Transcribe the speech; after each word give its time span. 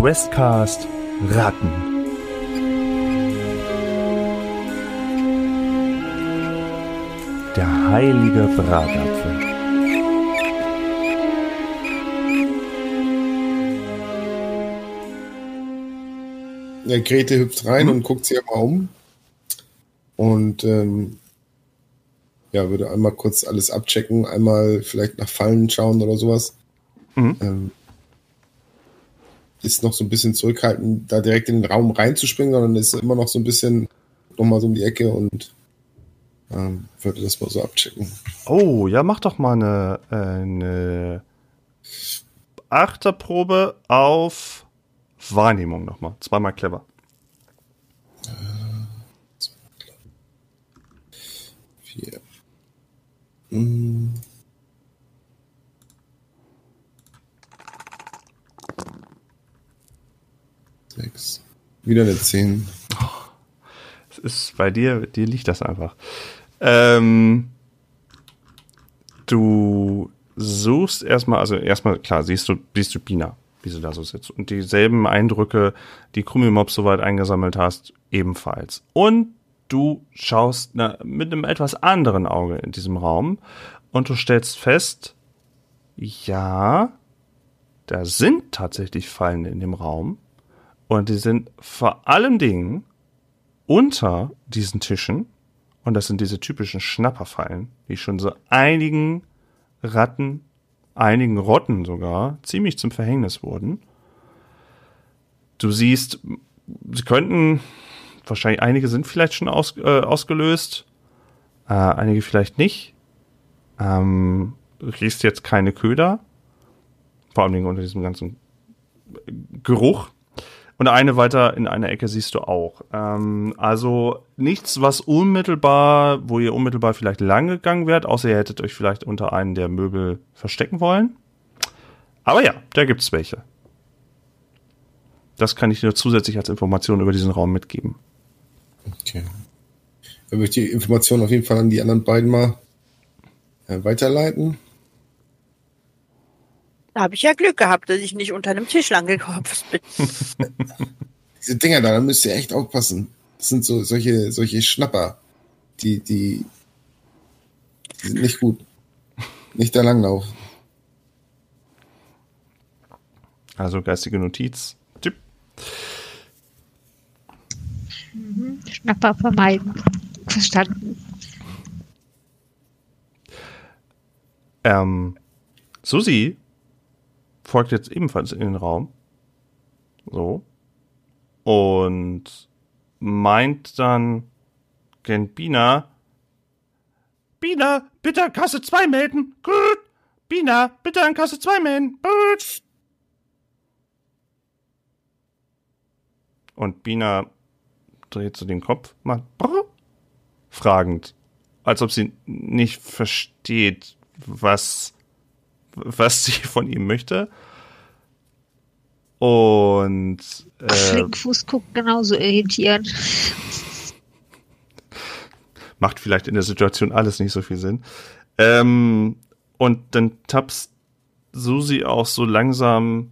Questcast 0.00 0.86
Ratten. 1.28 1.72
Der 7.56 7.90
heilige 7.90 8.48
Bratapfel. 8.56 9.40
Ja, 16.86 17.00
Grete 17.00 17.40
hüpft 17.40 17.66
rein 17.66 17.88
und 17.88 18.04
guckt 18.04 18.24
sich 18.24 18.38
einmal 18.38 18.62
um. 18.62 18.88
Und 20.14 20.62
ähm, 20.62 21.18
ja, 22.52 22.70
würde 22.70 22.88
einmal 22.88 23.10
kurz 23.16 23.42
alles 23.42 23.72
abchecken, 23.72 24.26
einmal 24.26 24.82
vielleicht 24.82 25.18
nach 25.18 25.28
Fallen 25.28 25.68
schauen 25.68 26.00
oder 26.00 26.16
sowas. 26.16 26.54
Ähm, 27.40 27.72
ist 29.62 29.82
noch 29.82 29.92
so 29.92 30.04
ein 30.04 30.08
bisschen 30.08 30.34
zurückhaltend, 30.34 31.10
da 31.10 31.20
direkt 31.20 31.48
in 31.48 31.62
den 31.62 31.70
Raum 31.70 31.90
reinzuspringen, 31.90 32.52
sondern 32.52 32.76
ist 32.76 32.94
immer 32.94 33.14
noch 33.14 33.28
so 33.28 33.38
ein 33.38 33.44
bisschen 33.44 33.88
nochmal 34.36 34.60
so 34.60 34.66
um 34.66 34.74
die 34.74 34.84
Ecke 34.84 35.10
und 35.10 35.52
ähm, 36.50 36.88
würde 37.00 37.20
das 37.22 37.40
mal 37.40 37.50
so 37.50 37.62
abchecken. 37.62 38.10
Oh, 38.46 38.86
ja, 38.86 39.02
mach 39.02 39.20
doch 39.20 39.38
mal 39.38 39.52
eine, 39.52 40.00
äh, 40.10 40.14
eine 40.16 41.22
Achterprobe 42.70 43.76
auf 43.88 44.66
Wahrnehmung 45.30 45.84
nochmal. 45.84 46.14
Zweimal 46.20 46.54
clever. 46.54 46.84
Äh, 48.26 48.86
vier. 51.82 52.20
Hm. 53.50 54.14
6. 60.98 61.44
Wieder 61.84 62.02
eine 62.02 62.16
10. 62.16 62.66
Es 64.10 64.18
ist 64.18 64.56
bei 64.56 64.70
dir, 64.70 65.06
dir 65.06 65.26
liegt 65.26 65.48
das 65.48 65.62
einfach. 65.62 65.94
Ähm, 66.60 67.50
du 69.26 70.10
suchst 70.36 71.02
erstmal, 71.02 71.38
also 71.38 71.56
erstmal, 71.56 71.98
klar, 71.98 72.22
siehst 72.22 72.48
du, 72.48 72.56
siehst 72.74 72.94
du 72.94 73.00
Bina, 73.00 73.36
wie 73.62 73.70
sie 73.70 73.80
da 73.80 73.92
so 73.92 74.02
sitzt. 74.02 74.30
Und 74.30 74.50
dieselben 74.50 75.06
Eindrücke, 75.06 75.72
die 76.14 76.24
Krummelmob 76.24 76.70
soweit 76.70 77.00
eingesammelt 77.00 77.56
hast, 77.56 77.92
ebenfalls. 78.10 78.82
Und 78.92 79.28
du 79.68 80.04
schaust 80.12 80.72
na, 80.74 80.98
mit 81.04 81.32
einem 81.32 81.44
etwas 81.44 81.74
anderen 81.74 82.26
Auge 82.26 82.56
in 82.56 82.72
diesem 82.72 82.96
Raum 82.96 83.38
und 83.92 84.08
du 84.08 84.14
stellst 84.14 84.58
fest, 84.58 85.14
ja, 85.96 86.92
da 87.86 88.04
sind 88.04 88.52
tatsächlich 88.52 89.08
Fallen 89.08 89.44
in 89.44 89.60
dem 89.60 89.74
Raum. 89.74 90.18
Und 90.88 91.10
die 91.10 91.18
sind 91.18 91.50
vor 91.60 92.08
allem 92.08 92.38
Dingen 92.38 92.84
unter 93.66 94.32
diesen 94.46 94.80
Tischen, 94.80 95.26
und 95.84 95.94
das 95.94 96.06
sind 96.06 96.20
diese 96.20 96.40
typischen 96.40 96.80
Schnapperfallen, 96.80 97.68
die 97.88 97.96
schon 97.96 98.18
so 98.18 98.32
einigen 98.48 99.22
Ratten, 99.82 100.44
einigen 100.94 101.38
Rotten 101.38 101.84
sogar, 101.84 102.38
ziemlich 102.42 102.78
zum 102.78 102.90
Verhängnis 102.90 103.42
wurden. 103.42 103.80
Du 105.58 105.70
siehst, 105.70 106.20
sie 106.92 107.02
könnten, 107.02 107.60
wahrscheinlich 108.26 108.62
einige 108.62 108.88
sind 108.88 109.06
vielleicht 109.06 109.34
schon 109.34 109.48
aus, 109.48 109.76
äh, 109.76 110.00
ausgelöst, 110.00 110.86
äh, 111.68 111.74
einige 111.74 112.22
vielleicht 112.22 112.58
nicht. 112.58 112.94
Ähm, 113.78 114.54
du 114.78 114.86
riechst 114.86 115.22
jetzt 115.22 115.44
keine 115.44 115.72
Köder, 115.72 116.20
vor 117.34 117.44
allem 117.44 117.66
unter 117.66 117.82
diesem 117.82 118.02
ganzen 118.02 118.36
Geruch. 119.62 120.10
Und 120.78 120.86
eine 120.86 121.16
weiter 121.16 121.56
in 121.56 121.66
einer 121.66 121.90
Ecke 121.90 122.06
siehst 122.06 122.36
du 122.36 122.40
auch. 122.40 122.82
Ähm, 122.92 123.52
also 123.56 124.24
nichts, 124.36 124.80
was 124.80 125.00
unmittelbar, 125.00 126.28
wo 126.28 126.38
ihr 126.38 126.54
unmittelbar 126.54 126.94
vielleicht 126.94 127.20
lang 127.20 127.48
gegangen 127.48 127.88
wärt, 127.88 128.06
außer 128.06 128.28
ihr 128.28 128.36
hättet 128.36 128.60
euch 128.60 128.74
vielleicht 128.74 129.02
unter 129.02 129.32
einen 129.32 129.56
der 129.56 129.68
Möbel 129.68 130.20
verstecken 130.34 130.78
wollen. 130.78 131.16
Aber 132.22 132.44
ja, 132.44 132.54
da 132.74 132.84
gibt's 132.84 133.10
welche. 133.10 133.42
Das 135.36 135.56
kann 135.56 135.72
ich 135.72 135.80
dir 135.80 135.94
zusätzlich 135.94 136.36
als 136.36 136.48
Information 136.48 137.00
über 137.00 137.12
diesen 137.12 137.32
Raum 137.32 137.52
mitgeben. 137.52 137.96
Okay. 139.00 139.24
Dann 140.30 140.38
würde 140.38 140.44
ich 140.44 140.50
die 140.50 140.66
Information 140.66 141.22
auf 141.22 141.30
jeden 141.30 141.44
Fall 141.44 141.58
an 141.58 141.70
die 141.70 141.80
anderen 141.80 142.04
beiden 142.04 142.30
mal 142.30 142.54
äh, 143.66 143.82
weiterleiten. 143.82 144.58
Da 146.98 147.04
habe 147.04 147.14
ich 147.14 147.22
ja 147.22 147.32
Glück 147.32 147.56
gehabt, 147.56 147.88
dass 147.90 147.98
ich 147.98 148.12
nicht 148.12 148.32
unter 148.32 148.50
einem 148.50 148.66
Tisch 148.66 148.90
lang 148.90 149.06
gekopft 149.06 149.64
bin. 149.70 149.80
Diese 151.40 151.54
Dinger 151.54 151.80
da, 151.80 151.92
da 151.92 152.00
müsst 152.00 152.26
ihr 152.26 152.34
echt 152.34 152.52
aufpassen. 152.52 153.06
Das 153.38 153.50
sind 153.50 153.64
so 153.64 153.84
solche, 153.84 154.32
solche 154.32 154.60
Schnapper. 154.62 155.16
Die, 155.78 156.00
die, 156.00 156.44
die 158.02 158.06
sind 158.08 158.20
nicht 158.20 158.40
gut. 158.40 158.58
Nicht 159.54 159.76
da 159.76 159.82
langlauf. 159.82 160.24
Also 163.56 163.80
geistige 163.80 164.18
Notiz. 164.18 164.74
Tipp. 165.00 165.14
Schnapper 168.68 169.14
vermeiden. 169.14 169.72
Verstanden. 170.26 171.00
Ähm, 174.64 175.16
Susi 175.84 176.36
folgt 177.48 177.72
jetzt 177.72 177.90
ebenfalls 177.90 178.32
in 178.32 178.40
den 178.40 178.56
Raum. 178.56 178.92
So. 180.04 180.44
Und 181.44 182.48
meint 183.00 183.78
dann 183.78 184.30
Gen 185.02 185.28
Bina. 185.28 185.88
Bina, 187.40 187.88
bitte 188.02 188.24
an 188.24 188.32
Kasse 188.32 188.60
2 188.60 188.86
melden. 188.88 189.34
Gut. 189.42 189.78
Bina, 190.28 190.70
bitte 190.82 191.02
an 191.02 191.14
Kasse 191.14 191.38
2 191.38 191.60
melden. 191.60 191.98
Gut. 192.02 192.62
Und 196.54 196.82
Bina 196.82 197.30
dreht 198.10 198.36
so 198.36 198.44
den 198.44 198.60
Kopf, 198.60 198.94
macht 199.04 199.22
brr, 199.38 199.64
fragend, 200.50 201.14
als 201.62 201.80
ob 201.82 201.92
sie 201.92 202.12
nicht 202.26 202.82
versteht, 202.82 203.96
was 204.26 204.92
was 205.84 206.24
sie 206.24 206.32
von 206.32 206.68
ihm 206.68 206.86
möchte. 206.86 207.28
Und 209.18 210.18
äh, 210.60 210.72
Flinkfuß 210.72 211.46
guckt 211.46 211.74
genauso 211.74 212.14
irritierend. 212.14 212.94
macht 215.80 216.00
vielleicht 216.00 216.28
in 216.28 216.34
der 216.34 216.42
Situation 216.42 216.92
alles 216.92 217.18
nicht 217.20 217.32
so 217.32 217.42
viel 217.42 217.56
Sinn. 217.56 217.82
Ähm, 218.36 219.16
und 219.58 219.80
dann 219.90 220.12
tappst 220.26 220.72
Susi 221.32 221.84
auch 221.84 222.06
so 222.06 222.24
langsam 222.24 223.10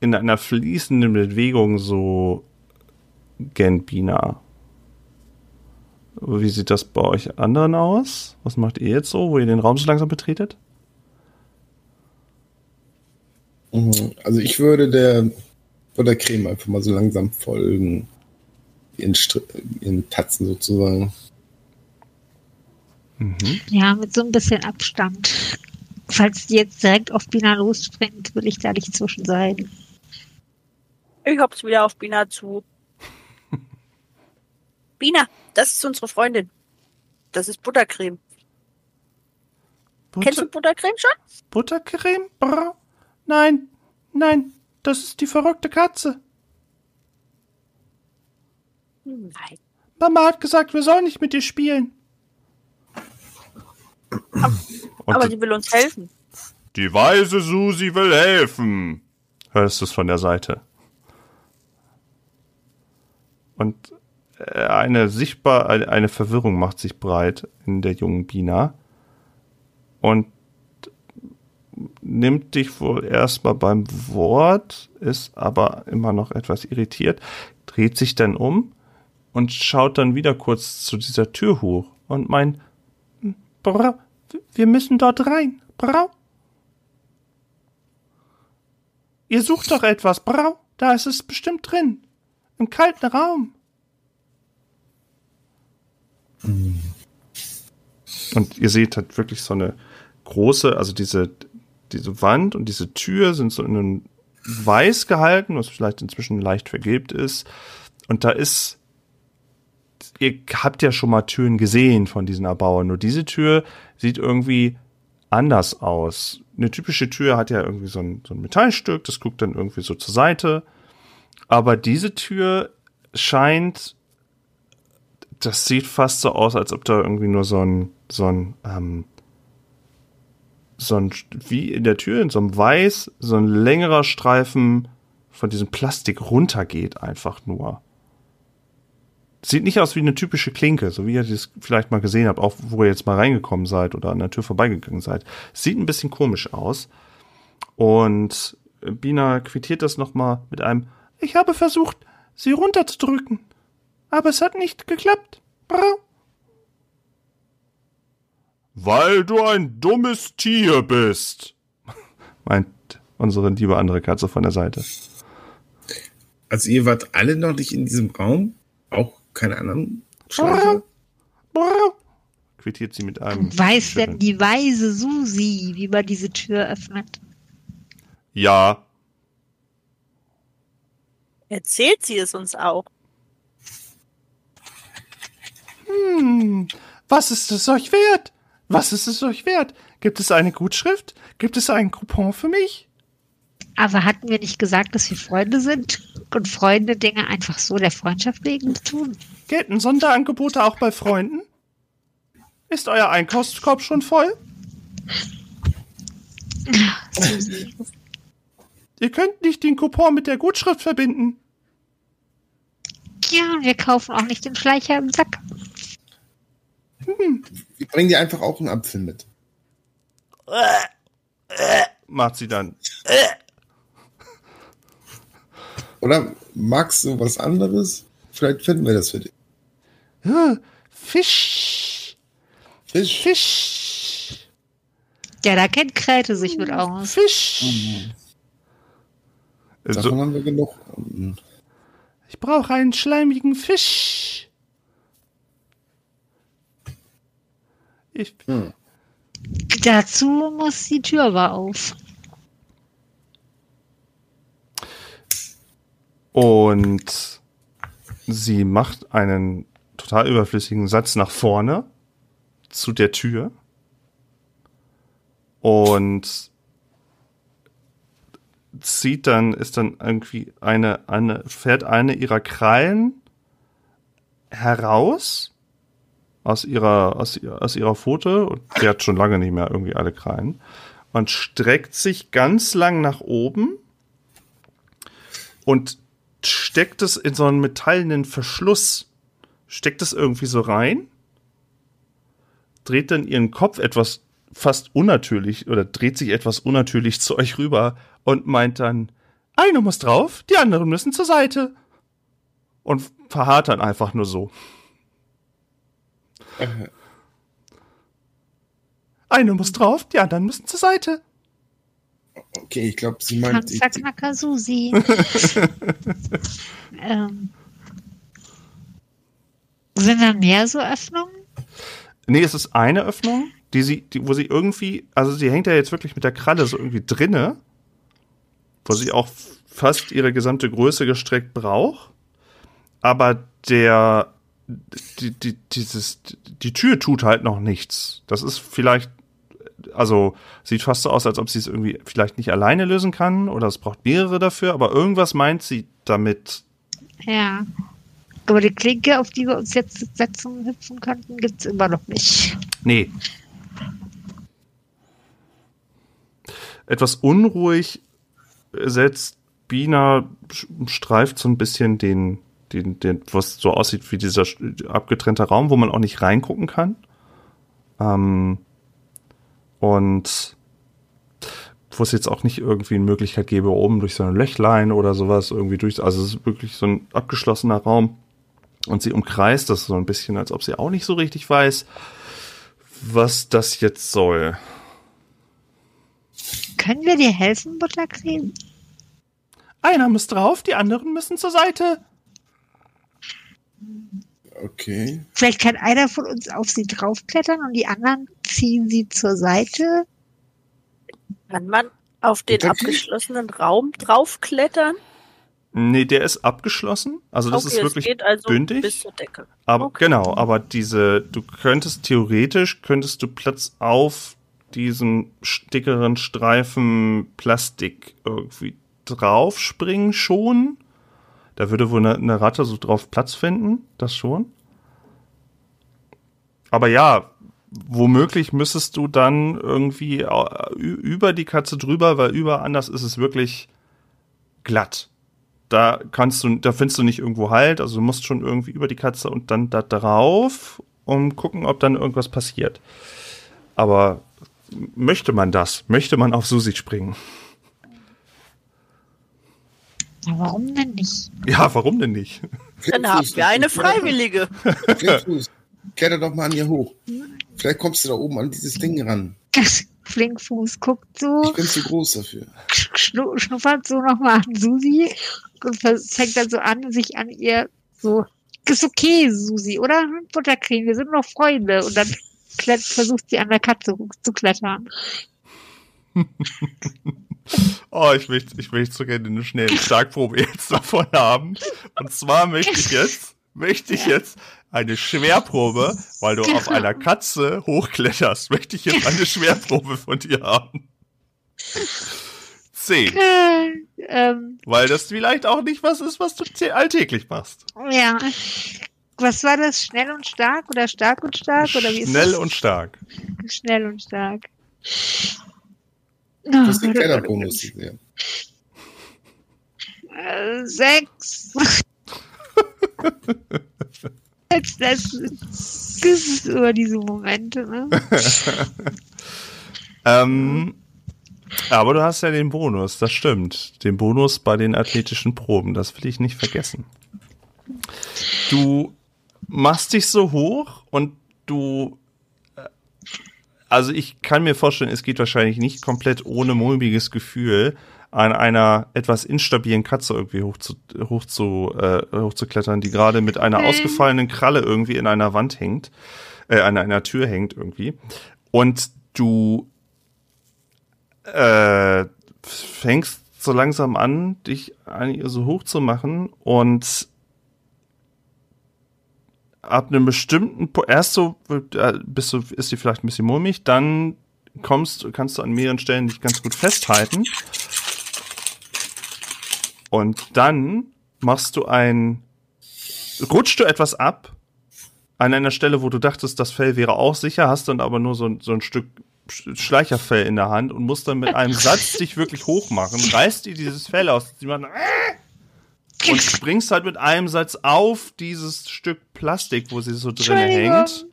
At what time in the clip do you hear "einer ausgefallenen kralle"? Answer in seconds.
543.38-544.60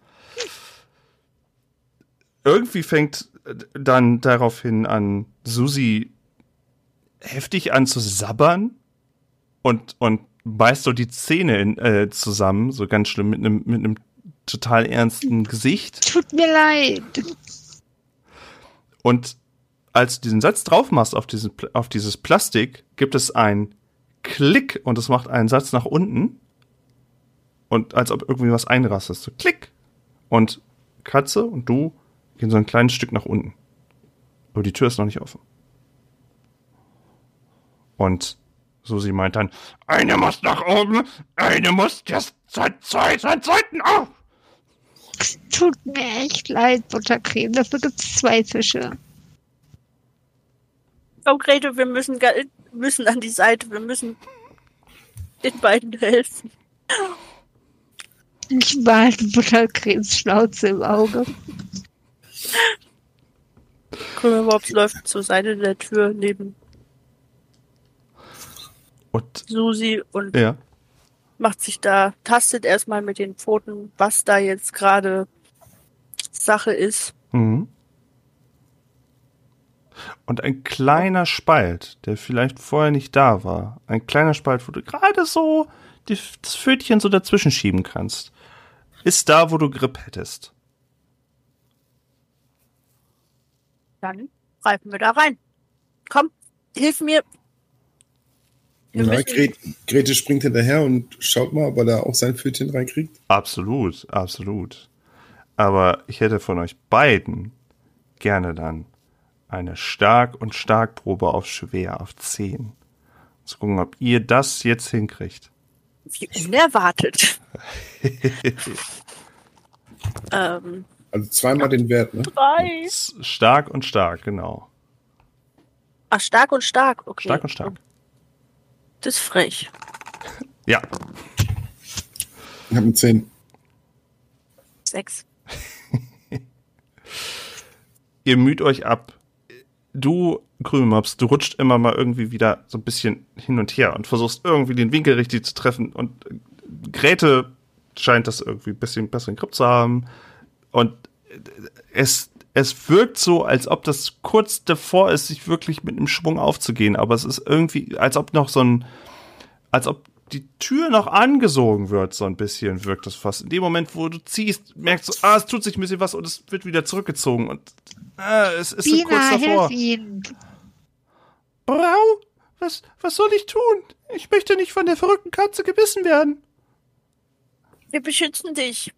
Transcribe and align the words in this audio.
Irgendwie 2.44 2.84
fängt 2.84 3.30
äh, 3.46 3.56
dann 3.74 4.22
daraufhin 4.22 4.86
an, 4.86 5.26
Susi 5.44 6.12
heftig 7.20 7.74
an 7.74 7.88
zu 7.88 8.00
sabbern 8.00 8.72
und, 9.62 9.96
und 10.00 10.22
beißt 10.46 10.84
so 10.84 10.94
die 10.94 11.08
Zähne 11.08 11.60
in, 11.60 11.78
äh, 11.78 12.10
zusammen, 12.10 12.72
so 12.72 12.88
ganz 12.88 13.10
schlimm, 13.10 13.32
mit 13.32 13.40
einem, 13.40 13.64
mit 13.66 13.98
total 14.46 14.86
ernsten 14.86 15.44
Gesicht. 15.44 16.14
Tut 16.14 16.32
mir 16.32 16.52
leid. 16.52 17.04
Und 19.04 19.36
als 19.94 20.20
du 20.20 20.26
diesen 20.26 20.42
Satz 20.42 20.64
drauf 20.64 20.92
machst 20.92 21.16
auf, 21.16 21.28
diesen, 21.28 21.52
auf 21.74 21.90
dieses 21.90 22.18
Plastik, 22.18 22.86
gibt 22.96 23.16
es 23.16 23.32
ein 23.32 23.76
Klick 24.28 24.82
und 24.84 24.98
es 24.98 25.10
macht 25.10 25.28
einen 25.28 25.48
Satz 25.48 25.74
nach 25.74 25.86
unten. 25.86 26.40
Und 27.70 27.96
als 27.96 28.12
ob 28.12 28.24
irgendwie 28.28 28.52
was 28.52 28.66
einrastet. 28.66 29.18
So 29.18 29.32
Klick. 29.38 29.72
Und 30.30 30.62
Katze 31.04 31.44
und 31.44 31.68
du 31.68 31.94
gehen 32.38 32.50
so 32.50 32.58
ein 32.58 32.66
kleines 32.66 32.94
Stück 32.94 33.12
nach 33.12 33.26
unten. 33.26 33.54
Aber 34.54 34.64
die 34.64 34.74
Tür 34.74 34.88
ist 34.88 34.98
noch 34.98 35.06
nicht 35.06 35.22
offen. 35.22 35.40
Und 37.96 38.38
Susi 38.84 39.12
meint 39.12 39.36
dann, 39.36 39.52
eine 39.88 40.18
muss 40.18 40.42
nach 40.44 40.66
oben, 40.66 41.04
eine 41.36 41.72
muss 41.72 42.04
jetzt 42.08 42.36
seit 42.48 42.84
zwei, 42.84 43.18
seit 43.18 43.44
Seiten 43.44 43.82
auf. 43.82 44.08
Tut 45.52 45.76
mir 45.86 46.26
echt 46.26 46.48
leid, 46.50 46.88
Buttercreme. 46.90 47.54
Dafür 47.54 47.80
gibt 47.80 48.00
es 48.00 48.16
zwei 48.16 48.44
Fische. 48.44 48.92
Oh, 51.26 51.38
Grete, 51.38 51.76
wir 51.76 51.86
müssen, 51.86 52.20
müssen 52.74 53.08
an 53.08 53.20
die 53.20 53.30
Seite. 53.30 53.70
Wir 53.72 53.80
müssen 53.80 54.16
den 55.44 55.60
beiden 55.60 55.94
helfen. 55.94 56.52
Ich 58.50 58.84
behalte 58.84 59.28
Buttercremes 59.28 60.18
Schnauze 60.18 60.70
im 60.70 60.82
Auge. 60.82 61.26
Krümmelmops 64.16 64.70
läuft 64.72 65.08
zur 65.08 65.24
Seite 65.24 65.58
der 65.58 65.78
Tür 65.78 66.14
neben 66.14 66.56
Und 69.12 69.46
Susi 69.48 70.02
und 70.12 70.36
ja. 70.36 70.58
macht 71.38 71.62
sich 71.62 71.80
da, 71.80 72.14
tastet 72.24 72.66
erstmal 72.66 73.02
mit 73.02 73.20
den 73.20 73.36
Pfoten, 73.36 73.92
was 73.98 74.24
da 74.24 74.38
jetzt 74.38 74.74
gerade 74.74 75.28
Sache 76.32 76.72
ist. 76.72 77.14
Mhm. 77.32 77.68
Und 80.26 80.44
ein 80.44 80.64
kleiner 80.64 81.26
Spalt, 81.26 81.98
der 82.06 82.18
vielleicht 82.18 82.60
vorher 82.60 82.92
nicht 82.92 83.16
da 83.16 83.44
war, 83.44 83.82
ein 83.88 84.06
kleiner 84.08 84.34
Spalt, 84.34 84.68
wo 84.68 84.72
du 84.72 84.82
gerade 84.82 85.26
so 85.26 85.68
die, 86.08 86.18
das 86.42 86.56
Pfötchen 86.56 87.00
so 87.00 87.10
dazwischen 87.10 87.52
schieben 87.52 87.84
kannst, 87.84 88.32
ist 89.04 89.30
da, 89.30 89.52
wo 89.52 89.58
du 89.58 89.70
Grip 89.70 90.06
hättest. 90.06 90.54
Dann 94.02 94.30
greifen 94.62 94.92
wir 94.92 95.00
da 95.00 95.12
rein. 95.12 95.38
Komm, 96.10 96.32
hilf 96.76 97.02
mir. 97.02 97.24
Wir 98.94 99.24
Grete, 99.24 99.58
Grete 99.86 100.16
springt 100.16 100.44
hinterher 100.44 100.82
und 100.82 101.18
schaut 101.20 101.54
mal, 101.54 101.68
ob 101.68 101.78
er 101.78 101.86
da 101.86 102.00
auch 102.00 102.16
sein 102.16 102.36
Pfötchen 102.36 102.70
reinkriegt. 102.70 103.20
Absolut, 103.28 104.08
absolut. 104.10 104.90
Aber 105.56 106.04
ich 106.08 106.20
hätte 106.20 106.40
von 106.40 106.58
euch 106.60 106.76
beiden 106.90 107.52
gerne 108.20 108.54
dann 108.54 108.86
eine 109.48 109.76
Stark- 109.76 110.40
und 110.42 110.56
Starkprobe 110.56 111.34
auf 111.34 111.46
Schwer, 111.46 112.02
auf 112.02 112.16
10. 112.16 112.74
Zu 113.46 113.58
gucken, 113.60 113.80
ob 113.80 113.96
ihr 114.00 114.20
das 114.20 114.64
jetzt 114.64 114.90
hinkriegt. 114.90 115.52
Wie 116.06 116.30
unerwartet. 116.46 117.40
ähm, 120.32 120.86
Also 121.12 121.30
zweimal 121.30 121.70
den 121.70 121.88
Wert, 121.90 122.14
ne? 122.14 122.24
drei. 122.24 122.88
Stark 123.22 123.70
und 123.70 123.86
stark, 123.86 124.24
genau. 124.24 124.70
Ach, 126.10 126.22
stark 126.22 126.52
und 126.52 126.64
stark. 126.64 127.06
Okay. 127.08 127.28
Stark 127.28 127.44
und 127.44 127.50
stark. 127.50 127.74
Das 129.02 129.16
ist 129.16 129.22
frech. 129.24 129.70
Ja, 130.70 130.82
Ich 132.70 132.76
habe 132.76 132.88
eine 132.88 132.94
10. 132.94 133.32
Sechs. 134.84 135.26
ihr 138.26 138.36
müht 138.36 138.62
euch 138.62 138.86
ab. 138.86 139.17
Du, 140.00 140.42
Krümelmops, 140.64 141.18
du 141.18 141.26
rutscht 141.26 141.56
immer 141.56 141.78
mal 141.78 141.94
irgendwie 141.94 142.32
wieder 142.32 142.64
so 142.68 142.78
ein 142.78 142.84
bisschen 142.84 143.26
hin 143.36 143.58
und 143.58 143.72
her 143.72 143.96
und 143.96 144.06
versuchst 144.06 144.42
irgendwie 144.44 144.76
den 144.76 144.92
Winkel 144.92 145.16
richtig 145.16 145.44
zu 145.44 145.56
treffen. 145.56 145.92
Und 145.92 146.26
äh, 146.28 146.36
Grete 146.92 147.52
scheint 147.98 148.28
das 148.28 148.42
irgendwie 148.42 148.72
ein 148.72 148.78
bisschen 148.78 149.10
besseren 149.10 149.36
Grip 149.36 149.56
zu 149.56 149.66
haben. 149.66 150.06
Und 150.72 150.94
äh, 151.30 151.40
es, 151.94 152.30
es 152.54 152.90
wirkt 152.90 153.18
so, 153.18 153.44
als 153.44 153.68
ob 153.68 153.84
das 153.84 154.18
kurz 154.22 154.64
davor 154.64 155.12
ist, 155.12 155.28
sich 155.28 155.48
wirklich 155.48 155.84
mit 155.84 155.98
einem 155.98 156.08
Schwung 156.08 156.38
aufzugehen. 156.38 156.96
Aber 156.96 157.16
es 157.16 157.26
ist 157.26 157.42
irgendwie, 157.46 157.98
als 157.98 158.18
ob 158.18 158.34
noch 158.34 158.50
so 158.50 158.64
ein, 158.64 158.86
als 159.72 159.88
ob 159.88 160.04
die 160.32 160.48
Tür 160.60 160.90
noch 160.90 161.08
angesogen 161.08 161.90
wird, 161.90 162.14
so 162.14 162.26
ein 162.26 162.36
bisschen 162.36 162.84
wirkt 162.86 163.08
es 163.08 163.16
fast. 163.16 163.42
In 163.42 163.50
dem 163.50 163.64
Moment, 163.64 163.96
wo 163.96 164.10
du 164.10 164.18
ziehst, 164.20 164.76
merkst 164.76 165.10
du, 165.10 165.14
ah, 165.22 165.38
es 165.38 165.46
tut 165.46 165.64
sich 165.64 165.78
ein 165.78 165.82
bisschen 165.82 166.00
was 166.00 166.14
und 166.14 166.26
es 166.26 166.44
wird 166.50 166.66
wieder 166.66 166.86
zurückgezogen 166.86 167.50
und 167.50 167.62
ah, 168.18 168.52
es 168.52 168.74
ist 168.74 168.90
so 168.90 168.96
kurz 169.04 169.30
Bina, 169.30 169.32
davor. 169.32 169.70
hilf 169.70 169.82
ihm. 169.82 170.24
Brau, 171.66 172.22
was, 172.60 172.82
was 173.02 173.16
soll 173.16 173.30
ich 173.36 173.46
tun? 173.46 173.62
Ich 174.16 174.30
möchte 174.30 174.56
nicht 174.56 174.72
von 174.72 174.86
der 174.86 174.98
verrückten 174.98 175.32
Katze 175.32 175.64
gebissen 175.64 176.04
werden. 176.06 176.42
Wir 177.90 178.02
beschützen 178.02 178.54
dich. 178.54 178.94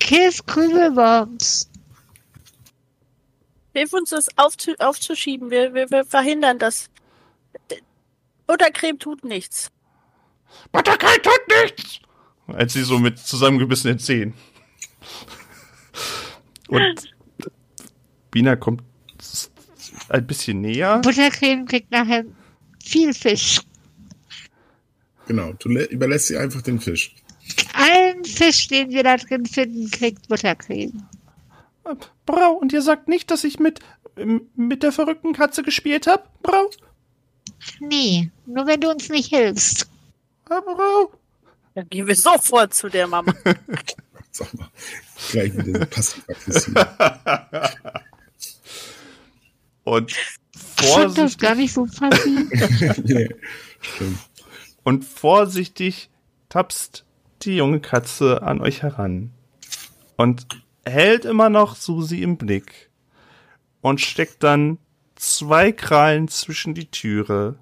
Kiss 0.00 0.44
Krümelbombs. 0.44 1.68
Hilf 3.74 3.92
uns, 3.92 4.10
das 4.10 4.28
aufzu 4.38 4.72
aufzuschieben. 4.78 5.50
Wir, 5.50 5.74
wir, 5.74 5.90
wir 5.90 6.04
verhindern 6.04 6.58
das. 6.58 6.88
Buttercreme 8.46 8.98
tut 8.98 9.24
nichts. 9.24 9.70
Butterkeil 10.72 11.18
tut 11.22 11.40
nichts! 11.62 12.00
Als 12.46 12.72
sie 12.74 12.82
so 12.84 12.98
mit 12.98 13.18
zusammengebissenen 13.18 13.98
Zähnen. 13.98 14.34
Und 16.68 17.14
Bina 18.30 18.56
kommt 18.56 18.82
ein 20.08 20.26
bisschen 20.26 20.60
näher. 20.60 20.98
Buttercreme 21.00 21.64
kriegt 21.66 21.90
nachher 21.90 22.24
viel 22.84 23.12
Fisch. 23.14 23.60
Genau, 25.26 25.52
du 25.54 25.68
lä- 25.70 25.88
überlässt 25.88 26.28
sie 26.28 26.36
einfach 26.36 26.62
den 26.62 26.80
Fisch. 26.80 27.14
Allen 27.74 28.24
Fisch, 28.24 28.68
den 28.68 28.90
wir 28.90 29.02
da 29.02 29.16
drin 29.16 29.46
finden, 29.46 29.90
kriegt 29.90 30.28
Buttercreme. 30.28 30.92
Brau, 32.26 32.52
und 32.52 32.72
ihr 32.72 32.82
sagt 32.82 33.08
nicht, 33.08 33.30
dass 33.30 33.44
ich 33.44 33.58
mit, 33.58 33.80
mit 34.56 34.82
der 34.82 34.92
verrückten 34.92 35.32
Katze 35.32 35.62
gespielt 35.62 36.06
habe? 36.06 36.24
Brau, 36.42 36.70
Nee, 37.80 38.30
nur 38.46 38.66
wenn 38.66 38.80
du 38.80 38.90
uns 38.90 39.08
nicht 39.08 39.28
hilfst. 39.30 39.88
Ah, 40.48 40.60
Brau. 40.60 41.12
Dann 41.74 41.88
gehen 41.88 42.06
wir 42.06 42.16
sofort 42.16 42.72
zu 42.74 42.88
der 42.88 43.06
Mama. 43.06 43.34
Sag 44.30 44.52
mal, 44.54 44.68
gleich 45.30 45.56
wieder 45.56 45.80
so 45.80 45.86
passiv-aggressiv. 45.86 46.74
Und 49.84 50.12
Ich 50.54 50.60
fand 50.86 51.16
das 51.18 51.38
gar 51.38 51.54
vorsichtig, 51.54 51.56
nicht 51.56 51.72
so 51.72 51.86
passiv. 51.86 52.98
nee, 53.04 53.28
stimmt. 53.80 54.18
und 54.82 55.04
vorsichtig 55.04 56.10
tapst 56.48 57.04
die 57.42 57.56
junge 57.56 57.80
Katze 57.80 58.42
an 58.42 58.60
euch 58.60 58.82
heran 58.82 59.30
und 60.16 60.46
hält 60.84 61.24
immer 61.24 61.50
noch 61.50 61.76
Susi 61.76 62.22
im 62.22 62.36
Blick 62.36 62.90
und 63.80 64.00
steckt 64.00 64.42
dann 64.42 64.78
zwei 65.16 65.72
Krallen 65.72 66.28
zwischen 66.28 66.74
die 66.74 66.90
Türe 66.90 67.56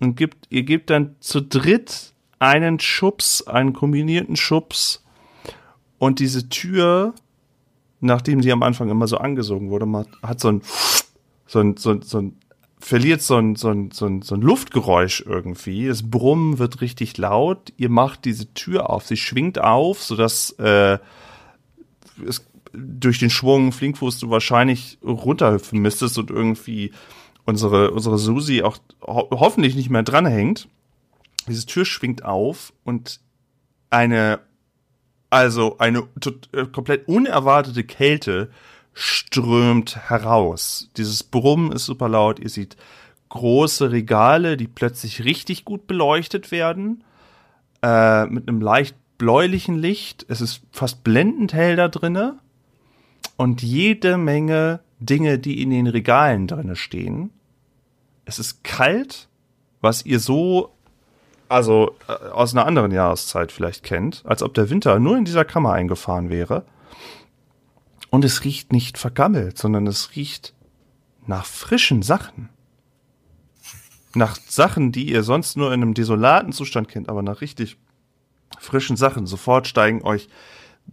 und 0.00 0.16
gibt, 0.16 0.46
ihr 0.50 0.62
gebt 0.62 0.90
dann 0.90 1.16
zu 1.20 1.40
dritt 1.40 2.14
einen 2.38 2.80
Schubs, 2.80 3.46
einen 3.46 3.72
kombinierten 3.72 4.36
Schubs 4.36 5.04
und 5.98 6.20
diese 6.20 6.48
Tür, 6.48 7.14
nachdem 8.00 8.42
sie 8.42 8.52
am 8.52 8.62
Anfang 8.62 8.88
immer 8.90 9.08
so 9.08 9.18
angesogen 9.18 9.70
wurde, 9.70 10.06
hat 10.22 10.40
so 10.40 10.52
ein, 10.52 10.62
so 11.46 11.60
ein, 11.60 11.76
so 11.76 11.90
ein, 11.90 12.02
so 12.02 12.18
ein 12.18 12.36
verliert 12.80 13.22
so 13.22 13.36
ein, 13.36 13.56
so, 13.56 13.70
ein, 13.70 13.90
so, 13.90 14.06
ein, 14.06 14.22
so 14.22 14.34
ein 14.34 14.40
Luftgeräusch 14.40 15.24
irgendwie. 15.26 15.88
Das 15.88 16.08
Brummen 16.08 16.58
wird 16.58 16.80
richtig 16.80 17.16
laut. 17.18 17.72
Ihr 17.76 17.88
macht 17.88 18.24
diese 18.24 18.52
Tür 18.54 18.90
auf. 18.90 19.06
Sie 19.06 19.16
schwingt 19.16 19.60
auf, 19.60 20.02
sodass 20.02 20.52
äh, 20.58 20.98
es, 22.26 22.46
durch 22.72 23.18
den 23.18 23.30
Schwung 23.30 23.72
Flinkfuß 23.72 24.18
du 24.18 24.30
wahrscheinlich 24.30 24.98
runterhüpfen 25.02 25.80
müsstest 25.80 26.18
und 26.18 26.30
irgendwie 26.30 26.92
unsere, 27.44 27.92
unsere 27.92 28.18
Susi 28.18 28.62
auch 28.62 28.78
ho 29.06 29.28
hoffentlich 29.30 29.74
nicht 29.74 29.90
mehr 29.90 30.02
dranhängt. 30.02 30.68
Diese 31.48 31.66
Tür 31.66 31.84
schwingt 31.84 32.24
auf 32.24 32.72
und 32.84 33.20
eine, 33.90 34.40
also 35.30 35.78
eine 35.78 36.06
äh, 36.52 36.66
komplett 36.66 37.08
unerwartete 37.08 37.84
Kälte 37.84 38.50
strömt 38.92 39.96
heraus. 40.10 40.90
Dieses 40.96 41.22
Brummen 41.22 41.72
ist 41.72 41.86
super 41.86 42.08
laut. 42.08 42.38
Ihr 42.38 42.50
seht 42.50 42.76
große 43.30 43.92
Regale, 43.92 44.56
die 44.56 44.68
plötzlich 44.68 45.24
richtig 45.24 45.64
gut 45.64 45.86
beleuchtet 45.86 46.50
werden, 46.50 47.04
äh, 47.82 48.26
mit 48.26 48.48
einem 48.48 48.60
leicht 48.60 48.96
bläulichen 49.16 49.78
Licht. 49.78 50.26
Es 50.28 50.40
ist 50.40 50.62
fast 50.70 51.02
blendend 51.02 51.52
hell 51.52 51.76
da 51.76 51.88
drinne 51.88 52.38
und 53.38 53.62
jede 53.62 54.18
Menge 54.18 54.80
Dinge, 54.98 55.38
die 55.38 55.62
in 55.62 55.70
den 55.70 55.86
Regalen 55.86 56.48
drinne 56.48 56.76
stehen. 56.76 57.30
Es 58.24 58.38
ist 58.38 58.64
kalt, 58.64 59.28
was 59.80 60.04
ihr 60.04 60.18
so 60.18 60.74
also 61.48 61.96
äh, 62.08 62.12
aus 62.28 62.52
einer 62.52 62.66
anderen 62.66 62.90
Jahreszeit 62.90 63.52
vielleicht 63.52 63.84
kennt, 63.84 64.22
als 64.26 64.42
ob 64.42 64.52
der 64.54 64.68
Winter 64.68 64.98
nur 64.98 65.16
in 65.16 65.24
dieser 65.24 65.44
Kammer 65.44 65.72
eingefahren 65.72 66.28
wäre. 66.28 66.66
Und 68.10 68.24
es 68.24 68.44
riecht 68.44 68.72
nicht 68.72 68.98
vergammelt, 68.98 69.56
sondern 69.56 69.86
es 69.86 70.16
riecht 70.16 70.52
nach 71.26 71.46
frischen 71.46 72.02
Sachen. 72.02 72.48
Nach 74.14 74.36
Sachen, 74.36 74.92
die 74.92 75.10
ihr 75.10 75.22
sonst 75.22 75.56
nur 75.56 75.72
in 75.72 75.82
einem 75.82 75.94
desolaten 75.94 76.52
Zustand 76.52 76.88
kennt, 76.88 77.08
aber 77.08 77.22
nach 77.22 77.40
richtig 77.40 77.76
frischen 78.58 78.96
Sachen. 78.96 79.26
Sofort 79.26 79.68
steigen 79.68 80.02
euch 80.02 80.28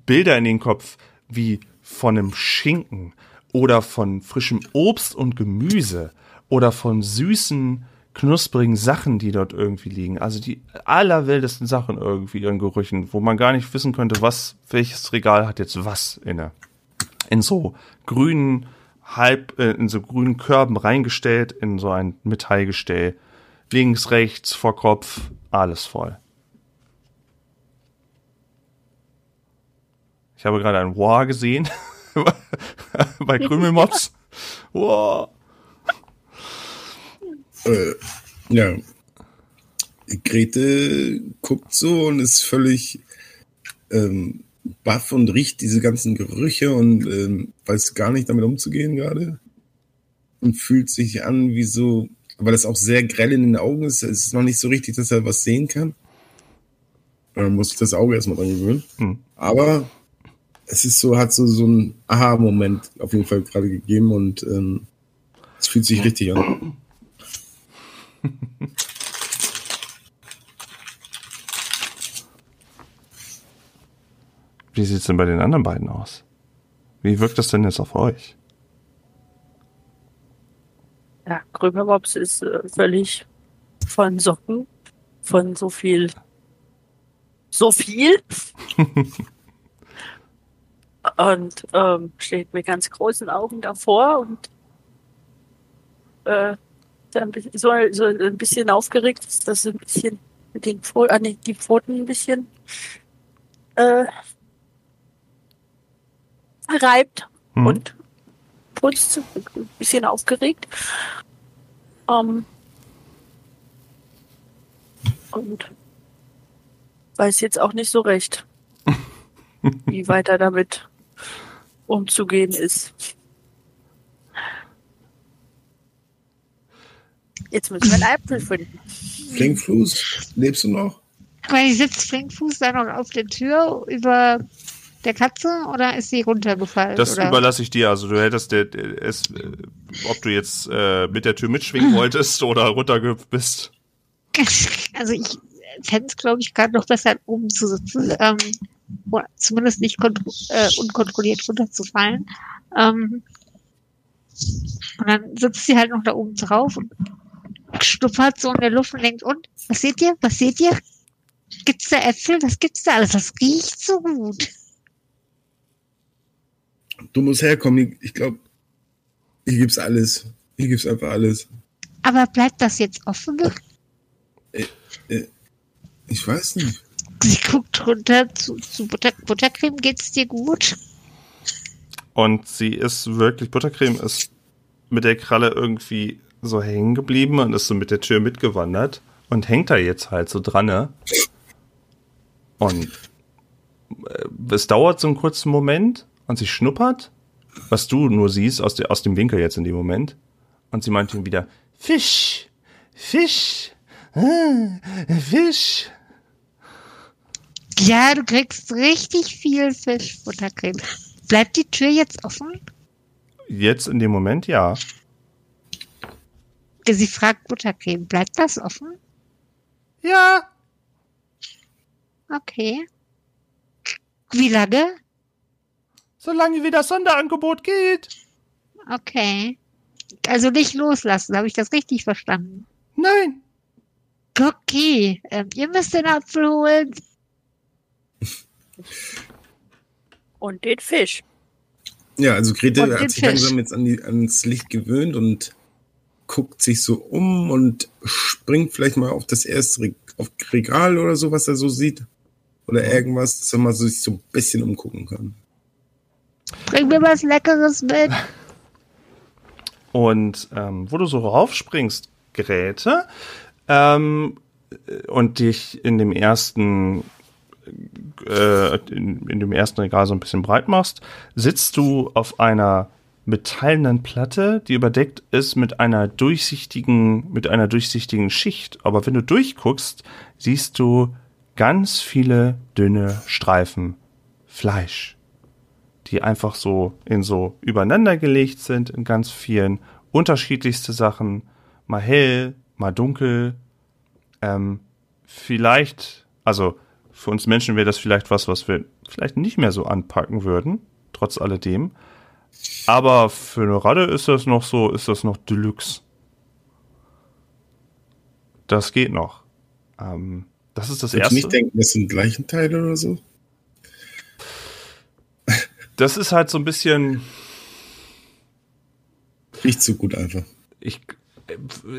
Bilder 0.06 0.38
in 0.38 0.44
den 0.44 0.60
Kopf 0.60 0.98
wie 1.28 1.60
von 1.86 2.18
einem 2.18 2.34
Schinken 2.34 3.14
oder 3.54 3.84
von 3.84 4.22
frischem 4.22 4.60
Obst 4.74 5.14
und 5.14 5.36
Gemüse 5.36 6.12
oder 6.50 6.72
von 6.72 7.04
süßen, 7.04 7.86
knusprigen 8.16 8.76
Sachen, 8.76 9.20
die 9.20 9.32
dort 9.32 9.54
irgendwie 9.54 9.90
liegen. 9.90 10.18
Also 10.18 10.42
die 10.42 10.62
allerwildesten 10.84 11.68
Sachen 11.68 11.98
irgendwie 12.00 12.44
in 12.44 12.58
Gerüchen, 12.58 13.14
wo 13.14 13.20
man 13.20 13.38
gar 13.38 13.54
nicht 13.54 13.72
wissen 13.72 13.94
könnte, 13.94 14.20
was, 14.22 14.56
welches 14.68 15.14
Regal 15.14 15.46
hat 15.46 15.60
jetzt 15.60 15.86
was 15.86 16.18
inne. 16.26 16.52
In 17.30 17.44
so 17.44 17.76
grünen, 18.08 18.66
halb, 19.04 19.60
äh, 19.60 19.72
in 19.72 19.88
so 19.88 20.02
grünen 20.02 20.38
Körben 20.38 20.78
reingestellt, 20.78 21.52
in 21.52 21.78
so 21.78 21.92
ein 21.92 22.16
Metallgestell. 22.24 23.16
Links, 23.72 24.10
rechts, 24.10 24.54
vor 24.54 24.76
Kopf, 24.76 25.30
alles 25.52 25.86
voll. 25.86 26.18
Ich 30.46 30.48
habe 30.48 30.60
gerade 30.60 30.78
ein 30.78 30.96
Wow 30.96 31.26
gesehen 31.26 31.68
bei 33.26 33.40
Krümelmops. 33.40 34.12
Wow. 34.74 35.30
Äh, 37.64 37.94
ja. 38.50 38.78
Grete 40.24 41.22
guckt 41.42 41.74
so 41.74 42.06
und 42.06 42.20
ist 42.20 42.44
völlig 42.44 43.00
ähm, 43.90 44.44
baff 44.84 45.12
und 45.14 45.34
riecht 45.34 45.62
diese 45.62 45.82
ganzen 45.82 46.14
Gerüche 46.14 46.72
und 46.72 47.08
ähm, 47.08 47.54
weiß 47.66 47.96
gar 47.96 48.12
nicht 48.12 48.30
damit 48.30 48.44
umzugehen 48.44 48.96
gerade. 48.96 49.40
und 50.42 50.54
fühlt 50.54 50.92
sich 50.92 51.24
an 51.24 51.50
wie 51.56 51.64
so, 51.64 52.08
weil 52.38 52.54
es 52.54 52.68
auch 52.68 52.76
sehr 52.76 53.02
grell 53.02 53.32
in 53.32 53.42
den 53.42 53.58
Augen 53.58 53.82
ist, 53.82 54.04
es 54.04 54.28
ist 54.28 54.34
noch 54.36 54.44
nicht 54.44 54.60
so 54.60 54.68
richtig, 54.68 54.96
dass 54.96 55.10
er 55.10 55.26
was 55.26 55.42
sehen 55.42 55.68
kann. 55.68 55.96
Man 57.34 57.56
muss 57.56 57.70
sich 57.70 57.80
das 57.80 57.96
Auge 57.96 58.14
erstmal 58.14 58.38
dran 58.38 58.50
gewöhnen. 58.50 58.84
Hm. 58.98 59.18
Aber 59.36 59.90
es 60.68 60.86
ist 60.86 61.00
so, 61.00 61.18
hat 61.18 61.34
so, 61.34 61.46
so 61.46 61.66
ein 61.68 61.96
Aha-Moment 62.08 62.92
auf 63.00 63.14
jeden 63.14 63.26
Fall 63.26 63.42
gerade 63.42 63.70
gegeben 63.70 64.12
und 64.12 64.44
ähm, 64.44 64.88
es 65.60 65.68
fühlt 65.68 65.86
sich 65.86 66.04
richtig 66.04 66.36
an. 66.36 66.78
Wie 74.74 74.86
sieht's 74.86 75.06
denn 75.06 75.16
bei 75.18 75.26
den 75.26 75.40
anderen 75.40 75.64
beiden 75.64 75.88
aus? 75.88 76.24
Wie 77.02 77.20
wirkt 77.20 77.38
das 77.38 77.48
denn 77.48 77.64
jetzt 77.64 77.80
auf 77.80 77.96
euch? 77.96 78.36
Ja, 81.28 81.42
Krümelmops 81.54 82.16
ist 82.18 82.44
äh, 82.44 82.68
völlig 82.68 83.26
von 83.88 84.20
Socken, 84.20 84.68
von 85.22 85.56
so 85.56 85.70
viel, 85.70 86.12
so 87.50 87.72
viel. 87.72 88.22
und 91.18 91.66
ähm, 91.74 92.12
steht 92.18 92.54
mit 92.54 92.66
ganz 92.66 92.90
großen 92.90 93.30
Augen 93.30 93.62
davor 93.62 94.20
und 94.20 94.50
äh, 96.26 96.56
so 97.12 97.20
ein 97.20 97.32
bisschen, 97.32 97.58
so, 97.58 97.70
ein 97.70 98.38
bisschen 98.38 98.70
aufgeregt 98.70 99.26
ist, 99.26 99.48
dass 99.48 99.66
er 99.66 99.74
ein 99.74 99.78
bisschen 99.78 100.20
mit 100.54 100.66
den 100.66 100.82
Pfoten, 100.82 101.14
ah, 101.14 101.20
nee, 101.20 101.38
die 101.46 101.56
Pfoten 101.56 101.96
ein 102.02 102.06
bisschen 102.06 102.48
äh, 103.76 104.06
reibt 106.82 107.28
Hm. 107.56 107.68
und 107.68 107.96
putzt, 108.76 109.20
ein 109.56 109.70
bisschen 109.80 110.06
aufgeregt. 110.06 110.68
Ähm, 112.10 112.46
und 115.32 115.72
weiß 117.16 117.40
jetzt 117.42 117.60
auch 117.60 117.74
nicht 117.74 117.90
so 117.90 118.02
recht, 118.02 118.46
wie 119.86 120.08
weiter 120.08 120.38
damit 120.38 120.88
umzugehen 121.88 122.52
ist. 122.52 122.94
Jetzt 127.52 127.72
müssen 127.72 127.88
wir 127.88 127.94
einen 127.94 128.04
Apfel 128.04 128.40
finden. 128.40 128.80
Flinkfuß, 129.36 130.34
lebst 130.36 130.64
du 130.64 130.72
noch? 130.72 131.00
Weil 131.50 131.74
sitzt 131.74 132.10
Flinkfuß 132.10 132.60
da 132.60 132.72
noch 132.72 132.94
auf 132.94 133.10
der 133.12 133.26
Tür 133.26 133.86
über 133.88 134.40
der 135.04 135.14
Katze 135.14 135.48
oder 135.72 135.96
ist 135.96 136.10
sie 136.10 136.22
runtergefallen? 136.22 136.96
Das 136.96 137.14
oder? 137.14 137.28
überlasse 137.28 137.62
ich 137.62 137.70
dir. 137.70 137.90
Also 137.90 138.08
du 138.08 138.20
hättest 138.20 138.52
der, 138.52 138.66
der, 138.66 139.02
es, 139.02 139.24
äh, 139.32 139.52
ob 140.10 140.22
du 140.22 140.30
jetzt 140.30 140.68
äh, 140.72 141.08
mit 141.08 141.26
der 141.26 141.36
Tür 141.36 141.50
mitschwingen 141.50 141.94
wolltest 141.96 142.42
oder 142.44 142.66
runtergehüpft 142.66 143.30
bist. 143.30 143.72
Also 144.94 145.14
ich 145.14 145.38
fände 145.84 146.08
es, 146.08 146.18
glaube 146.18 146.42
ich, 146.42 146.54
gerade 146.54 146.74
noch 146.74 146.86
besser, 146.86 147.16
oben 147.26 147.50
zu 147.50 147.68
sitzen. 147.68 148.14
Ähm, 148.20 148.38
oder 149.10 149.28
zumindest 149.36 149.82
nicht 149.82 149.98
äh, 150.04 150.70
unkontrolliert 150.80 151.48
runterzufallen. 151.48 152.26
Ähm, 152.76 153.24
und 155.00 155.10
dann 155.10 155.38
sitzt 155.38 155.66
sie 155.66 155.78
halt 155.78 155.92
noch 155.92 156.04
da 156.04 156.14
oben 156.14 156.36
drauf 156.36 156.78
und 156.78 156.92
schnuppert 157.82 158.40
so 158.40 158.52
in 158.52 158.60
der 158.60 158.70
Luft 158.70 158.94
und 158.94 159.02
denkt, 159.02 159.24
und, 159.24 159.48
was 159.68 159.82
seht 159.82 160.02
ihr? 160.02 160.16
Was 160.22 160.38
seht 160.38 160.60
ihr? 160.60 160.78
Gibt's 161.64 161.90
da 161.90 161.98
Äpfel? 161.98 162.42
Was 162.42 162.60
gibt's 162.60 162.84
da 162.84 162.96
alles? 162.96 163.12
Das 163.12 163.34
riecht 163.42 163.80
so 163.80 164.02
gut. 164.02 164.50
Du 167.14 167.22
musst 167.22 167.42
herkommen. 167.42 167.98
Ich 168.02 168.14
glaube, 168.14 168.40
hier 169.46 169.60
gibt's 169.60 169.78
alles. 169.78 170.26
Hier 170.58 170.68
gibt's 170.68 170.86
einfach 170.86 171.10
alles. 171.12 171.48
Aber 172.02 172.26
bleibt 172.28 172.62
das 172.62 172.80
jetzt 172.80 173.06
offen? 173.06 173.38
Ich 176.08 176.28
weiß 176.28 176.58
nicht. 176.58 176.84
Sie 177.24 177.38
guckt 177.50 177.86
runter 177.88 178.34
zu, 178.34 178.56
zu 178.58 178.88
Butter 178.88 179.12
Buttercreme. 179.26 179.78
Geht's 179.78 180.12
dir 180.12 180.26
gut? 180.26 180.78
Und 182.14 182.48
sie 182.48 182.74
ist 182.74 183.18
wirklich, 183.18 183.52
Buttercreme 183.52 184.00
ist 184.00 184.32
mit 184.90 185.04
der 185.04 185.18
Kralle 185.18 185.50
irgendwie 185.50 186.20
so 186.42 186.62
hängen 186.62 186.96
geblieben 186.96 187.40
und 187.40 187.54
ist 187.54 187.68
so 187.68 187.74
mit 187.74 187.92
der 187.92 188.00
Tür 188.00 188.20
mitgewandert 188.20 189.02
und 189.30 189.50
hängt 189.50 189.70
da 189.70 189.78
jetzt 189.78 190.12
halt 190.12 190.30
so 190.30 190.40
dran. 190.40 190.66
Ne? 190.68 190.90
Und 192.58 192.92
äh, 194.08 194.54
es 194.54 194.68
dauert 194.68 195.00
so 195.00 195.08
einen 195.08 195.18
kurzen 195.18 195.50
Moment 195.50 196.06
und 196.28 196.38
sie 196.38 196.48
schnuppert, 196.48 197.12
was 197.70 197.88
du 197.88 198.10
nur 198.10 198.30
siehst 198.30 198.62
aus, 198.62 198.76
der, 198.76 198.92
aus 198.92 199.02
dem 199.02 199.18
Winkel 199.18 199.40
jetzt 199.40 199.58
in 199.58 199.64
dem 199.64 199.76
Moment. 199.76 200.16
Und 200.72 200.84
sie 200.84 200.92
meint 200.92 201.14
ihm 201.14 201.26
wieder, 201.26 201.48
Fisch, 201.78 202.48
Fisch, 202.94 203.72
ah, 204.14 204.80
Fisch. 205.20 205.90
Ja, 207.80 208.16
du 208.16 208.24
kriegst 208.24 208.72
richtig 208.72 209.36
viel 209.36 209.74
Fisch, 209.74 210.24
Buttercreme. 210.24 210.82
Bleibt 211.28 211.58
die 211.58 211.66
Tür 211.66 211.90
jetzt 211.90 212.24
offen? 212.24 212.62
Jetzt 213.48 213.88
in 213.88 214.00
dem 214.00 214.12
Moment 214.12 214.48
ja. 214.48 214.76
Sie 216.88 217.08
fragt 217.08 217.48
Buttercreme, 217.48 218.06
bleibt 218.06 218.38
das 218.38 218.58
offen? 218.58 218.98
Ja. 220.02 220.48
Okay. 222.30 222.88
Wie 224.32 224.50
lange? 224.50 224.96
Solange 226.18 226.64
wie 226.64 226.72
das 226.72 226.88
Sonderangebot 226.88 227.64
geht. 227.64 228.08
Okay. 228.92 229.58
Also 230.28 230.50
nicht 230.50 230.74
loslassen, 230.74 231.36
habe 231.36 231.48
ich 231.48 231.54
das 231.54 231.72
richtig 231.72 232.04
verstanden? 232.04 232.66
Nein. 232.96 233.42
Okay, 234.40 235.22
ähm, 235.32 235.50
ihr 235.56 235.68
müsst 235.70 235.94
den 235.94 236.06
Apfel 236.06 236.50
holen. 236.50 236.94
Und 240.40 240.64
den 240.64 240.80
Fisch. 240.80 241.24
Ja, 242.18 242.34
also 242.34 242.54
Grete 242.54 242.84
Und 242.84 243.00
hat 243.00 243.10
sich 243.12 243.20
Fisch. 243.20 243.28
langsam 243.28 243.58
jetzt 243.58 243.74
an 243.74 243.86
die, 243.86 244.02
ans 244.02 244.46
Licht 244.46 244.70
gewöhnt 244.70 245.16
und 245.16 245.56
guckt 246.28 246.62
sich 246.62 246.84
so 246.84 246.96
um 246.96 247.52
und 247.52 247.90
springt 248.04 248.74
vielleicht 248.74 248.98
mal 248.98 249.10
auf 249.10 249.26
das 249.26 249.46
erste 249.46 249.82
Re 249.82 249.96
auf 250.18 250.32
Regal 250.54 250.98
oder 250.98 251.18
so, 251.18 251.32
was 251.32 251.48
er 251.50 251.56
so 251.56 251.68
sieht. 251.68 252.06
Oder 252.68 252.92
irgendwas, 252.92 253.40
dass 253.40 253.52
er 253.52 253.60
mal 253.60 253.74
so 253.74 253.86
sich 253.86 254.02
so 254.02 254.12
ein 254.12 254.22
bisschen 254.32 254.64
umgucken 254.64 255.06
kann. 255.06 255.36
Bring 256.68 256.88
mir 256.88 257.02
was 257.02 257.22
Leckeres 257.22 257.82
mit. 257.82 258.12
Und 259.92 260.50
ähm, 260.56 260.90
wo 260.92 260.98
du 260.98 261.06
so 261.06 261.20
raufspringst, 261.20 262.10
Geräte, 262.34 263.08
ähm, 263.68 264.38
und 265.08 265.40
dich 265.40 265.84
in 265.86 265.98
dem 265.98 266.12
ersten 266.12 267.04
äh, 268.28 268.78
in, 268.92 269.28
in 269.28 269.40
dem 269.40 269.52
ersten 269.52 269.82
Regal 269.82 270.06
so 270.06 270.14
ein 270.14 270.20
bisschen 270.20 270.42
breit 270.42 270.68
machst, 270.68 271.02
sitzt 271.36 271.78
du 271.78 272.12
auf 272.14 272.40
einer 272.40 272.90
metallenen 273.26 274.04
Platte, 274.04 274.62
die 274.68 274.74
überdeckt 274.74 275.24
ist 275.32 275.56
mit 275.56 275.80
einer 275.80 276.08
durchsichtigen, 276.08 277.32
mit 277.34 277.48
einer 277.48 277.68
durchsichtigen 277.68 278.30
Schicht. 278.30 278.80
Aber 278.84 279.06
wenn 279.06 279.16
du 279.16 279.24
durchguckst, 279.24 280.04
siehst 280.38 280.78
du 280.80 281.16
ganz 281.56 282.02
viele 282.02 282.58
dünne 282.78 283.22
Streifen 283.26 283.96
Fleisch, 284.46 285.18
die 286.08 286.22
einfach 286.22 286.56
so 286.56 286.94
in 287.04 287.24
so 287.24 287.58
übereinander 287.62 288.16
gelegt 288.18 288.60
sind 288.60 288.90
in 288.90 289.04
ganz 289.04 289.32
vielen 289.32 289.80
unterschiedlichste 290.12 290.94
Sachen, 290.94 291.44
mal 291.88 292.00
hell, 292.00 292.56
mal 292.78 292.92
dunkel. 292.92 293.56
Ähm, 294.42 294.80
vielleicht, 295.26 296.26
also 296.44 296.78
für 297.16 297.32
uns 297.32 297.48
Menschen 297.48 297.78
wäre 297.78 297.86
das 297.86 297.98
vielleicht 297.98 298.30
was, 298.30 298.48
was 298.50 298.68
wir 298.68 298.84
vielleicht 299.10 299.38
nicht 299.38 299.58
mehr 299.58 299.72
so 299.72 299.86
anpacken 299.86 300.44
würden, 300.44 300.82
trotz 301.14 301.40
alledem. 301.40 301.92
Aber 302.88 303.30
für 303.30 303.64
eine 303.64 303.84
Radde 303.84 304.04
ist 304.04 304.28
das 304.28 304.46
noch 304.46 304.64
so, 304.64 304.92
ist 304.92 305.08
das 305.08 305.24
noch 305.24 305.38
Deluxe. 305.38 306.02
Das 308.68 308.92
geht 308.92 309.14
noch. 309.14 309.44
Ähm, 310.00 310.46
das 310.74 310.90
ist 310.90 311.04
das 311.04 311.12
du 311.12 311.18
erste. 311.20 311.36
nicht 311.36 311.52
denken, 311.54 311.78
das 311.78 311.92
sind 311.92 312.10
gleichen 312.10 312.48
Teile 312.48 312.84
oder 312.84 312.98
so? 312.98 313.18
Das 315.96 316.18
ist 316.18 316.34
halt 316.34 316.50
so 316.50 316.58
ein 316.58 316.66
bisschen, 316.66 317.22
Riecht 319.64 319.82
so 319.82 319.96
gut 319.96 320.16
einfach. 320.16 320.44
ich, 320.82 321.00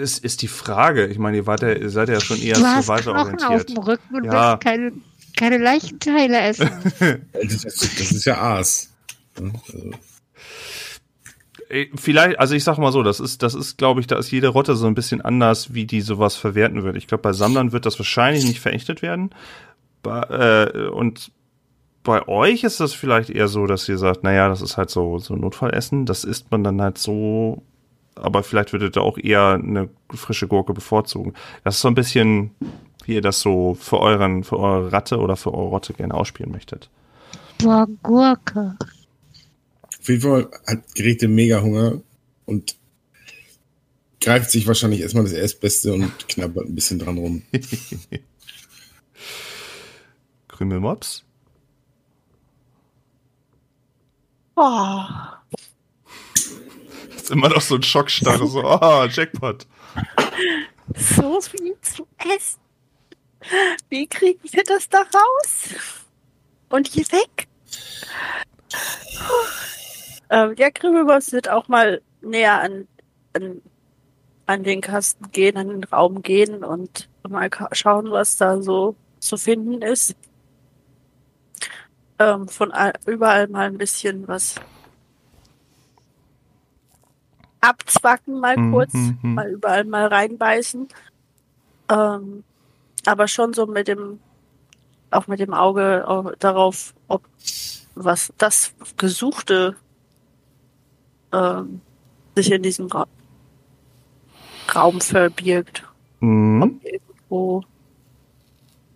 ist, 0.00 0.24
ist 0.24 0.42
die 0.42 0.48
Frage. 0.48 1.06
Ich 1.06 1.18
meine, 1.18 1.36
ihr, 1.38 1.46
wart 1.46 1.62
ja, 1.62 1.72
ihr 1.72 1.90
seid 1.90 2.08
ja 2.08 2.20
schon 2.20 2.40
eher 2.40 2.54
Du 2.54 2.60
so 2.62 2.66
hast 2.66 2.88
weiter 2.88 3.12
Knochen 3.12 3.34
auf 3.36 3.42
orientiert. 3.44 3.68
dem 3.70 3.78
Rücken 3.78 4.14
und 4.16 4.24
Ja. 4.24 4.52
willst 4.52 4.64
keine, 4.64 4.92
keine 5.36 5.58
Leichenteile 5.58 6.40
essen. 6.40 6.70
Das, 7.32 7.62
das, 7.62 7.74
das 7.74 8.12
ist 8.12 8.24
ja 8.24 8.38
Aas. 8.38 8.90
Also, 9.36 9.90
Äh, 11.68 11.86
Vielleicht, 11.96 12.38
also 12.38 12.54
ich 12.54 12.64
sag 12.64 12.78
mal 12.78 12.92
so, 12.92 13.02
das 13.02 13.20
ist, 13.20 13.42
das 13.42 13.54
ist, 13.54 13.76
glaube 13.76 14.00
ich, 14.00 14.06
da 14.06 14.16
ist 14.18 14.30
jede 14.30 14.48
Rotte 14.48 14.76
so 14.76 14.86
ein 14.86 14.94
bisschen 14.94 15.20
anders, 15.20 15.74
wie 15.74 15.84
die 15.84 16.00
sowas 16.00 16.36
verwerten 16.36 16.82
wird. 16.84 16.96
Ich 16.96 17.06
glaube, 17.06 17.22
bei 17.22 17.32
Sammlern 17.32 17.72
wird 17.72 17.86
das 17.86 17.98
wahrscheinlich 17.98 18.44
nicht 18.46 18.60
verächtet 18.60 19.02
werden. 19.02 19.30
Bei, 20.02 20.20
äh, 20.22 20.88
und 20.88 21.32
bei 22.04 22.26
euch 22.28 22.62
ist 22.62 22.78
das 22.78 22.92
vielleicht 22.94 23.30
eher 23.30 23.48
so, 23.48 23.66
dass 23.66 23.88
ihr 23.88 23.98
sagt, 23.98 24.22
naja, 24.22 24.48
das 24.48 24.62
ist 24.62 24.76
halt 24.76 24.90
so, 24.90 25.18
so 25.18 25.34
Notfallessen, 25.34 26.06
das 26.06 26.22
isst 26.22 26.52
man 26.52 26.62
dann 26.62 26.80
halt 26.80 26.98
so 26.98 27.62
aber 28.16 28.42
vielleicht 28.42 28.72
würdet 28.72 28.96
ihr 28.96 29.02
auch 29.02 29.18
eher 29.18 29.60
eine 29.62 29.88
frische 30.14 30.48
Gurke 30.48 30.72
bevorzugen. 30.72 31.34
Das 31.64 31.76
ist 31.76 31.82
so 31.82 31.88
ein 31.88 31.94
bisschen, 31.94 32.50
wie 33.04 33.14
ihr 33.14 33.22
das 33.22 33.40
so 33.40 33.74
für 33.74 34.00
euren, 34.00 34.42
für 34.42 34.58
eure 34.58 34.92
Ratte 34.92 35.18
oder 35.18 35.36
für 35.36 35.54
eure 35.54 35.68
Rotte 35.68 35.92
gerne 35.92 36.14
ausspielen 36.14 36.50
möchtet. 36.50 36.90
Boah, 37.58 37.86
Gurke. 38.02 38.76
Auf 40.00 40.08
jeden 40.08 40.22
Fall 40.22 40.48
hat 40.66 40.94
Grete 40.94 41.28
mega 41.28 41.60
Hunger 41.60 42.00
und 42.44 42.76
greift 44.20 44.50
sich 44.50 44.66
wahrscheinlich 44.66 45.00
erstmal 45.00 45.24
das 45.24 45.32
Erstbeste 45.32 45.92
und 45.92 46.28
knabbert 46.28 46.66
ein 46.66 46.74
bisschen 46.74 46.98
dran 46.98 47.18
rum. 47.18 47.42
Krümelmops? 50.48 51.22
Oh, 54.56 55.04
Ist 57.26 57.32
immer 57.32 57.48
noch 57.48 57.60
so 57.60 57.74
ein 57.74 57.82
Schockstarre, 57.82 58.46
so, 58.46 58.62
ah, 58.62 59.08
Jackpot. 59.10 59.66
so 60.94 61.40
viel 61.40 61.74
zu 61.82 62.06
essen. 62.18 62.60
Wie 63.88 64.06
kriegen 64.06 64.38
wir 64.44 64.62
das 64.62 64.88
da 64.88 64.98
raus? 64.98 65.74
Und 66.68 66.86
hier 66.86 67.04
weg? 67.06 67.48
Ähm, 70.30 70.54
der 70.54 70.70
Krümelboss 70.70 71.32
wird 71.32 71.48
auch 71.48 71.66
mal 71.66 72.00
näher 72.20 72.60
an, 72.60 72.86
an, 73.32 73.60
an 74.46 74.62
den 74.62 74.80
Kasten 74.80 75.32
gehen, 75.32 75.56
an 75.56 75.66
den 75.66 75.82
Raum 75.82 76.22
gehen 76.22 76.62
und 76.62 77.08
mal 77.28 77.50
schauen, 77.72 78.12
was 78.12 78.36
da 78.36 78.62
so 78.62 78.94
zu 79.18 79.36
finden 79.36 79.82
ist. 79.82 80.14
Ähm, 82.20 82.46
von 82.46 82.70
all, 82.70 82.92
überall 83.04 83.48
mal 83.48 83.66
ein 83.66 83.78
bisschen 83.78 84.28
was 84.28 84.54
abzwacken, 87.68 88.40
mal 88.40 88.56
Mhm, 88.56 88.72
kurz, 88.72 88.92
mhm. 88.94 89.34
mal 89.34 89.50
überall 89.50 89.84
mal 89.84 90.06
reinbeißen. 90.06 90.88
Ähm, 91.90 92.44
aber 93.04 93.28
schon 93.28 93.52
so 93.54 93.66
mit 93.66 93.88
dem, 93.88 94.18
auch 95.10 95.26
mit 95.26 95.40
dem 95.40 95.54
Auge 95.54 96.04
au- 96.08 96.32
darauf, 96.38 96.94
ob 97.08 97.22
was 97.94 98.32
das 98.38 98.74
Gesuchte 98.96 99.76
ähm, 101.32 101.80
sich 102.34 102.50
in 102.52 102.62
diesem 102.62 102.86
Ra 102.88 103.06
Raum 104.74 105.00
verbirgt. 105.00 105.84
Mhm. 106.20 106.62
Ob 106.62 106.84
irgendwo 106.84 107.62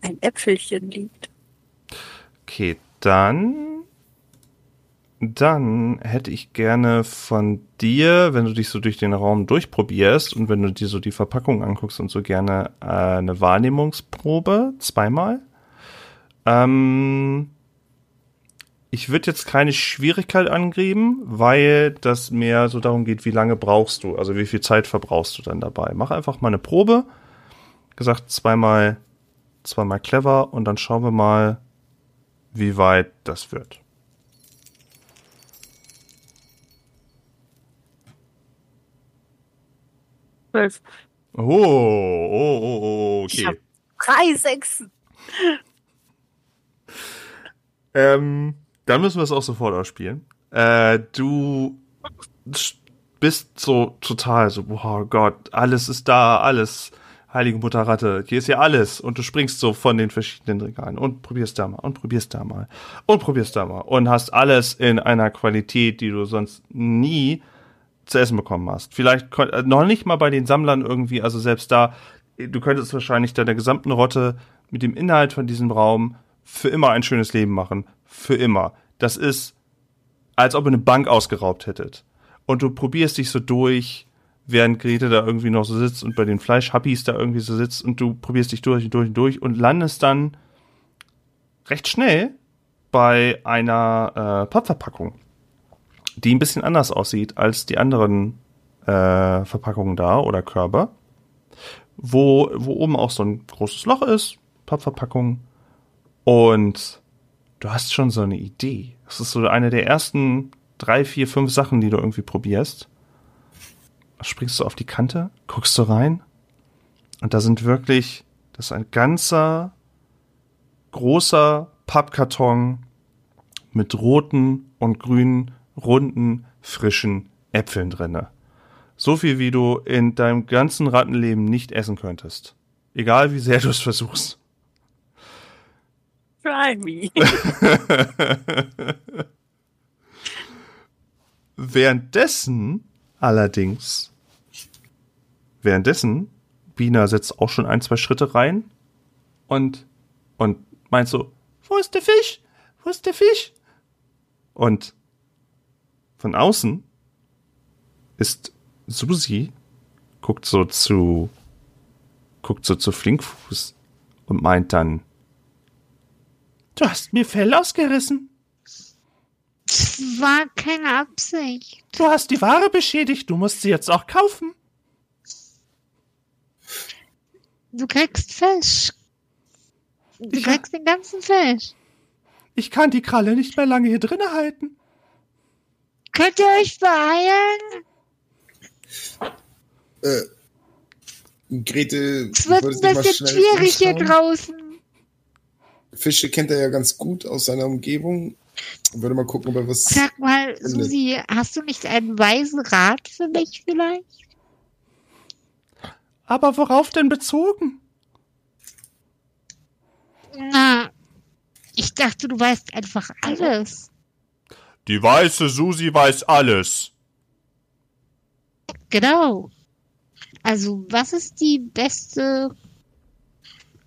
ein 0.02 0.20
Äpfelchen 0.20 0.90
liegt. 0.90 1.30
Okay, 2.42 2.76
dann. 3.00 3.69
Dann 5.22 5.98
hätte 6.00 6.30
ich 6.30 6.54
gerne 6.54 7.04
von 7.04 7.60
dir, 7.78 8.32
wenn 8.32 8.46
du 8.46 8.54
dich 8.54 8.70
so 8.70 8.80
durch 8.80 8.96
den 8.96 9.12
Raum 9.12 9.46
durchprobierst 9.46 10.34
und 10.34 10.48
wenn 10.48 10.62
du 10.62 10.72
dir 10.72 10.88
so 10.88 10.98
die 10.98 11.12
Verpackung 11.12 11.62
anguckst 11.62 12.00
und 12.00 12.10
so 12.10 12.22
gerne 12.22 12.70
äh, 12.80 12.86
eine 12.86 13.38
Wahrnehmungsprobe, 13.38 14.72
zweimal. 14.78 15.40
Ähm, 16.46 17.50
ich 18.90 19.10
würde 19.10 19.26
jetzt 19.26 19.46
keine 19.46 19.74
Schwierigkeit 19.74 20.48
angeben, 20.48 21.20
weil 21.24 21.92
das 22.00 22.30
mehr 22.30 22.70
so 22.70 22.80
darum 22.80 23.04
geht, 23.04 23.26
wie 23.26 23.30
lange 23.30 23.56
brauchst 23.56 24.04
du, 24.04 24.16
also 24.16 24.36
wie 24.36 24.46
viel 24.46 24.60
Zeit 24.60 24.86
verbrauchst 24.86 25.36
du 25.36 25.42
dann 25.42 25.60
dabei. 25.60 25.92
Mach 25.94 26.10
einfach 26.10 26.40
mal 26.40 26.48
eine 26.48 26.58
Probe. 26.58 27.04
Gesagt, 27.94 28.30
zweimal, 28.30 28.96
zweimal 29.64 30.00
clever 30.00 30.54
und 30.54 30.64
dann 30.64 30.78
schauen 30.78 31.02
wir 31.02 31.10
mal, 31.10 31.60
wie 32.54 32.78
weit 32.78 33.12
das 33.24 33.52
wird. 33.52 33.80
Zwölf. 40.50 40.80
Oh, 41.34 41.42
oh, 41.42 42.60
oh, 42.62 42.80
oh, 42.82 43.26
Ich 43.28 43.46
okay. 43.46 43.46
hab 43.46 43.56
drei 44.04 44.34
Sechsen. 44.34 44.90
Ähm, 47.94 48.54
dann 48.86 49.00
müssen 49.00 49.18
wir 49.18 49.24
es 49.24 49.32
auch 49.32 49.42
sofort 49.42 49.74
ausspielen. 49.74 50.24
Äh, 50.50 51.00
du 51.12 51.78
bist 53.20 53.60
so 53.60 53.96
total 54.00 54.50
so, 54.50 54.64
boah 54.64 55.06
Gott, 55.08 55.52
alles 55.52 55.88
ist 55.88 56.08
da, 56.08 56.38
alles. 56.38 56.90
Heilige 57.32 57.58
Mutter 57.58 57.82
Ratte, 57.82 58.24
hier 58.26 58.38
ist 58.38 58.48
ja 58.48 58.58
alles. 58.58 59.00
Und 59.00 59.16
du 59.16 59.22
springst 59.22 59.60
so 59.60 59.72
von 59.72 59.96
den 59.96 60.10
verschiedenen 60.10 60.60
Regalen 60.60 60.98
und 60.98 61.22
probierst 61.22 61.60
da 61.60 61.68
mal 61.68 61.78
und 61.78 61.94
probierst 61.94 62.34
da 62.34 62.42
mal 62.42 62.66
und 63.06 63.20
probierst 63.20 63.54
da 63.54 63.66
mal 63.66 63.82
und 63.82 64.08
hast 64.08 64.34
alles 64.34 64.74
in 64.74 64.98
einer 64.98 65.30
Qualität, 65.30 66.00
die 66.00 66.10
du 66.10 66.24
sonst 66.24 66.64
nie 66.70 67.40
zu 68.10 68.18
essen 68.18 68.36
bekommen 68.36 68.68
hast. 68.70 68.94
Vielleicht 68.94 69.26
äh, 69.38 69.62
noch 69.64 69.84
nicht 69.84 70.06
mal 70.06 70.16
bei 70.16 70.30
den 70.30 70.46
Sammlern 70.46 70.82
irgendwie, 70.82 71.22
also 71.22 71.38
selbst 71.38 71.70
da, 71.72 71.94
äh, 72.36 72.48
du 72.48 72.60
könntest 72.60 72.92
wahrscheinlich 72.92 73.34
deiner 73.34 73.54
gesamten 73.54 73.90
Rotte 73.90 74.36
mit 74.70 74.82
dem 74.82 74.94
Inhalt 74.94 75.32
von 75.32 75.46
diesem 75.46 75.70
Raum 75.70 76.16
für 76.44 76.68
immer 76.68 76.90
ein 76.90 77.02
schönes 77.02 77.32
Leben 77.32 77.52
machen. 77.52 77.86
Für 78.04 78.34
immer. 78.34 78.72
Das 78.98 79.16
ist, 79.16 79.54
als 80.36 80.54
ob 80.54 80.64
ihr 80.64 80.68
eine 80.68 80.78
Bank 80.78 81.08
ausgeraubt 81.08 81.66
hättet. 81.66 82.04
Und 82.46 82.62
du 82.62 82.70
probierst 82.70 83.18
dich 83.18 83.30
so 83.30 83.38
durch, 83.38 84.06
während 84.46 84.80
Grete 84.80 85.08
da 85.08 85.24
irgendwie 85.24 85.50
noch 85.50 85.64
so 85.64 85.78
sitzt 85.78 86.02
und 86.02 86.16
bei 86.16 86.24
den 86.24 86.40
Fleischhappies 86.40 87.04
da 87.04 87.14
irgendwie 87.14 87.40
so 87.40 87.56
sitzt 87.56 87.84
und 87.84 88.00
du 88.00 88.14
probierst 88.14 88.52
dich 88.52 88.62
durch 88.62 88.84
und 88.84 88.94
durch 88.94 89.08
und 89.08 89.14
durch 89.14 89.42
und 89.42 89.56
landest 89.56 90.02
dann 90.02 90.36
recht 91.68 91.86
schnell 91.86 92.34
bei 92.90 93.40
einer 93.44 94.46
äh, 94.46 94.50
Pappverpackung, 94.50 95.14
die 96.20 96.34
ein 96.34 96.38
bisschen 96.38 96.62
anders 96.62 96.90
aussieht 96.90 97.38
als 97.38 97.66
die 97.66 97.78
anderen 97.78 98.38
äh, 98.86 99.44
Verpackungen 99.44 99.96
da 99.96 100.18
oder 100.18 100.42
Körbe, 100.42 100.88
wo, 101.96 102.50
wo 102.54 102.72
oben 102.72 102.96
auch 102.96 103.10
so 103.10 103.22
ein 103.22 103.46
großes 103.46 103.86
Loch 103.86 104.02
ist, 104.02 104.38
Pappverpackung, 104.66 105.40
und 106.24 107.00
du 107.60 107.70
hast 107.70 107.92
schon 107.92 108.10
so 108.10 108.22
eine 108.22 108.36
Idee. 108.36 108.96
Das 109.06 109.20
ist 109.20 109.32
so 109.32 109.46
eine 109.46 109.70
der 109.70 109.86
ersten 109.86 110.52
drei, 110.78 111.04
vier, 111.04 111.26
fünf 111.26 111.50
Sachen, 111.50 111.80
die 111.80 111.90
du 111.90 111.96
irgendwie 111.96 112.22
probierst. 112.22 112.88
Springst 114.20 114.60
du 114.60 114.64
auf 114.64 114.74
die 114.74 114.84
Kante, 114.84 115.30
guckst 115.46 115.76
du 115.78 115.82
rein 115.82 116.22
und 117.22 117.32
da 117.34 117.40
sind 117.40 117.64
wirklich, 117.64 118.24
das 118.52 118.66
ist 118.66 118.72
ein 118.72 118.86
ganzer 118.90 119.72
großer 120.92 121.70
Pappkarton 121.86 122.80
mit 123.72 123.94
roten 123.94 124.72
und 124.78 124.98
grünen, 124.98 125.52
runden, 125.84 126.46
frischen 126.60 127.28
Äpfeln 127.52 127.90
drinne. 127.90 128.28
So 128.96 129.16
viel, 129.16 129.38
wie 129.38 129.50
du 129.50 129.78
in 129.78 130.14
deinem 130.14 130.46
ganzen 130.46 130.86
Rattenleben 130.86 131.44
nicht 131.44 131.72
essen 131.72 131.96
könntest. 131.96 132.54
Egal 132.94 133.32
wie 133.32 133.38
sehr 133.38 133.60
du 133.60 133.70
es 133.70 133.78
versuchst. 133.78 134.38
Try 136.42 136.76
me. 136.76 137.10
Währenddessen 141.56 142.84
allerdings, 143.18 144.12
währenddessen, 145.60 146.30
Bina 146.74 147.06
setzt 147.06 147.38
auch 147.38 147.50
schon 147.50 147.66
ein, 147.66 147.82
zwei 147.82 147.96
Schritte 147.96 148.34
rein 148.34 148.64
und, 149.46 149.86
und 150.38 150.64
meint 150.90 151.08
so, 151.08 151.32
wo 151.64 151.76
ist 151.76 151.94
der 151.94 152.00
Fisch? 152.02 152.40
Wo 152.82 152.88
ist 152.90 153.04
der 153.04 153.12
Fisch? 153.12 153.52
Und 154.54 154.94
von 156.20 156.34
außen 156.34 156.84
ist 158.18 158.52
Susi, 158.86 159.52
guckt 160.20 160.44
so 160.44 160.66
zu, 160.66 161.30
guckt 162.42 162.66
so 162.66 162.74
zu 162.76 162.92
Flinkfuß 162.92 163.74
und 164.26 164.42
meint 164.42 164.74
dann, 164.74 165.02
du 166.74 166.84
hast 166.84 167.14
mir 167.14 167.24
Fell 167.24 167.54
ausgerissen. 167.54 168.28
Das 169.66 169.98
war 170.20 170.46
keine 170.56 170.98
Absicht. 170.98 171.82
Du 171.96 172.04
hast 172.04 172.30
die 172.30 172.40
Ware 172.42 172.68
beschädigt, 172.70 173.30
du 173.30 173.36
musst 173.36 173.62
sie 173.62 173.70
jetzt 173.70 173.90
auch 173.90 174.06
kaufen. 174.06 174.52
Du 177.72 177.86
kriegst 177.86 178.32
Fisch. 178.34 178.90
Du 180.18 180.36
Ich- 180.38 180.44
kriegst 180.44 180.74
den 180.74 180.84
ganzen 180.84 181.22
Fisch. 181.22 181.72
Ich 182.56 182.70
kann 182.70 182.90
die 182.90 183.00
Kralle 183.00 183.36
nicht 183.36 183.56
mehr 183.56 183.64
lange 183.64 183.88
hier 183.88 184.00
drinnen 184.00 184.32
halten. 184.32 184.76
Könnt 186.12 186.38
ihr 186.38 186.46
euch 186.60 186.78
beeilen? 186.78 187.84
Äh, 190.02 190.22
Grete, 191.64 192.30
Es 192.36 192.48
wird 192.48 192.64
ein 192.64 192.94
bisschen 192.94 193.26
schwierig 193.26 193.76
hier 193.76 193.94
draußen. 193.94 194.54
Fische 195.92 196.30
kennt 196.30 196.50
er 196.50 196.60
ja 196.60 196.68
ganz 196.68 196.96
gut 196.96 197.26
aus 197.26 197.46
seiner 197.46 197.66
Umgebung. 197.66 198.36
Würde 198.92 199.14
mal 199.14 199.26
gucken, 199.26 199.50
ob 199.50 199.56
er 199.56 199.68
was. 199.68 199.84
Sag 199.84 200.18
mal, 200.18 200.56
Susi, 200.60 201.20
hast 201.28 201.56
du 201.56 201.62
nicht 201.62 201.86
einen 201.86 202.18
weisen 202.18 202.60
Rat 202.60 203.08
für 203.08 203.28
mich 203.28 203.62
vielleicht? 203.64 204.04
Aber 206.26 206.56
worauf 206.56 206.90
denn 206.90 207.08
bezogen? 207.08 207.80
Na, 210.36 210.90
ich 211.74 211.94
dachte, 211.94 212.28
du 212.28 212.38
weißt 212.38 212.74
einfach 212.74 213.10
alles. 213.22 213.90
Die 214.88 215.02
weiße 215.02 215.48
Susi 215.48 215.92
weiß 215.92 216.24
alles. 216.24 216.92
Genau. 218.88 219.50
Also, 220.42 220.84
was 220.88 221.12
ist 221.12 221.40
die 221.40 221.58
beste 221.58 222.50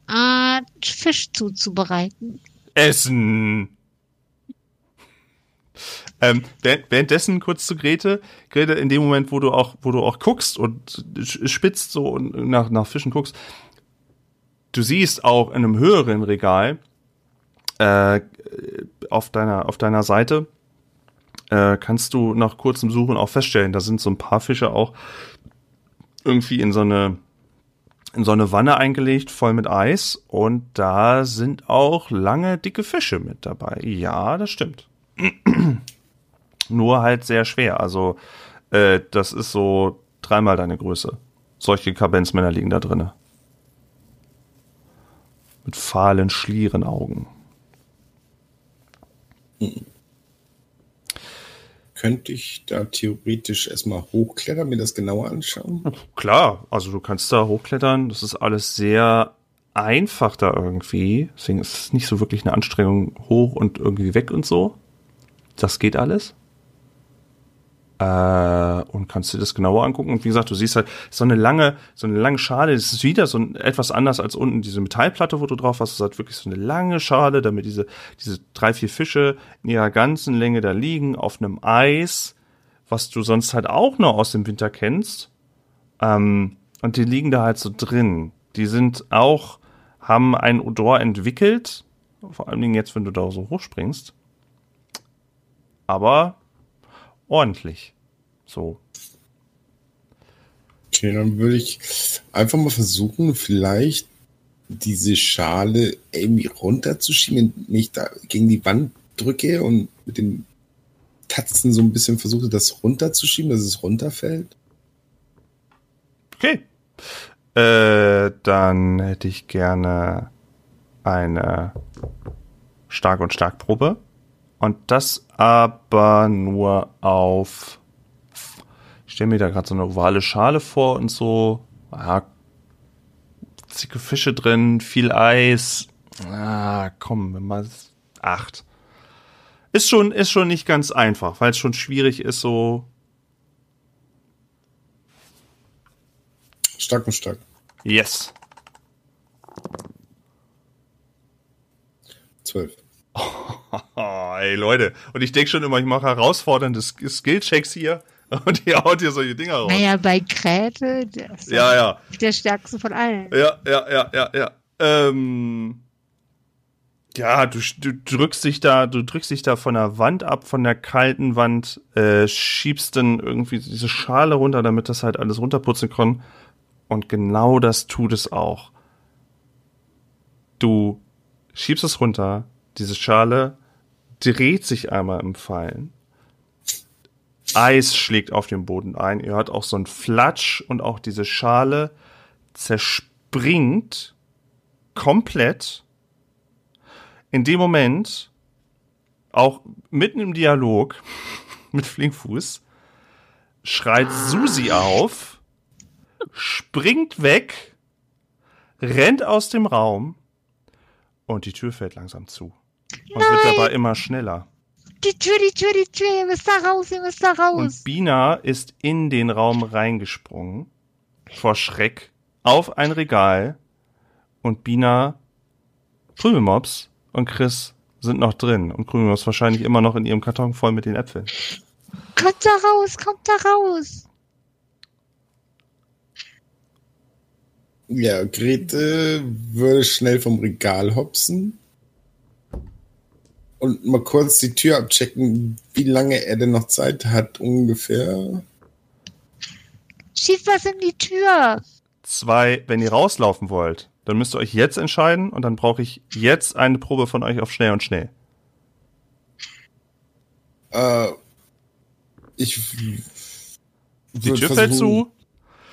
Art, 0.08 0.66
Fisch 0.84 1.32
zuzubereiten? 1.34 2.40
Essen. 2.76 3.70
Ähm, 6.22 6.44
während- 6.62 6.86
währenddessen 6.90 7.40
kurz 7.40 7.66
zu 7.66 7.76
Grete. 7.76 8.22
Grete, 8.50 8.74
in 8.74 8.88
dem 8.88 9.02
Moment, 9.04 9.32
wo 9.32 9.40
du 9.40 9.52
auch, 9.52 9.76
wo 9.82 9.92
du 9.92 10.02
auch 10.02 10.20
guckst 10.20 10.58
und 10.58 11.04
spitzt 11.22 11.92
so 11.92 12.08
und 12.08 12.34
nach, 12.48 12.70
nach 12.70 12.88
Fischen 12.88 13.12
guckst, 13.12 13.36
du 14.72 14.82
siehst 14.82 15.24
auch 15.24 15.50
in 15.50 15.58
einem 15.58 15.78
höheren 15.78 16.24
Regal 16.24 16.80
äh, 17.80 18.22
auf 19.10 19.32
deiner 19.32 19.68
auf 19.68 19.78
deiner 19.78 20.04
Seite 20.04 20.48
äh, 21.50 21.78
kannst 21.78 22.14
du 22.14 22.34
nach 22.34 22.58
kurzem 22.58 22.92
Suchen 22.92 23.18
auch 23.18 23.30
feststellen, 23.30 23.74
da 23.74 23.80
sind 23.80 24.02
so 24.02 24.10
ein 24.10 24.18
paar 24.18 24.40
Fische 24.40 24.72
auch 24.72 24.94
irgendwie 26.24 26.62
in 26.62 26.72
so 26.72 26.82
eine 26.82 27.18
in 28.16 28.24
so 28.24 28.32
eine 28.32 28.52
Wanne 28.52 28.78
eingelegt, 28.78 29.32
voll 29.32 29.54
mit 29.54 29.68
Eis 29.68 30.24
und 30.28 30.66
da 30.76 31.26
sind 31.26 31.68
auch 31.68 32.12
lange 32.12 32.60
dicke 32.60 32.84
Fische 32.84 33.18
mit 33.20 33.46
dabei. 33.46 33.80
Ja, 33.84 34.38
das 34.38 34.52
stimmt. 34.52 34.88
Nur 36.70 37.02
halt 37.02 37.24
sehr 37.24 37.44
schwer. 37.44 37.80
Also 37.80 38.18
äh, 38.70 39.00
das 39.10 39.34
ist 39.34 39.52
so 39.52 40.00
dreimal 40.22 40.58
deine 40.58 40.78
Größe. 40.78 41.18
Solche 41.58 41.94
Kabenzmänner 41.94 42.52
liegen 42.52 42.70
da 42.70 42.80
drinne. 42.80 43.14
Mit 45.66 45.76
fahlen 45.76 46.30
Schlierenaugen. 46.30 47.26
Könnte 52.04 52.34
ich 52.34 52.66
da 52.66 52.84
theoretisch 52.84 53.70
erstmal 53.70 54.02
hochklettern, 54.12 54.68
mir 54.68 54.76
das 54.76 54.94
genauer 54.94 55.32
anschauen? 55.32 55.86
Klar, 56.18 56.68
also 56.70 56.92
du 56.92 57.00
kannst 57.00 57.32
da 57.32 57.46
hochklettern. 57.46 58.10
Das 58.10 58.24
ist 58.24 58.36
alles 58.36 58.76
sehr 58.76 59.38
einfach 59.74 60.36
da 60.36 60.54
irgendwie. 60.54 61.30
Deswegen 61.38 61.60
ist 61.60 61.74
es 61.74 61.94
nicht 61.94 62.08
so 62.08 62.20
wirklich 62.20 62.44
eine 62.44 62.54
Anstrengung 62.54 63.16
hoch 63.30 63.54
und 63.54 63.78
irgendwie 63.78 64.14
weg 64.14 64.32
und 64.32 64.46
so. 64.46 64.76
Das 65.56 65.80
geht 65.80 65.96
alles. 65.96 66.36
Äh, 68.00 68.84
und 68.92 69.08
kannst 69.08 69.34
dir 69.34 69.38
das 69.38 69.54
genauer 69.54 69.84
angucken. 69.84 70.12
Und 70.12 70.24
wie 70.24 70.30
gesagt, 70.30 70.50
du 70.50 70.56
siehst 70.56 70.76
halt 70.76 70.88
so 71.10 71.24
eine 71.24 71.36
lange, 71.36 71.78
so 71.96 72.08
eine 72.08 72.20
lange 72.20 72.40
Schale. 72.40 72.74
Das 72.74 72.92
ist 72.92 73.04
wieder 73.04 73.28
so 73.28 73.38
ein, 73.38 73.56
etwas 73.56 73.92
anders 73.92 74.20
als 74.20 74.36
unten 74.36 74.62
diese 74.62 74.82
Metallplatte, 74.82 75.40
wo 75.40 75.46
du 75.46 75.56
drauf 75.56 75.80
hast. 75.80 75.94
Ist 75.94 76.02
halt 76.02 76.18
wirklich 76.18 76.38
so 76.38 76.50
eine 76.50 76.60
lange 76.60 77.00
Schale, 77.00 77.42
damit 77.42 77.66
diese, 77.66 77.86
diese 78.20 78.40
drei, 78.54 78.74
vier 78.74 78.90
Fische 78.90 79.38
in 79.62 79.70
ihrer 79.70 79.92
ganzen 79.92 80.34
Länge 80.34 80.62
da 80.62 80.72
liegen 80.72 81.16
auf 81.16 81.40
einem 81.40 81.60
Eis, 81.62 82.36
was 82.90 83.10
du 83.10 83.22
sonst 83.22 83.54
halt 83.54 83.70
auch 83.70 84.00
noch 84.00 84.18
aus 84.18 84.32
dem 84.32 84.48
Winter 84.48 84.70
kennst. 84.70 85.30
Ähm, 86.02 86.58
und 86.82 86.98
die 86.98 87.06
liegen 87.06 87.32
da 87.32 87.44
halt 87.44 87.60
so 87.60 87.72
drin. 87.76 88.32
Die 88.56 88.66
sind 88.66 89.06
auch, 89.12 89.60
haben 90.00 90.36
ein 90.36 90.60
Odor 90.60 91.00
entwickelt. 91.00 91.86
Vor 92.32 92.50
allen 92.50 92.62
Dingen 92.62 92.74
jetzt, 92.74 92.96
wenn 92.96 93.06
du 93.06 93.12
da 93.12 93.30
so 93.32 93.50
hochspringst. 93.50 94.14
Aber 95.88 96.36
ordentlich. 97.34 97.94
So. 98.46 98.78
Okay, 100.88 101.12
dann 101.14 101.38
würde 101.40 101.58
ich 101.58 101.80
einfach 102.32 102.60
mal 102.60 102.70
versuchen, 102.70 103.34
vielleicht 103.34 104.08
diese 104.70 105.16
Schale 105.16 105.98
irgendwie 106.12 106.48
runterzuschieben, 106.48 107.54
indem 107.58 107.76
ich 107.76 107.92
da 107.92 108.10
gegen 108.30 108.48
die 108.48 108.64
Wand 108.64 108.92
drücke 109.18 109.64
und 109.64 109.90
mit 110.06 110.20
den 110.20 110.46
Tatzen 111.28 111.74
so 111.74 111.82
ein 111.82 111.92
bisschen 111.92 112.20
versuche, 112.20 112.50
das 112.50 112.84
runterzuschieben, 112.84 113.50
dass 113.50 113.62
es 113.62 113.82
runterfällt. 113.82 114.56
Okay. 116.36 116.60
Äh, 117.56 118.32
dann 118.44 119.00
hätte 119.00 119.28
ich 119.28 119.48
gerne 119.48 120.30
eine 121.04 121.74
Stark- 122.88 123.22
und 123.22 123.34
Starkprobe. 123.34 123.98
Und 124.60 124.78
das 124.88 125.26
aber 125.38 126.30
nur 126.30 126.90
auf. 127.02 127.80
Ich 129.06 129.14
stelle 129.14 129.30
mir 129.30 129.38
da 129.38 129.50
gerade 129.50 129.68
so 129.68 129.76
eine 129.76 129.86
ovale 129.86 130.22
Schale 130.22 130.60
vor 130.60 130.96
und 130.96 131.10
so. 131.10 131.66
Ja, 131.92 132.26
zicke 133.68 134.00
Fische 134.00 134.34
drin, 134.34 134.82
viel 134.82 135.12
Eis. 135.12 135.88
Ah, 136.28 136.90
komm, 137.00 137.34
wenn 137.34 137.44
mal 137.44 137.68
acht. 138.22 138.66
Ist 139.72 139.90
schon, 139.90 140.12
ist 140.12 140.32
schon 140.32 140.48
nicht 140.48 140.66
ganz 140.66 140.92
einfach, 140.92 141.42
weil 141.42 141.52
es 141.52 141.58
schon 141.58 141.74
schwierig 141.74 142.24
ist, 142.24 142.42
so 142.42 142.86
Stark 146.84 147.06
und 147.06 147.14
stark. 147.14 147.40
Yes. 147.86 148.34
Zwölf. 152.44 152.83
Oh, 153.16 154.36
ey, 154.40 154.56
Leute. 154.56 154.94
Und 155.14 155.22
ich 155.22 155.32
denke 155.32 155.50
schon 155.50 155.64
immer, 155.64 155.80
ich 155.80 155.86
mache 155.86 156.06
herausfordernde 156.08 156.80
Sk- 156.80 157.08
Skill-Checks 157.10 157.74
hier 157.74 158.04
und 158.46 158.66
ihr 158.66 158.84
haut 158.84 159.02
hier 159.02 159.12
solche 159.12 159.36
Dinger 159.36 159.56
raus. 159.56 159.72
Naja, 159.72 159.98
bei 159.98 160.20
Kräte, 160.20 161.06
der 161.06 161.34
ist 161.34 161.52
Ja, 161.52 161.76
ja. 161.76 161.98
der 162.22 162.32
stärkste 162.32 162.80
von 162.80 162.94
allen. 162.94 163.30
Ja, 163.34 163.58
ja, 163.68 163.90
ja, 163.92 164.10
ja, 164.14 164.30
ja. 164.34 164.52
Ähm, 164.80 165.80
ja, 167.16 167.46
du, 167.46 167.60
du 167.78 167.94
drückst 167.94 168.44
dich 168.44 168.60
da, 168.60 168.88
du 168.88 169.04
drückst 169.04 169.30
dich 169.30 169.44
da 169.44 169.56
von 169.56 169.76
der 169.76 170.00
Wand 170.00 170.24
ab, 170.24 170.48
von 170.48 170.64
der 170.64 170.74
kalten 170.74 171.36
Wand, 171.36 171.80
äh, 171.96 172.28
schiebst 172.28 172.96
dann 172.96 173.20
irgendwie 173.20 173.60
diese 173.60 173.88
Schale 173.88 174.34
runter, 174.34 174.64
damit 174.64 174.90
das 174.90 175.04
halt 175.04 175.20
alles 175.20 175.38
runterputzen 175.40 175.90
kann. 175.92 176.24
Und 176.88 177.10
genau 177.10 177.60
das 177.60 177.86
tut 177.86 178.14
es 178.14 178.32
auch. 178.32 178.72
Du 180.60 181.02
schiebst 181.54 181.84
es 181.84 182.00
runter, 182.02 182.46
diese 182.78 182.96
Schale 182.96 183.58
dreht 184.20 184.66
sich 184.66 184.92
einmal 184.92 185.20
im 185.20 185.36
Fallen. 185.36 185.92
Eis 187.54 187.96
schlägt 187.96 188.32
auf 188.32 188.48
den 188.48 188.66
Boden 188.66 188.96
ein. 188.96 189.20
Ihr 189.20 189.34
hört 189.34 189.50
auch 189.50 189.64
so 189.64 189.78
ein 189.78 189.86
Flatsch 189.86 190.62
und 190.62 190.82
auch 190.82 191.00
diese 191.00 191.26
Schale 191.26 191.92
zerspringt 192.54 194.16
komplett. 194.96 195.84
In 197.32 197.44
dem 197.44 197.60
Moment, 197.60 198.32
auch 199.32 199.62
mitten 199.90 200.20
im 200.20 200.34
Dialog 200.34 201.02
mit 201.72 201.86
Flinkfuß, 201.86 202.62
schreit 203.64 204.12
Susi 204.12 204.72
auf, 204.72 205.42
springt 206.32 207.22
weg, 207.22 207.76
rennt 208.82 209.24
aus 209.24 209.50
dem 209.50 209.66
Raum 209.66 210.16
und 211.26 211.46
die 211.46 211.54
Tür 211.54 211.72
fällt 211.72 211.96
langsam 211.96 212.28
zu. 212.28 212.54
Und 213.10 213.22
wird 213.22 213.46
dabei 213.46 213.70
immer 213.72 213.96
schneller. 213.96 214.48
Die 215.04 215.18
Tür, 215.20 215.34
die 215.46 215.54
Tür, 215.54 215.74
die 215.74 215.92
Tür, 215.92 216.08
ihr 216.20 216.26
müsst 216.26 216.48
da 216.48 216.70
raus, 216.70 216.90
ihr 216.92 217.02
müsst 217.02 217.22
da 217.22 217.34
raus. 217.34 217.60
Und 217.60 217.84
Bina 217.84 218.36
ist 218.36 218.74
in 218.82 219.10
den 219.10 219.30
Raum 219.30 219.64
reingesprungen, 219.64 220.68
vor 221.30 221.56
Schreck, 221.56 222.12
auf 222.44 222.78
ein 222.78 222.92
Regal. 222.92 223.58
Und 224.42 224.64
Bina, 224.64 225.20
Krümelmops 226.18 226.90
und 227.12 227.26
Chris 227.26 227.74
sind 228.00 228.20
noch 228.20 228.34
drin. 228.34 228.72
Und 228.72 228.88
Krümelmops 228.88 229.26
wahrscheinlich 229.26 229.62
immer 229.62 229.82
noch 229.82 229.96
in 229.96 230.06
ihrem 230.06 230.22
Karton 230.22 230.54
voll 230.54 230.72
mit 230.72 230.86
den 230.86 230.96
Äpfeln. 230.96 231.26
kommt 232.16 232.46
da 232.46 232.50
raus, 232.50 232.98
kommt 232.98 233.28
da 233.28 233.50
raus. 233.50 234.08
Ja, 237.90 238.24
Grete 238.24 239.22
würde 239.26 239.84
schnell 239.84 240.20
vom 240.20 240.40
Regal 240.40 240.96
hopsen 240.96 241.60
und 243.64 243.86
mal 243.86 244.04
kurz 244.04 244.40
die 244.40 244.54
Tür 244.54 244.78
abchecken, 244.78 245.56
wie 245.74 245.86
lange 245.86 246.26
er 246.26 246.36
denn 246.36 246.52
noch 246.52 246.68
Zeit 246.68 247.06
hat, 247.06 247.40
ungefähr. 247.40 248.44
Schießt 250.18 250.48
was 250.48 250.66
in 250.66 250.80
die 250.80 250.98
Tür. 250.98 251.62
Zwei, 252.02 252.62
wenn 252.68 252.82
ihr 252.82 252.92
rauslaufen 252.92 253.50
wollt, 253.50 253.90
dann 254.04 254.18
müsst 254.18 254.36
ihr 254.36 254.40
euch 254.40 254.54
jetzt 254.54 254.78
entscheiden 254.78 255.30
und 255.30 255.44
dann 255.44 255.56
brauche 255.56 255.82
ich 255.82 256.02
jetzt 256.14 256.58
eine 256.58 256.78
Probe 256.78 257.08
von 257.08 257.24
euch 257.24 257.40
auf 257.40 257.54
schnell 257.54 257.72
und 257.72 257.82
schnell. 257.82 258.10
Äh, 260.72 261.08
ich 262.36 262.60
Die 264.12 264.34
Tür 264.34 264.50
fällt 264.50 264.76
zu. 264.76 265.10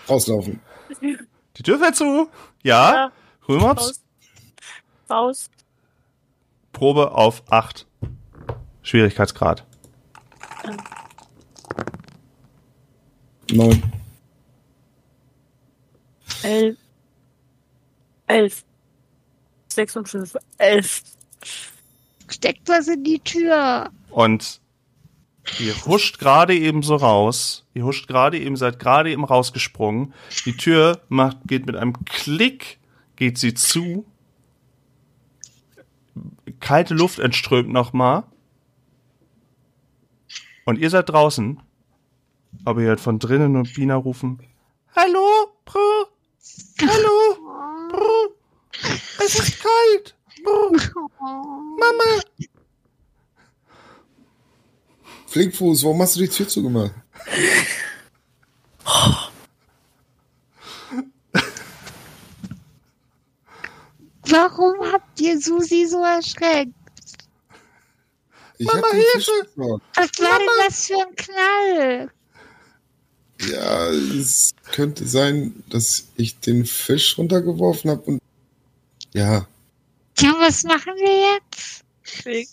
Rauslaufen. 0.08 0.60
Die 1.00 1.62
Tür 1.64 1.80
fällt 1.80 1.96
zu. 1.96 2.28
Ja. 2.62 2.94
Ja, 2.94 3.12
Krümelmops, 3.44 3.82
raus. 3.82 4.00
Raus. 5.10 5.50
Probe 6.80 7.10
auf 7.10 7.42
8. 7.52 7.86
Schwierigkeitsgrad. 8.80 9.66
Neun. 13.52 13.82
Elf. 16.42 16.78
Elf. 18.28 18.64
Sechs 19.70 19.94
und 19.94 20.08
fünf. 20.08 20.34
Elf. 20.56 21.02
Steckt 22.30 22.66
was 22.66 22.88
in 22.88 23.04
die 23.04 23.18
Tür. 23.18 23.90
Und 24.08 24.62
Ihr 25.58 25.74
huscht 25.84 26.18
gerade 26.18 26.56
eben 26.56 26.82
so 26.82 26.96
raus. 26.96 27.66
Ihr 27.74 27.84
huscht 27.84 28.08
gerade 28.08 28.38
eben, 28.38 28.56
seid 28.56 28.78
gerade 28.78 29.10
eben 29.10 29.24
rausgesprungen. 29.24 30.14
Die 30.46 30.56
Tür 30.56 31.02
macht, 31.10 31.40
geht 31.44 31.66
mit 31.66 31.76
einem 31.76 32.06
Klick, 32.06 32.78
geht 33.16 33.36
sie 33.36 33.52
zu. 33.52 34.06
Kalte 36.60 36.94
Luft 36.94 37.18
entströmt 37.18 37.70
nochmal. 37.70 38.24
Und 40.64 40.78
ihr 40.78 40.90
seid 40.90 41.08
draußen. 41.08 41.60
Aber 42.64 42.80
ihr 42.80 42.88
hört 42.88 43.00
von 43.00 43.18
drinnen 43.18 43.56
und 43.56 43.74
Bina 43.74 43.96
rufen. 43.96 44.40
Hallo, 44.94 45.52
Bro. 45.64 46.06
Hallo, 46.80 47.88
Bro. 47.90 48.34
Es 49.24 49.38
ist 49.38 49.62
kalt. 49.62 50.16
Bro. 50.44 50.72
Mama. 51.20 52.22
Flinkfuß, 55.26 55.84
warum 55.84 56.02
hast 56.02 56.16
du 56.16 56.20
die 56.20 56.28
Tür 56.28 56.48
zugemacht? 56.48 56.92
Warum 64.26 64.92
habt 64.92 65.20
ihr 65.20 65.29
Susi 65.40 65.86
so 65.86 66.02
erschreckt? 66.04 66.72
Ich 68.58 68.66
Mama, 68.66 68.86
Hilfe! 68.92 69.80
Was 69.94 70.10
war 70.18 70.38
denn 70.38 70.48
das 70.66 70.86
für 70.86 71.00
ein 71.00 71.16
Knall? 71.16 72.10
Ja, 73.50 73.88
es 73.88 74.54
könnte 74.70 75.06
sein, 75.06 75.64
dass 75.70 76.08
ich 76.16 76.38
den 76.40 76.66
Fisch 76.66 77.16
runtergeworfen 77.16 77.90
habe 77.90 78.02
und 78.02 78.22
ja, 79.14 79.46
Tja, 80.20 80.34
was 80.38 80.64
machen 80.64 80.92
wir 80.96 81.32
jetzt? 81.32 81.82
Wir 82.24 82.44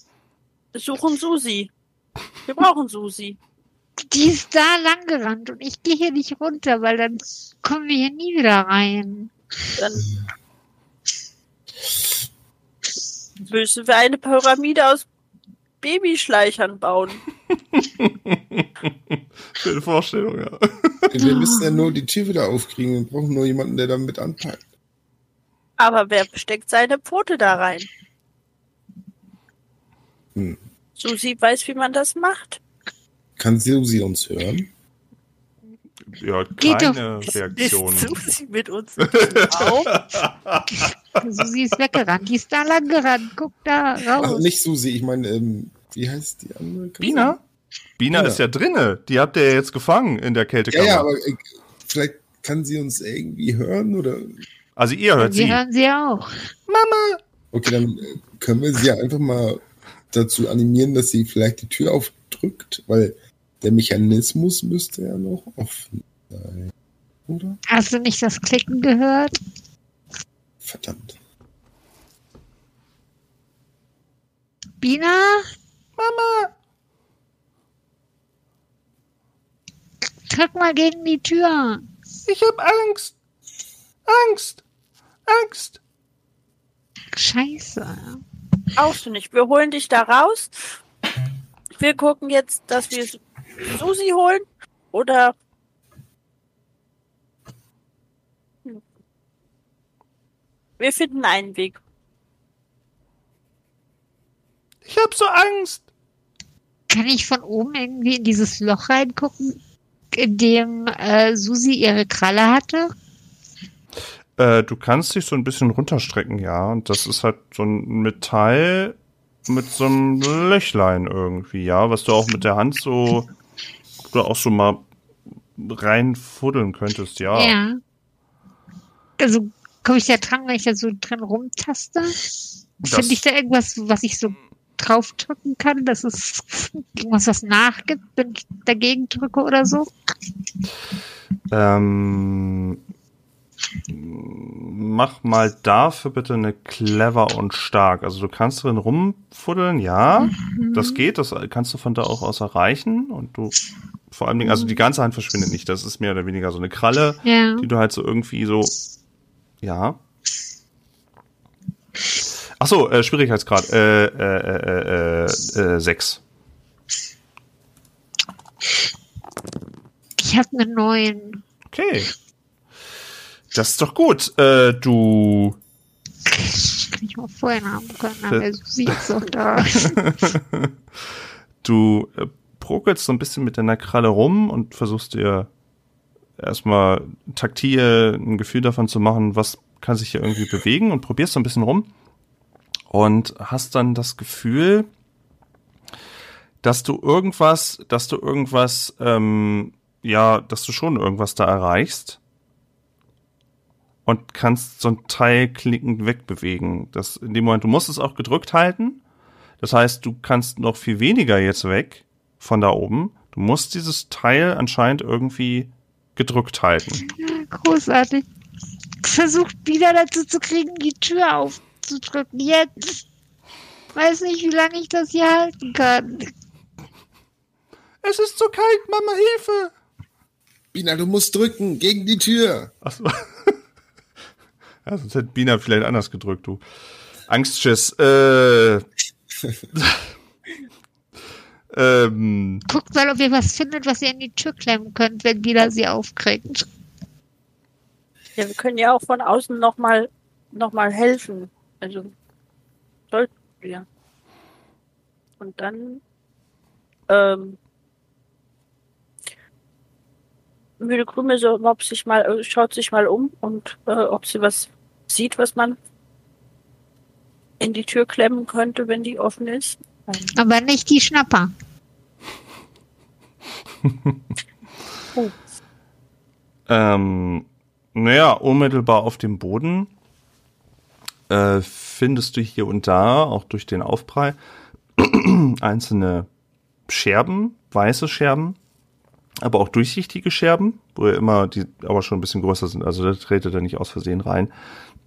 suchen 0.79 1.17
Susi. 1.17 1.69
Wir 2.45 2.55
brauchen 2.55 2.87
Susi. 2.87 3.35
Die 4.13 4.29
ist 4.29 4.55
da 4.55 4.77
lang 4.77 5.05
gerannt 5.05 5.49
und 5.49 5.59
ich 5.59 5.83
gehe 5.83 5.97
hier 5.97 6.13
nicht 6.13 6.39
runter, 6.39 6.81
weil 6.81 6.95
dann 6.95 7.17
kommen 7.61 7.89
wir 7.89 7.95
hier 7.97 8.11
nie 8.11 8.37
wieder 8.37 8.61
rein. 8.61 9.29
Dann 9.81 9.93
müssen 13.49 13.87
wir 13.87 13.97
eine 13.97 14.17
Pyramide 14.17 14.91
aus 14.91 15.05
Babyschleichern 15.81 16.79
bauen. 16.79 17.11
Schöne 19.53 19.81
Vorstellung, 19.81 20.39
ja. 20.39 20.59
wir 21.13 21.35
müssen 21.35 21.63
ja 21.63 21.71
nur 21.71 21.91
die 21.91 22.05
Tür 22.05 22.27
wieder 22.27 22.49
aufkriegen. 22.49 22.93
Wir 22.93 23.03
brauchen 23.05 23.33
nur 23.33 23.45
jemanden, 23.45 23.77
der 23.77 23.87
damit 23.87 24.19
anpackt. 24.19 24.65
Aber 25.77 26.09
wer 26.09 26.25
steckt 26.33 26.69
seine 26.69 26.97
Pfote 26.97 27.37
da 27.37 27.55
rein? 27.55 27.81
Hm. 30.33 30.57
Susi 30.93 31.37
weiß, 31.39 31.67
wie 31.67 31.75
man 31.75 31.93
das 31.93 32.15
macht. 32.15 32.59
Kann 33.37 33.59
Susi 33.59 34.01
uns 34.01 34.27
hören? 34.29 34.69
Ja, 36.15 36.43
Geht 36.43 36.79
keine 36.79 37.19
Ist 37.19 37.35
Reaktion. 37.35 37.95
Susi 37.95 38.47
mit 38.49 38.69
uns 38.69 38.97
Raum? 38.97 39.85
Susi 41.29 41.63
ist 41.63 41.77
weggerannt. 41.79 42.27
Die 42.29 42.35
ist 42.35 42.51
da 42.51 42.63
lang 42.63 42.87
gerannt. 42.87 43.31
Guck 43.35 43.53
da 43.63 43.95
Ach, 43.95 44.23
raus. 44.23 44.39
nicht 44.41 44.61
Susi, 44.61 44.89
ich 44.89 45.01
meine, 45.03 45.27
ähm, 45.29 45.69
wie 45.93 46.09
heißt 46.09 46.43
die 46.43 46.55
andere? 46.55 46.87
Bina? 46.99 47.39
Bina 47.97 48.21
Ja. 48.21 48.27
ist 48.27 48.39
ja 48.39 48.47
drinne. 48.47 48.99
Die 49.09 49.19
habt 49.19 49.35
ihr 49.37 49.43
ja 49.49 49.53
jetzt 49.55 49.73
gefangen 49.73 50.19
in 50.19 50.33
der 50.33 50.43
Ja, 50.43 50.49
Kältekammer. 50.49 50.85
ja, 50.87 50.99
aber 50.99 51.11
äh, 51.13 51.33
vielleicht 51.87 52.15
kann 52.43 52.63
sie 52.65 52.79
uns 52.79 53.01
irgendwie 53.01 53.55
hören 53.55 53.95
oder. 53.95 54.17
also 54.75 54.93
ihr 54.95 55.15
hört 55.15 55.35
wir 55.35 55.45
sie. 55.45 55.51
hören 55.51 55.71
sie 55.71 55.87
auch. 55.87 56.29
Mama! 56.67 57.21
Okay, 57.51 57.71
dann 57.71 57.97
äh, 57.97 58.19
können 58.39 58.61
wir 58.61 58.73
sie 58.73 58.87
ja 58.87 58.95
einfach 58.95 59.19
mal 59.19 59.59
dazu 60.11 60.47
animieren, 60.49 60.93
dass 60.93 61.09
sie 61.11 61.25
vielleicht 61.25 61.61
die 61.63 61.67
Tür 61.67 61.93
aufdrückt, 61.93 62.83
weil 62.87 63.13
der 63.63 63.71
Mechanismus 63.71 64.63
müsste 64.63 65.01
ja 65.03 65.17
noch 65.17 65.43
offen 65.55 66.03
sein. 66.29 66.69
Oder? 67.27 67.57
Hast 67.67 67.91
du 67.91 67.99
nicht 67.99 68.21
das 68.21 68.39
Klicken 68.39 68.79
gehört? 68.79 69.31
Verdammt. 70.67 71.17
Bina? 74.81 75.15
Mama! 75.95 76.55
Drück 80.29 80.53
mal 80.55 80.73
gegen 80.73 81.05
die 81.05 81.23
Tür. 81.23 81.81
Ich 82.27 82.41
hab 82.41 82.59
Angst! 82.59 83.15
Angst! 84.29 84.63
Angst! 85.41 85.81
Scheiße. 87.15 88.19
Brauchst 88.75 89.05
du 89.05 89.09
nicht. 89.09 89.31
Wir 89.31 89.47
holen 89.47 89.71
dich 89.71 89.87
da 89.87 90.01
raus. 90.01 90.49
Wir 91.79 91.95
gucken 91.95 92.29
jetzt, 92.29 92.63
dass 92.67 92.91
wir 92.91 93.07
Su- 93.07 93.19
Susi 93.79 94.09
holen. 94.09 94.41
Oder. 94.91 95.33
Wir 100.77 100.91
finden 100.91 101.25
einen 101.25 101.57
Weg. 101.57 101.79
Ich 104.85 104.97
hab 104.97 105.13
so 105.13 105.25
Angst! 105.25 105.83
Kann 106.87 107.05
ich 107.05 107.27
von 107.27 107.41
oben 107.41 107.75
irgendwie 107.75 108.15
in 108.15 108.23
dieses 108.23 108.59
Loch 108.59 108.89
reingucken, 108.89 109.61
in 110.15 110.37
dem 110.37 110.87
äh, 110.87 111.35
Susi 111.35 111.73
ihre 111.73 112.05
Kralle 112.05 112.47
hatte? 112.47 112.89
Äh, 114.37 114.63
du 114.63 114.75
kannst 114.75 115.15
dich 115.15 115.25
so 115.25 115.35
ein 115.35 115.43
bisschen 115.43 115.71
runterstrecken, 115.71 116.39
ja. 116.39 116.71
Und 116.71 116.89
das 116.89 117.05
ist 117.07 117.23
halt 117.23 117.37
so 117.53 117.63
ein 117.63 117.85
Metall 117.87 118.95
mit 119.47 119.65
so 119.65 119.85
einem 119.85 120.21
Löchlein 120.21 121.07
irgendwie, 121.07 121.63
ja, 121.63 121.89
was 121.89 122.03
du 122.03 122.13
auch 122.13 122.27
mit 122.27 122.43
der 122.43 122.55
Hand 122.55 122.75
so 122.79 123.27
oder 124.11 124.25
auch 124.25 124.35
so 124.35 124.49
mal 124.49 124.77
reinfuddeln 125.57 126.73
könntest, 126.73 127.19
ja. 127.19 127.41
Ja. 127.41 127.73
Also 129.19 129.47
komme 129.87 129.99
ich 129.99 130.05
da 130.05 130.17
dran, 130.17 130.41
wenn 130.47 130.55
ich 130.55 130.63
da 130.65 130.75
so 130.75 130.89
drin 130.99 131.21
rumtaste? 131.21 132.01
Finde 132.83 133.13
ich 133.13 133.21
da 133.21 133.31
irgendwas, 133.31 133.75
was 133.77 134.03
ich 134.03 134.19
so 134.19 134.29
draufdrücken 134.75 135.57
kann, 135.57 135.85
dass 135.85 136.03
es 136.03 136.43
irgendwas, 136.93 137.25
was 137.27 137.41
nachgibt, 137.41 138.03
wenn 138.17 138.33
ich 138.35 138.45
dagegen 138.65 139.07
drücke 139.07 139.41
oder 139.41 139.65
so? 139.65 139.87
Ähm, 141.51 142.77
mach 143.87 145.23
mal 145.23 145.55
dafür 145.63 146.11
bitte 146.11 146.33
eine 146.33 146.51
clever 146.53 147.37
und 147.37 147.53
stark. 147.53 148.03
Also 148.03 148.19
du 148.19 148.27
kannst 148.27 148.63
drin 148.63 148.77
rumfuddeln, 148.77 149.79
ja, 149.79 150.29
das 150.73 150.93
geht, 150.93 151.17
das 151.17 151.33
kannst 151.49 151.73
du 151.73 151.77
von 151.77 151.93
da 151.93 152.03
auch 152.03 152.21
aus 152.21 152.41
erreichen 152.41 153.09
und 153.09 153.35
du 153.37 153.49
vor 154.11 154.27
allen 154.27 154.37
Dingen, 154.39 154.51
also 154.51 154.65
die 154.65 154.75
ganze 154.75 155.01
Hand 155.01 155.13
verschwindet 155.13 155.51
nicht, 155.51 155.69
das 155.69 155.85
ist 155.85 155.99
mehr 155.99 156.11
oder 156.11 156.25
weniger 156.25 156.51
so 156.51 156.57
eine 156.57 156.69
Kralle, 156.69 157.15
Ja. 157.23 157.55
die 157.55 157.67
du 157.67 157.77
halt 157.77 157.91
so 157.91 158.03
irgendwie 158.03 158.45
so, 158.45 158.63
ja. 159.61 159.99
Ach 162.59 162.67
so, 162.67 162.89
äh, 162.89 163.03
Schwierigkeitsgrad, 163.03 163.69
äh, 163.71 164.05
äh, 164.05 164.07
äh, 164.07 165.25
äh, 165.25 165.75
äh, 165.75 165.79
sechs. 165.79 166.21
Ich 170.19 170.37
habe 170.37 170.49
einen 170.59 170.73
neuen. 170.73 171.43
Okay. 171.67 172.03
Das 173.53 173.69
ist 173.69 173.81
doch 173.81 173.93
gut. 173.93 174.37
Äh, 174.37 174.73
du 174.73 175.55
kann 176.97 177.07
ich 177.07 177.17
mal 177.17 177.27
vorher 177.27 177.63
haben 177.63 177.87
können, 177.99 178.15
aber 178.23 178.41
wäre 178.41 178.53
Susi 178.53 178.85
jetzt 178.85 179.11
auch 179.11 179.25
da. 179.25 179.63
Du 181.63 182.07
äh, 182.15 182.27
prokelst 182.61 183.03
so 183.03 183.11
ein 183.11 183.19
bisschen 183.19 183.43
mit 183.43 183.57
deiner 183.57 183.75
Kralle 183.75 184.07
rum 184.07 184.49
und 184.49 184.73
versuchst 184.73 185.15
dir 185.15 185.47
erstmal 186.37 187.01
taktil 187.35 188.17
ein 188.19 188.37
Gefühl 188.37 188.61
davon 188.61 188.87
zu 188.87 188.99
machen, 188.99 189.35
was 189.35 189.57
kann 189.81 189.95
sich 189.95 190.11
hier 190.11 190.21
irgendwie 190.21 190.49
bewegen 190.49 190.91
und 190.91 191.01
probierst 191.01 191.33
so 191.33 191.39
ein 191.39 191.43
bisschen 191.43 191.63
rum 191.63 191.85
und 192.89 193.35
hast 193.39 193.75
dann 193.75 193.93
das 193.93 194.17
Gefühl, 194.17 194.85
dass 196.61 196.83
du 196.83 196.99
irgendwas, 197.01 197.79
dass 197.87 198.07
du 198.07 198.17
irgendwas, 198.17 198.95
ähm, 198.99 199.73
ja, 200.01 200.41
dass 200.41 200.63
du 200.63 200.71
schon 200.71 200.97
irgendwas 200.97 201.35
da 201.35 201.45
erreichst 201.45 202.19
und 204.05 204.33
kannst 204.33 204.81
so 204.81 204.89
ein 204.89 205.07
Teil 205.07 205.49
klickend 205.49 206.05
wegbewegen. 206.05 206.89
Das 206.91 207.17
in 207.17 207.33
dem 207.33 207.45
Moment, 207.45 207.63
du 207.63 207.67
musst 207.67 207.89
es 207.89 207.99
auch 207.99 208.15
gedrückt 208.15 208.53
halten. 208.53 209.01
Das 209.59 209.73
heißt, 209.73 210.05
du 210.05 210.15
kannst 210.21 210.59
noch 210.59 210.75
viel 210.75 210.99
weniger 210.99 211.39
jetzt 211.39 211.65
weg 211.65 212.05
von 212.37 212.61
da 212.61 212.69
oben. 212.69 213.11
Du 213.31 213.39
musst 213.39 213.75
dieses 213.75 214.09
Teil 214.09 214.55
anscheinend 214.55 215.01
irgendwie 215.01 215.69
gedrückt 216.17 216.61
halten. 216.61 217.07
Großartig. 217.49 218.25
Versucht 219.05 219.55
wieder 219.65 219.93
dazu 219.93 220.25
zu 220.25 220.39
kriegen, 220.39 220.75
die 220.75 220.93
Tür 220.93 221.37
aufzudrücken. 221.37 222.39
Jetzt. 222.39 223.07
Weiß 223.93 224.21
nicht, 224.21 224.43
wie 224.43 224.49
lange 224.49 224.79
ich 224.79 224.89
das 224.89 225.11
hier 225.11 225.29
halten 225.29 225.73
kann. 225.73 226.19
Es 228.01 228.19
ist 228.19 228.37
so 228.37 228.45
kalt, 228.45 228.89
Mama, 228.89 229.11
Hilfe! 229.13 229.71
Bina, 230.71 230.95
du 230.95 231.05
musst 231.05 231.35
drücken 231.35 231.79
gegen 231.79 232.05
die 232.05 232.17
Tür. 232.17 232.71
Achso. 232.81 233.03
ja, 234.85 234.97
sonst 234.97 235.15
hätte 235.15 235.29
Bina 235.33 235.57
vielleicht 235.57 235.85
anders 235.85 236.11
gedrückt, 236.11 236.45
du. 236.45 236.59
Angstschiss. 237.27 237.93
Äh, 237.93 238.79
Ähm, 241.77 242.59
Guckt 242.71 242.95
mal, 242.95 243.07
ob 243.11 243.19
ihr 243.19 243.31
was 243.31 243.55
findet, 243.55 243.85
was 243.85 244.01
ihr 244.01 244.09
in 244.09 244.19
die 244.19 244.31
Tür 244.31 244.51
klemmen 244.53 244.95
könnt, 244.95 245.23
wenn 245.23 245.43
Bila 245.43 245.69
sie 245.69 245.87
aufkriegt. 245.87 246.65
Ja, 248.35 248.47
wir 248.47 248.55
können 248.55 248.79
ja 248.79 248.93
auch 248.93 249.01
von 249.01 249.21
außen 249.21 249.59
nochmal 249.59 250.09
noch 250.51 250.73
mal 250.73 250.91
helfen. 250.91 251.51
Also 251.79 252.11
sollten 253.11 253.33
wir. 253.61 253.85
Und 255.37 255.61
dann 255.61 256.01
ähm, 257.09 257.57
würde 260.79 261.05
Krümel 261.05 261.37
so, 261.37 261.59
ob 261.63 261.83
sich 261.83 262.07
mal, 262.07 262.39
äh, 262.39 262.43
schaut 262.43 262.73
sich 262.73 262.91
mal 262.91 263.05
um 263.05 263.31
und 263.39 263.77
äh, 263.85 263.91
ob 263.91 264.25
sie 264.25 264.41
was 264.41 264.67
sieht, 265.05 265.37
was 265.37 265.55
man 265.55 265.77
in 267.59 267.73
die 267.73 267.85
Tür 267.85 268.07
klemmen 268.07 268.47
könnte, 268.47 268.87
wenn 268.87 269.03
die 269.03 269.19
offen 269.19 269.47
ist. 269.47 269.79
Aber 270.37 270.61
nicht 270.61 270.89
die 270.89 271.01
Schnapper. 271.01 271.51
Oh. 275.15 275.29
ähm, 276.69 277.45
naja, 277.93 278.31
unmittelbar 278.33 279.03
auf 279.03 279.17
dem 279.17 279.39
Boden 279.39 279.87
äh, 281.29 281.61
findest 281.61 282.37
du 282.37 282.41
hier 282.41 282.67
und 282.67 282.87
da, 282.87 283.23
auch 283.23 283.43
durch 283.43 283.65
den 283.65 283.81
Aufprall, 283.81 284.35
einzelne 285.61 286.25
Scherben, 286.89 287.55
weiße 287.71 288.07
Scherben, 288.07 288.55
aber 289.41 289.59
auch 289.59 289.69
durchsichtige 289.69 290.31
Scherben, 290.31 290.79
wo 290.95 291.07
ja 291.07 291.15
immer 291.15 291.47
die 291.47 291.65
aber 291.83 292.01
schon 292.01 292.17
ein 292.17 292.21
bisschen 292.21 292.41
größer 292.41 292.67
sind, 292.67 292.83
also 292.83 293.03
da 293.03 293.13
tretet 293.13 293.53
er 293.53 293.61
nicht 293.61 293.77
aus 293.77 293.89
Versehen 293.89 294.21
rein. 294.21 294.51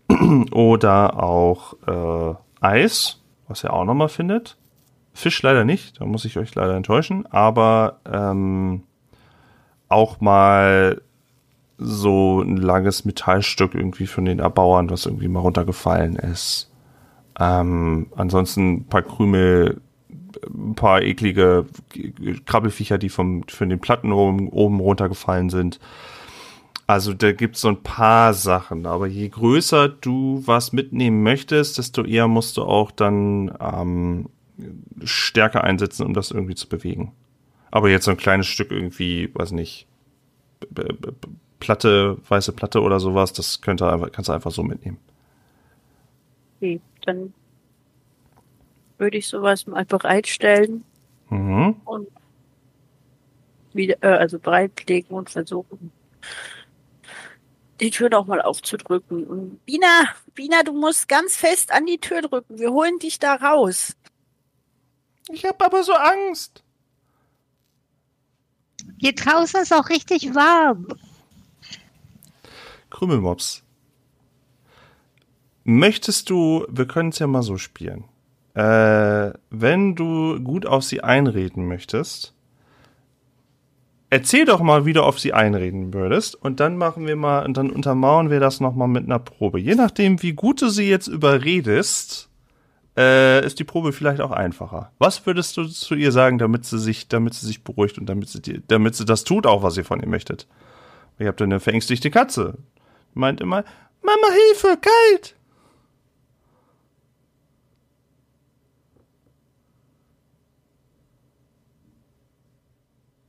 Oder 0.52 1.22
auch 1.22 1.74
äh, 1.86 2.34
Eis, 2.60 3.20
was 3.48 3.64
er 3.64 3.72
auch 3.72 3.84
nochmal 3.84 4.08
findet. 4.08 4.56
Fisch 5.20 5.42
leider 5.42 5.64
nicht, 5.64 6.00
da 6.00 6.06
muss 6.06 6.24
ich 6.24 6.38
euch 6.38 6.54
leider 6.54 6.74
enttäuschen, 6.74 7.26
aber 7.26 8.00
ähm, 8.10 8.82
auch 9.88 10.20
mal 10.20 11.02
so 11.78 12.42
ein 12.42 12.56
langes 12.56 13.04
Metallstück 13.04 13.74
irgendwie 13.74 14.06
von 14.06 14.24
den 14.24 14.38
Erbauern, 14.38 14.90
was 14.90 15.06
irgendwie 15.06 15.28
mal 15.28 15.40
runtergefallen 15.40 16.16
ist. 16.16 16.70
Ähm, 17.38 18.08
ansonsten 18.14 18.72
ein 18.72 18.84
paar 18.84 19.02
Krümel, 19.02 19.80
ein 20.46 20.74
paar 20.74 21.02
eklige 21.02 21.66
Krabbelfiecher, 22.44 22.98
die 22.98 23.08
vom, 23.08 23.44
von 23.48 23.70
den 23.70 23.80
Platten 23.80 24.12
oben, 24.12 24.48
oben 24.50 24.78
runtergefallen 24.78 25.48
sind. 25.48 25.80
Also 26.86 27.14
da 27.14 27.32
gibt's 27.32 27.60
so 27.62 27.68
ein 27.68 27.82
paar 27.82 28.34
Sachen, 28.34 28.84
aber 28.84 29.06
je 29.06 29.28
größer 29.28 29.88
du 29.88 30.42
was 30.44 30.72
mitnehmen 30.72 31.22
möchtest, 31.22 31.78
desto 31.78 32.04
eher 32.04 32.28
musst 32.28 32.56
du 32.56 32.64
auch 32.64 32.90
dann 32.90 33.56
ähm, 33.60 34.26
Stärke 35.04 35.62
einsetzen, 35.64 36.06
um 36.06 36.14
das 36.14 36.30
irgendwie 36.30 36.54
zu 36.54 36.68
bewegen. 36.68 37.12
Aber 37.70 37.88
jetzt 37.88 38.04
so 38.04 38.10
ein 38.10 38.16
kleines 38.16 38.46
Stück 38.46 38.70
irgendwie, 38.70 39.30
weiß 39.34 39.52
nicht, 39.52 39.86
Platte, 41.60 42.18
weiße 42.28 42.52
Platte 42.52 42.80
oder 42.82 43.00
sowas, 43.00 43.32
das 43.32 43.60
könnte 43.60 44.08
kannst 44.12 44.28
du 44.28 44.32
einfach 44.32 44.50
so 44.50 44.62
mitnehmen. 44.62 44.98
Okay, 46.56 46.80
dann 47.04 47.32
würde 48.98 49.18
ich 49.18 49.28
sowas 49.28 49.66
mal 49.66 49.84
bereitstellen 49.84 50.84
Mhm. 51.30 51.76
und 51.84 52.08
wieder, 53.72 53.96
äh, 54.02 54.18
also 54.18 54.38
bereitlegen 54.38 55.16
und 55.16 55.30
versuchen, 55.30 55.92
die 57.80 57.90
Tür 57.90 58.10
noch 58.10 58.26
mal 58.26 58.42
aufzudrücken. 58.42 59.24
Und 59.24 59.64
Bina, 59.64 60.04
Bina, 60.34 60.62
du 60.64 60.72
musst 60.72 61.08
ganz 61.08 61.36
fest 61.36 61.72
an 61.72 61.86
die 61.86 61.98
Tür 61.98 62.22
drücken. 62.22 62.58
Wir 62.58 62.72
holen 62.72 62.98
dich 62.98 63.18
da 63.18 63.36
raus. 63.36 63.96
Ich 65.28 65.44
habe 65.44 65.64
aber 65.64 65.82
so 65.82 65.92
Angst. 65.92 66.62
Hier 68.98 69.14
draußen 69.14 69.62
ist 69.62 69.72
auch 69.72 69.88
richtig 69.88 70.34
warm. 70.34 70.86
Krümelmops. 72.90 73.62
Möchtest 75.64 76.30
du, 76.30 76.66
wir 76.68 76.86
können 76.86 77.10
es 77.10 77.18
ja 77.18 77.26
mal 77.26 77.42
so 77.42 77.56
spielen. 77.56 78.04
Äh, 78.54 79.32
wenn 79.50 79.94
du 79.94 80.40
gut 80.40 80.66
auf 80.66 80.84
sie 80.84 81.02
einreden 81.02 81.68
möchtest, 81.68 82.34
erzähl 84.10 84.44
doch 84.44 84.60
mal, 84.60 84.86
wie 84.86 84.92
du 84.92 85.02
auf 85.02 85.20
sie 85.20 85.32
einreden 85.32 85.94
würdest 85.94 86.34
und 86.34 86.58
dann 86.60 86.76
machen 86.76 87.06
wir 87.06 87.14
mal, 87.14 87.44
und 87.44 87.56
dann 87.56 87.70
untermauern 87.70 88.30
wir 88.30 88.40
das 88.40 88.60
nochmal 88.60 88.88
mit 88.88 89.04
einer 89.04 89.20
Probe. 89.20 89.60
Je 89.60 89.76
nachdem, 89.76 90.20
wie 90.22 90.32
gut 90.32 90.62
du 90.62 90.68
sie 90.68 90.88
jetzt 90.88 91.06
überredest, 91.06 92.29
äh, 93.00 93.46
ist 93.46 93.58
die 93.58 93.64
Probe 93.64 93.92
vielleicht 93.92 94.20
auch 94.20 94.30
einfacher. 94.30 94.92
Was 94.98 95.24
würdest 95.24 95.56
du 95.56 95.64
zu 95.64 95.94
ihr 95.94 96.12
sagen, 96.12 96.36
damit 96.36 96.66
sie 96.66 96.78
sich, 96.78 97.08
damit 97.08 97.32
sie 97.32 97.46
sich 97.46 97.64
beruhigt 97.64 97.96
und 97.96 98.06
damit 98.06 98.28
sie, 98.28 98.42
dir, 98.42 98.62
damit 98.68 98.94
sie 98.94 99.06
das 99.06 99.24
tut, 99.24 99.46
auch 99.46 99.62
was 99.62 99.78
ihr 99.78 99.86
von 99.86 100.00
ihr 100.00 100.08
möchtet? 100.08 100.46
Ihr 101.18 101.28
habt 101.28 101.40
eine 101.40 101.60
verängstigte 101.60 102.10
Katze. 102.10 102.58
Meint 103.14 103.40
immer, 103.40 103.64
Mama, 104.02 104.26
Hilfe, 104.32 104.78
kalt! 104.80 105.34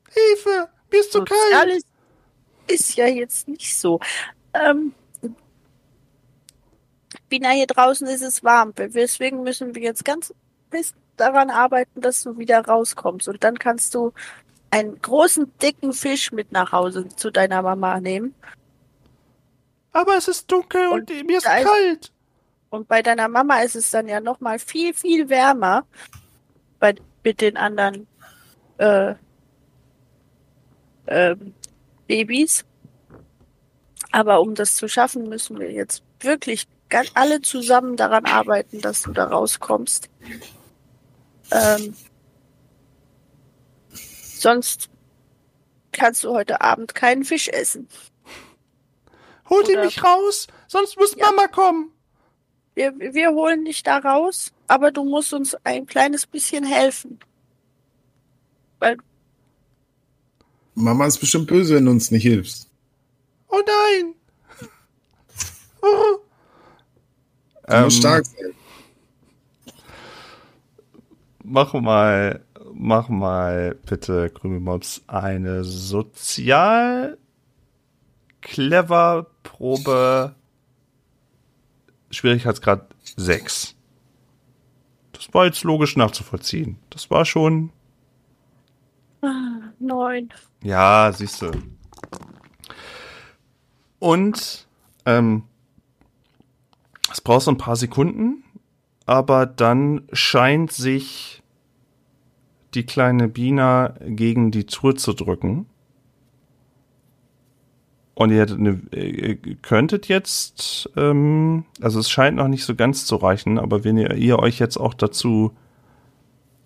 Hilfe, 0.10 0.70
mir 0.92 1.00
ist 1.00 1.14
so 1.14 1.24
kalt! 1.24 1.56
Alles 1.56 1.84
ist 2.68 2.96
ja 2.96 3.08
jetzt 3.08 3.48
nicht 3.48 3.80
so. 3.80 4.02
Ähm, 4.54 4.94
Bina, 7.32 7.50
hier 7.52 7.66
draußen 7.66 8.08
ist 8.08 8.22
es 8.22 8.44
warm. 8.44 8.74
Deswegen 8.76 9.42
müssen 9.42 9.74
wir 9.74 9.82
jetzt 9.82 10.04
ganz 10.04 10.34
fest 10.70 10.96
daran 11.16 11.50
arbeiten, 11.50 12.02
dass 12.02 12.24
du 12.24 12.38
wieder 12.38 12.60
rauskommst. 12.60 13.30
Und 13.30 13.44
dann 13.44 13.58
kannst 13.58 13.96
du 13.96 14.12
einen 14.70 15.02
großen, 15.02 15.52
dicken 15.60 15.94
Fisch 15.94 16.32
mit 16.34 16.52
nach 16.52 16.74
Hause 16.74 17.08
zu 17.08 17.32
deiner 17.32 17.62
Mama 17.62 18.02
nehmen. 18.02 18.36
Aber 19.94 20.18
es 20.18 20.28
ist 20.28 20.52
dunkel 20.52 20.88
und, 20.90 21.10
Und 21.10 21.26
mir 21.26 21.38
ist 21.38 21.46
kalt. 21.46 22.12
Und 22.70 22.88
bei 22.90 23.02
deiner 23.02 23.30
Mama 23.30 23.62
ist 23.62 23.76
es 23.76 23.90
dann 23.90 24.08
ja 24.08 24.20
noch 24.20 24.42
mal 24.42 24.60
viel, 24.60 24.94
viel 24.94 25.30
wärmer. 25.30 25.86
Bei, 26.80 26.96
mit 27.24 27.40
den 27.40 27.56
anderen 27.56 28.08
äh, 28.78 29.16
ähm, 31.08 31.54
Babys. 32.08 32.66
Aber 34.12 34.42
um 34.42 34.54
das 34.54 34.76
zu 34.76 34.90
schaffen, 34.90 35.30
müssen 35.30 35.60
wir 35.60 35.72
jetzt 35.72 36.04
wirklich 36.20 36.68
ganz 36.92 37.10
alle 37.16 37.42
zusammen 37.42 37.96
daran 37.98 38.26
arbeiten, 38.26 38.82
dass 38.82 39.02
du 39.02 39.12
da 39.12 39.24
rauskommst. 39.26 40.10
Ähm, 41.52 41.96
sonst 44.36 44.90
kannst 45.92 46.24
du 46.24 46.32
heute 46.34 46.62
Abend 46.62 46.94
keinen 46.96 47.24
Fisch 47.24 47.48
essen. 47.50 47.88
Holt 49.50 49.68
ihr 49.68 49.74
Oder- 49.78 49.86
mich 49.86 50.04
raus, 50.04 50.48
sonst 50.68 50.98
muss 50.98 51.16
Ja. 51.16 51.28
Mama 51.32 51.48
kommen. 51.48 51.92
Wir, 52.74 52.94
wir 52.98 53.32
holen 53.32 53.66
dich 53.66 53.84
da 53.84 53.98
raus, 53.98 54.54
aber 54.68 54.92
du 54.92 55.04
musst 55.04 55.34
uns 55.34 55.56
ein 55.66 55.86
kleines 55.88 56.26
bisschen 56.26 56.64
helfen. 56.64 57.20
Weil 58.80 58.98
Mama 60.74 61.06
ist 61.06 61.18
bestimmt 61.20 61.48
böse, 61.48 61.76
wenn 61.76 61.86
du 61.86 61.92
uns 61.92 62.12
nicht 62.12 62.24
hilfst. 62.24 62.70
Oh 63.50 63.62
nein! 63.66 64.16
Oh. 65.84 66.20
Ähm, 67.72 67.90
stark 67.90 68.26
sein. 68.26 68.54
Mach 71.44 71.74
mal, 71.74 72.46
mach 72.74 73.10
mal 73.10 73.76
bitte, 73.86 74.30
Krümelmops, 74.30 75.04
eine 75.08 75.64
sozial 75.64 77.18
clever 78.42 79.28
Probe 79.44 80.36
Schwierigkeitsgrad 82.10 82.94
6. 83.18 83.76
Das 85.14 85.34
war 85.34 85.46
jetzt 85.46 85.64
logisch 85.64 85.96
nachzuvollziehen. 85.96 86.78
Das 86.90 87.10
war 87.10 87.26
schon 87.26 87.72
neun. 89.80 90.30
Ja, 90.64 91.12
siehst 91.14 91.42
du. 91.42 91.52
Und 94.00 94.68
ähm, 95.06 95.44
es 97.12 97.22
braucht 97.22 97.44
so 97.44 97.52
ein 97.52 97.58
paar 97.58 97.76
Sekunden, 97.76 98.44
aber 99.06 99.46
dann 99.46 100.04
scheint 100.14 100.72
sich 100.72 101.44
die 102.74 102.86
kleine 102.86 103.28
Bina 103.28 103.96
gegen 104.06 104.52
die 104.52 104.66
Tour 104.66 104.96
zu 104.96 105.14
drücken. 105.14 105.66
Und 108.14 108.32
ihr, 108.32 108.40
hättet 108.42 108.60
eine, 108.60 108.82
ihr 108.94 109.56
könntet 109.56 110.08
jetzt, 110.08 110.90
ähm, 110.96 111.66
also 111.82 112.00
es 112.00 112.10
scheint 112.10 112.38
noch 112.38 112.48
nicht 112.48 112.66
so 112.66 112.76
ganz 112.76 113.06
zu 113.06 113.16
reichen, 113.16 113.58
aber 113.58 113.84
wenn 113.84 113.98
ihr, 113.98 114.14
ihr 114.16 114.38
euch 114.38 114.60
jetzt 114.60 114.78
auch 114.78 114.94
dazu, 114.94 115.52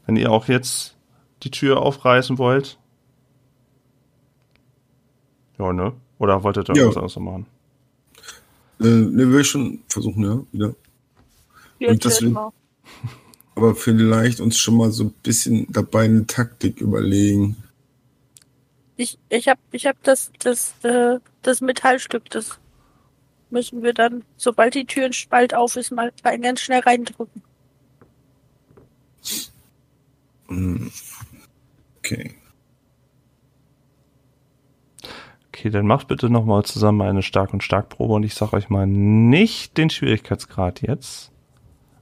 wenn 0.06 0.16
ihr 0.18 0.32
auch 0.32 0.48
jetzt 0.48 0.98
die 1.44 1.52
Tür 1.52 1.82
aufreißen 1.82 2.38
wollt, 2.38 2.78
ja, 5.58 5.72
ne? 5.72 5.94
Oder 6.18 6.44
wolltet 6.44 6.70
ihr 6.70 6.76
Ja. 6.76 6.88
was 6.88 6.98
anderes 6.98 7.16
machen? 7.18 7.46
Äh, 8.80 8.86
ne, 8.86 9.32
will 9.32 9.42
ich 9.42 9.48
schon 9.48 9.80
versuchen, 9.88 10.24
ja, 10.24 10.40
wieder. 10.52 10.76
Wir 11.80 11.90
Und 11.90 12.04
das 12.06 12.14
erzählen 12.14 12.32
will- 12.32 12.34
mal. 12.34 12.52
aber 13.56 13.76
vielleicht 13.76 14.40
uns 14.40 14.58
schon 14.58 14.78
mal 14.78 14.92
so 14.92 15.06
ein 15.06 15.14
bisschen 15.24 15.68
dabei 15.72 16.06
eine 16.06 16.26
Taktik 16.28 16.82
überlegen. 16.82 17.56
Ich, 18.98 19.18
ich 19.30 19.48
hab, 19.48 19.60
ich 19.72 19.86
hab 19.86 20.02
das, 20.04 20.32
das, 20.40 20.74
äh, 20.84 21.20
das 21.42 21.62
Metallstück, 21.62 22.30
das 22.30 22.60
müssen 23.50 23.84
wir 23.84 23.94
dann, 23.94 24.24
sobald 24.38 24.74
die 24.74 24.86
Tür 24.86 25.06
ein 25.06 25.14
Spalt 25.14 25.54
auf 25.54 25.76
ist, 25.76 25.92
mal 25.92 26.12
ganz 26.24 26.62
schnell 26.62 26.80
reindrücken. 26.82 27.42
Hm. 30.48 30.92
Okay. 32.00 32.36
Okay, 35.66 35.72
dann 35.72 35.88
macht 35.88 36.10
bitte 36.10 36.30
nochmal 36.30 36.62
zusammen 36.62 37.02
eine 37.02 37.24
Stark- 37.24 37.52
und 37.52 37.64
Starkprobe 37.64 38.14
und 38.14 38.22
ich 38.22 38.36
sag 38.36 38.54
euch 38.54 38.70
mal 38.70 38.86
nicht 38.86 39.80
den 39.80 39.90
Schwierigkeitsgrad 39.90 40.84
jetzt. 40.84 41.32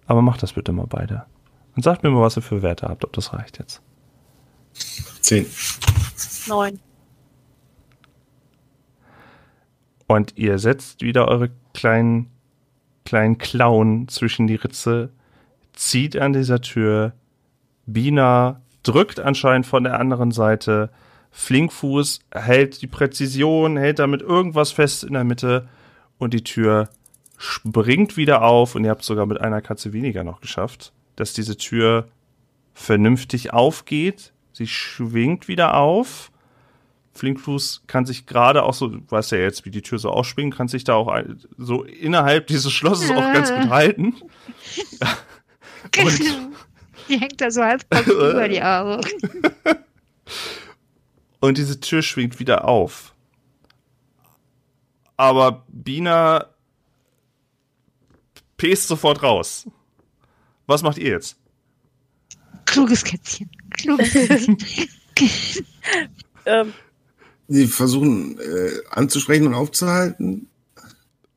Aber 0.05 0.21
macht 0.21 0.43
das 0.43 0.51
bitte 0.51 0.73
mal 0.73 0.85
beide. 0.85 1.23
Und 1.73 1.81
sagt 1.81 2.03
mir 2.03 2.09
mal, 2.09 2.21
was 2.21 2.35
ihr 2.35 2.41
für 2.41 2.61
Werte 2.61 2.89
habt, 2.89 3.05
ob 3.05 3.13
das 3.13 3.31
reicht 3.31 3.59
jetzt. 3.59 3.81
Zehn. 4.73 5.45
Neun. 6.49 6.77
Und 10.07 10.37
ihr 10.37 10.59
setzt 10.59 11.01
wieder 11.01 11.29
eure 11.29 11.49
kleinen, 11.73 12.31
kleinen 13.05 13.37
Klauen 13.37 14.09
zwischen 14.09 14.45
die 14.45 14.55
Ritze, 14.55 15.09
zieht 15.71 16.17
an 16.17 16.33
dieser 16.33 16.59
Tür, 16.59 17.13
Bina 17.85 18.61
drückt 18.83 19.21
anscheinend 19.21 19.65
von 19.65 19.85
der 19.85 20.01
anderen 20.01 20.31
Seite, 20.31 20.89
Flinkfuß 21.33 22.19
hält 22.31 22.81
die 22.81 22.87
Präzision, 22.87 23.75
hält 23.75 23.99
damit 23.99 24.21
irgendwas 24.21 24.71
fest 24.71 25.03
in 25.03 25.13
der 25.13 25.23
Mitte 25.23 25.67
und 26.19 26.33
die 26.33 26.43
Tür 26.43 26.89
springt 27.37 28.15
wieder 28.17 28.43
auf 28.43 28.75
und 28.75 28.85
ihr 28.85 28.91
habt 28.91 29.03
sogar 29.03 29.25
mit 29.25 29.41
einer 29.41 29.61
Katze 29.61 29.93
weniger 29.93 30.23
noch 30.23 30.41
geschafft, 30.41 30.93
dass 31.15 31.33
diese 31.33 31.57
Tür 31.57 32.07
vernünftig 32.73 33.51
aufgeht. 33.51 34.31
Sie 34.53 34.67
schwingt 34.67 35.47
wieder 35.47 35.75
auf. 35.75 36.31
Flinkfuß 37.15 37.83
kann 37.87 38.05
sich 38.05 38.25
gerade 38.25 38.63
auch 38.63 38.73
so, 38.73 38.87
du 38.87 38.99
weißt 39.09 39.31
ja 39.31 39.39
jetzt, 39.39 39.65
wie 39.65 39.71
die 39.71 39.81
Tür 39.81 39.99
so 39.99 40.11
ausschwingen, 40.11 40.51
kann 40.51 40.67
sich 40.67 40.83
da 40.83 40.93
auch 40.93 41.13
so 41.57 41.83
innerhalb 41.83 42.47
dieses 42.47 42.71
Schlosses 42.71 43.09
auch 43.11 43.33
ganz 43.33 43.51
gut 43.51 43.69
halten. 43.69 44.15
Die 47.09 47.19
hängt 47.19 47.41
da 47.41 47.51
so 47.51 47.61
halb 47.61 47.83
über 48.07 48.47
die 48.47 48.61
Arme. 48.61 49.01
und 51.43 51.57
diese 51.57 51.77
Tür 51.79 52.01
schwingt 52.01 52.39
wieder 52.39 52.65
auf. 52.65 53.13
Aber 55.17 55.65
Bina 55.67 56.47
pest 58.55 58.87
sofort 58.87 59.21
raus. 59.23 59.67
Was 60.67 60.81
macht 60.83 60.97
ihr 60.97 61.09
jetzt? 61.09 61.35
Kluges 62.65 63.03
Kätzchen. 63.03 63.49
Kluges 63.71 64.11
Kätzchen. 64.13 64.57
Ähm, 66.45 66.73
Die 67.47 67.67
versuchen 67.67 68.37
äh, 68.39 68.71
anzusprechen 68.89 69.47
und 69.47 69.53
aufzuhalten. 69.53 70.47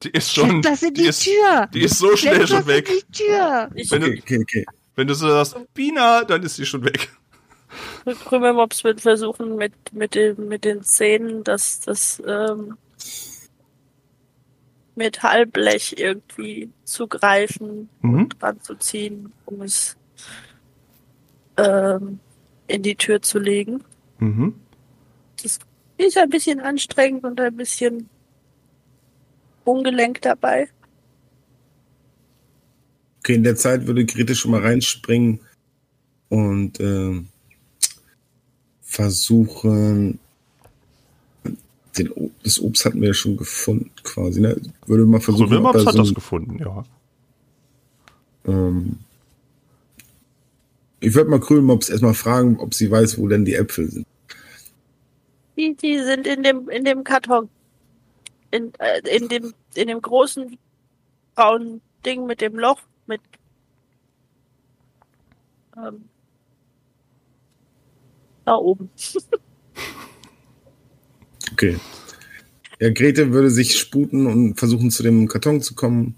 Die 0.02 0.10
ist 0.10 0.32
schon. 0.34 0.62
Das 0.62 0.82
in 0.82 0.94
die, 0.94 1.02
die 1.02 1.08
ist, 1.08 1.22
Tür. 1.22 1.68
die 1.74 1.82
ist 1.82 1.98
so 1.98 2.16
schnell 2.16 2.34
Schlepp 2.36 2.48
schon 2.48 2.56
das 2.58 2.66
weg. 2.66 2.88
In 2.90 2.96
die 2.96 3.12
Tür. 3.24 3.70
ich 3.74 3.90
Wenn 3.90 4.00
du- 4.02 4.06
Okay, 4.08 4.20
okay, 4.22 4.38
okay. 4.40 4.66
Wenn 4.96 5.06
du 5.06 5.14
so 5.14 5.28
sagst, 5.28 5.56
Bina, 5.74 6.24
dann 6.24 6.42
ist 6.42 6.56
sie 6.56 6.64
schon 6.66 6.84
weg. 6.84 7.08
Krümelmops 8.14 8.84
wird 8.84 9.00
versuchen, 9.00 9.56
mit, 9.56 9.72
mit, 9.92 10.14
dem, 10.14 10.48
mit 10.48 10.64
den 10.64 10.82
Zähnen 10.82 11.42
das, 11.44 11.80
das 11.80 12.22
ähm, 12.26 12.76
Metallblech 14.94 15.96
irgendwie 15.98 16.70
zu 16.84 17.06
greifen 17.06 17.88
Mhm. 18.02 18.14
und 18.14 18.42
ranzuziehen, 18.42 19.32
um 19.44 19.62
es 19.62 19.96
ähm, 21.56 22.18
in 22.66 22.82
die 22.82 22.94
Tür 22.96 23.20
zu 23.22 23.38
legen. 23.38 23.84
Mhm. 24.18 24.54
Das 25.42 25.58
ist 25.98 26.18
ein 26.18 26.30
bisschen 26.30 26.60
anstrengend 26.60 27.24
und 27.24 27.40
ein 27.40 27.56
bisschen 27.56 28.08
ungelenkt 29.64 30.24
dabei. 30.24 30.68
Okay, 33.18 33.34
in 33.34 33.42
der 33.42 33.56
Zeit 33.56 33.86
würde 33.86 34.04
Grete 34.06 34.34
schon 34.34 34.52
mal 34.52 34.62
reinspringen 34.62 35.40
und 36.28 36.80
ähm, 36.80 37.28
versuchen. 38.96 40.18
Den, 41.98 42.10
O- 42.12 42.30
das 42.42 42.58
Obst 42.58 42.84
hatten 42.84 43.00
wir 43.00 43.08
ja 43.08 43.14
schon 43.14 43.36
gefunden, 43.36 43.90
quasi. 44.02 44.40
Ne? 44.40 44.60
Würde 44.86 45.06
mal 45.06 45.20
versuchen, 45.20 45.44
ob 45.44 45.50
Krümelmops 45.50 45.84
da 45.84 45.86
hat 45.86 45.96
so 45.96 46.02
das 46.02 46.14
gefunden, 46.14 46.58
ja. 46.58 46.84
ähm, 48.46 48.98
ich 51.00 51.14
würde 51.14 51.30
mal 51.30 51.40
Krümelmops 51.40 51.90
erstmal 51.90 52.14
fragen, 52.14 52.58
ob 52.58 52.74
sie 52.74 52.90
weiß, 52.90 53.18
wo 53.18 53.28
denn 53.28 53.44
die 53.44 53.54
Äpfel 53.54 53.90
sind. 53.90 54.06
Die, 55.56 55.74
die 55.74 56.02
sind 56.02 56.26
in 56.26 56.42
dem, 56.42 56.68
in 56.68 56.84
dem 56.84 57.04
Karton. 57.04 57.48
In, 58.50 58.72
äh, 58.78 59.00
in, 59.16 59.28
dem, 59.28 59.54
in 59.74 59.88
dem 59.88 60.00
großen 60.00 60.58
braunen 61.34 61.80
Ding 62.04 62.26
mit 62.26 62.40
dem 62.40 62.58
Loch 62.58 62.80
mit. 63.06 63.20
Ähm, 65.76 66.04
da 68.46 68.54
oben. 68.54 68.90
Okay. 71.52 71.78
Ja, 72.80 72.90
Grete 72.90 73.32
würde 73.32 73.50
sich 73.50 73.78
sputen 73.78 74.26
und 74.26 74.58
versuchen, 74.58 74.90
zu 74.90 75.02
dem 75.02 75.28
Karton 75.28 75.62
zu 75.62 75.74
kommen, 75.74 76.16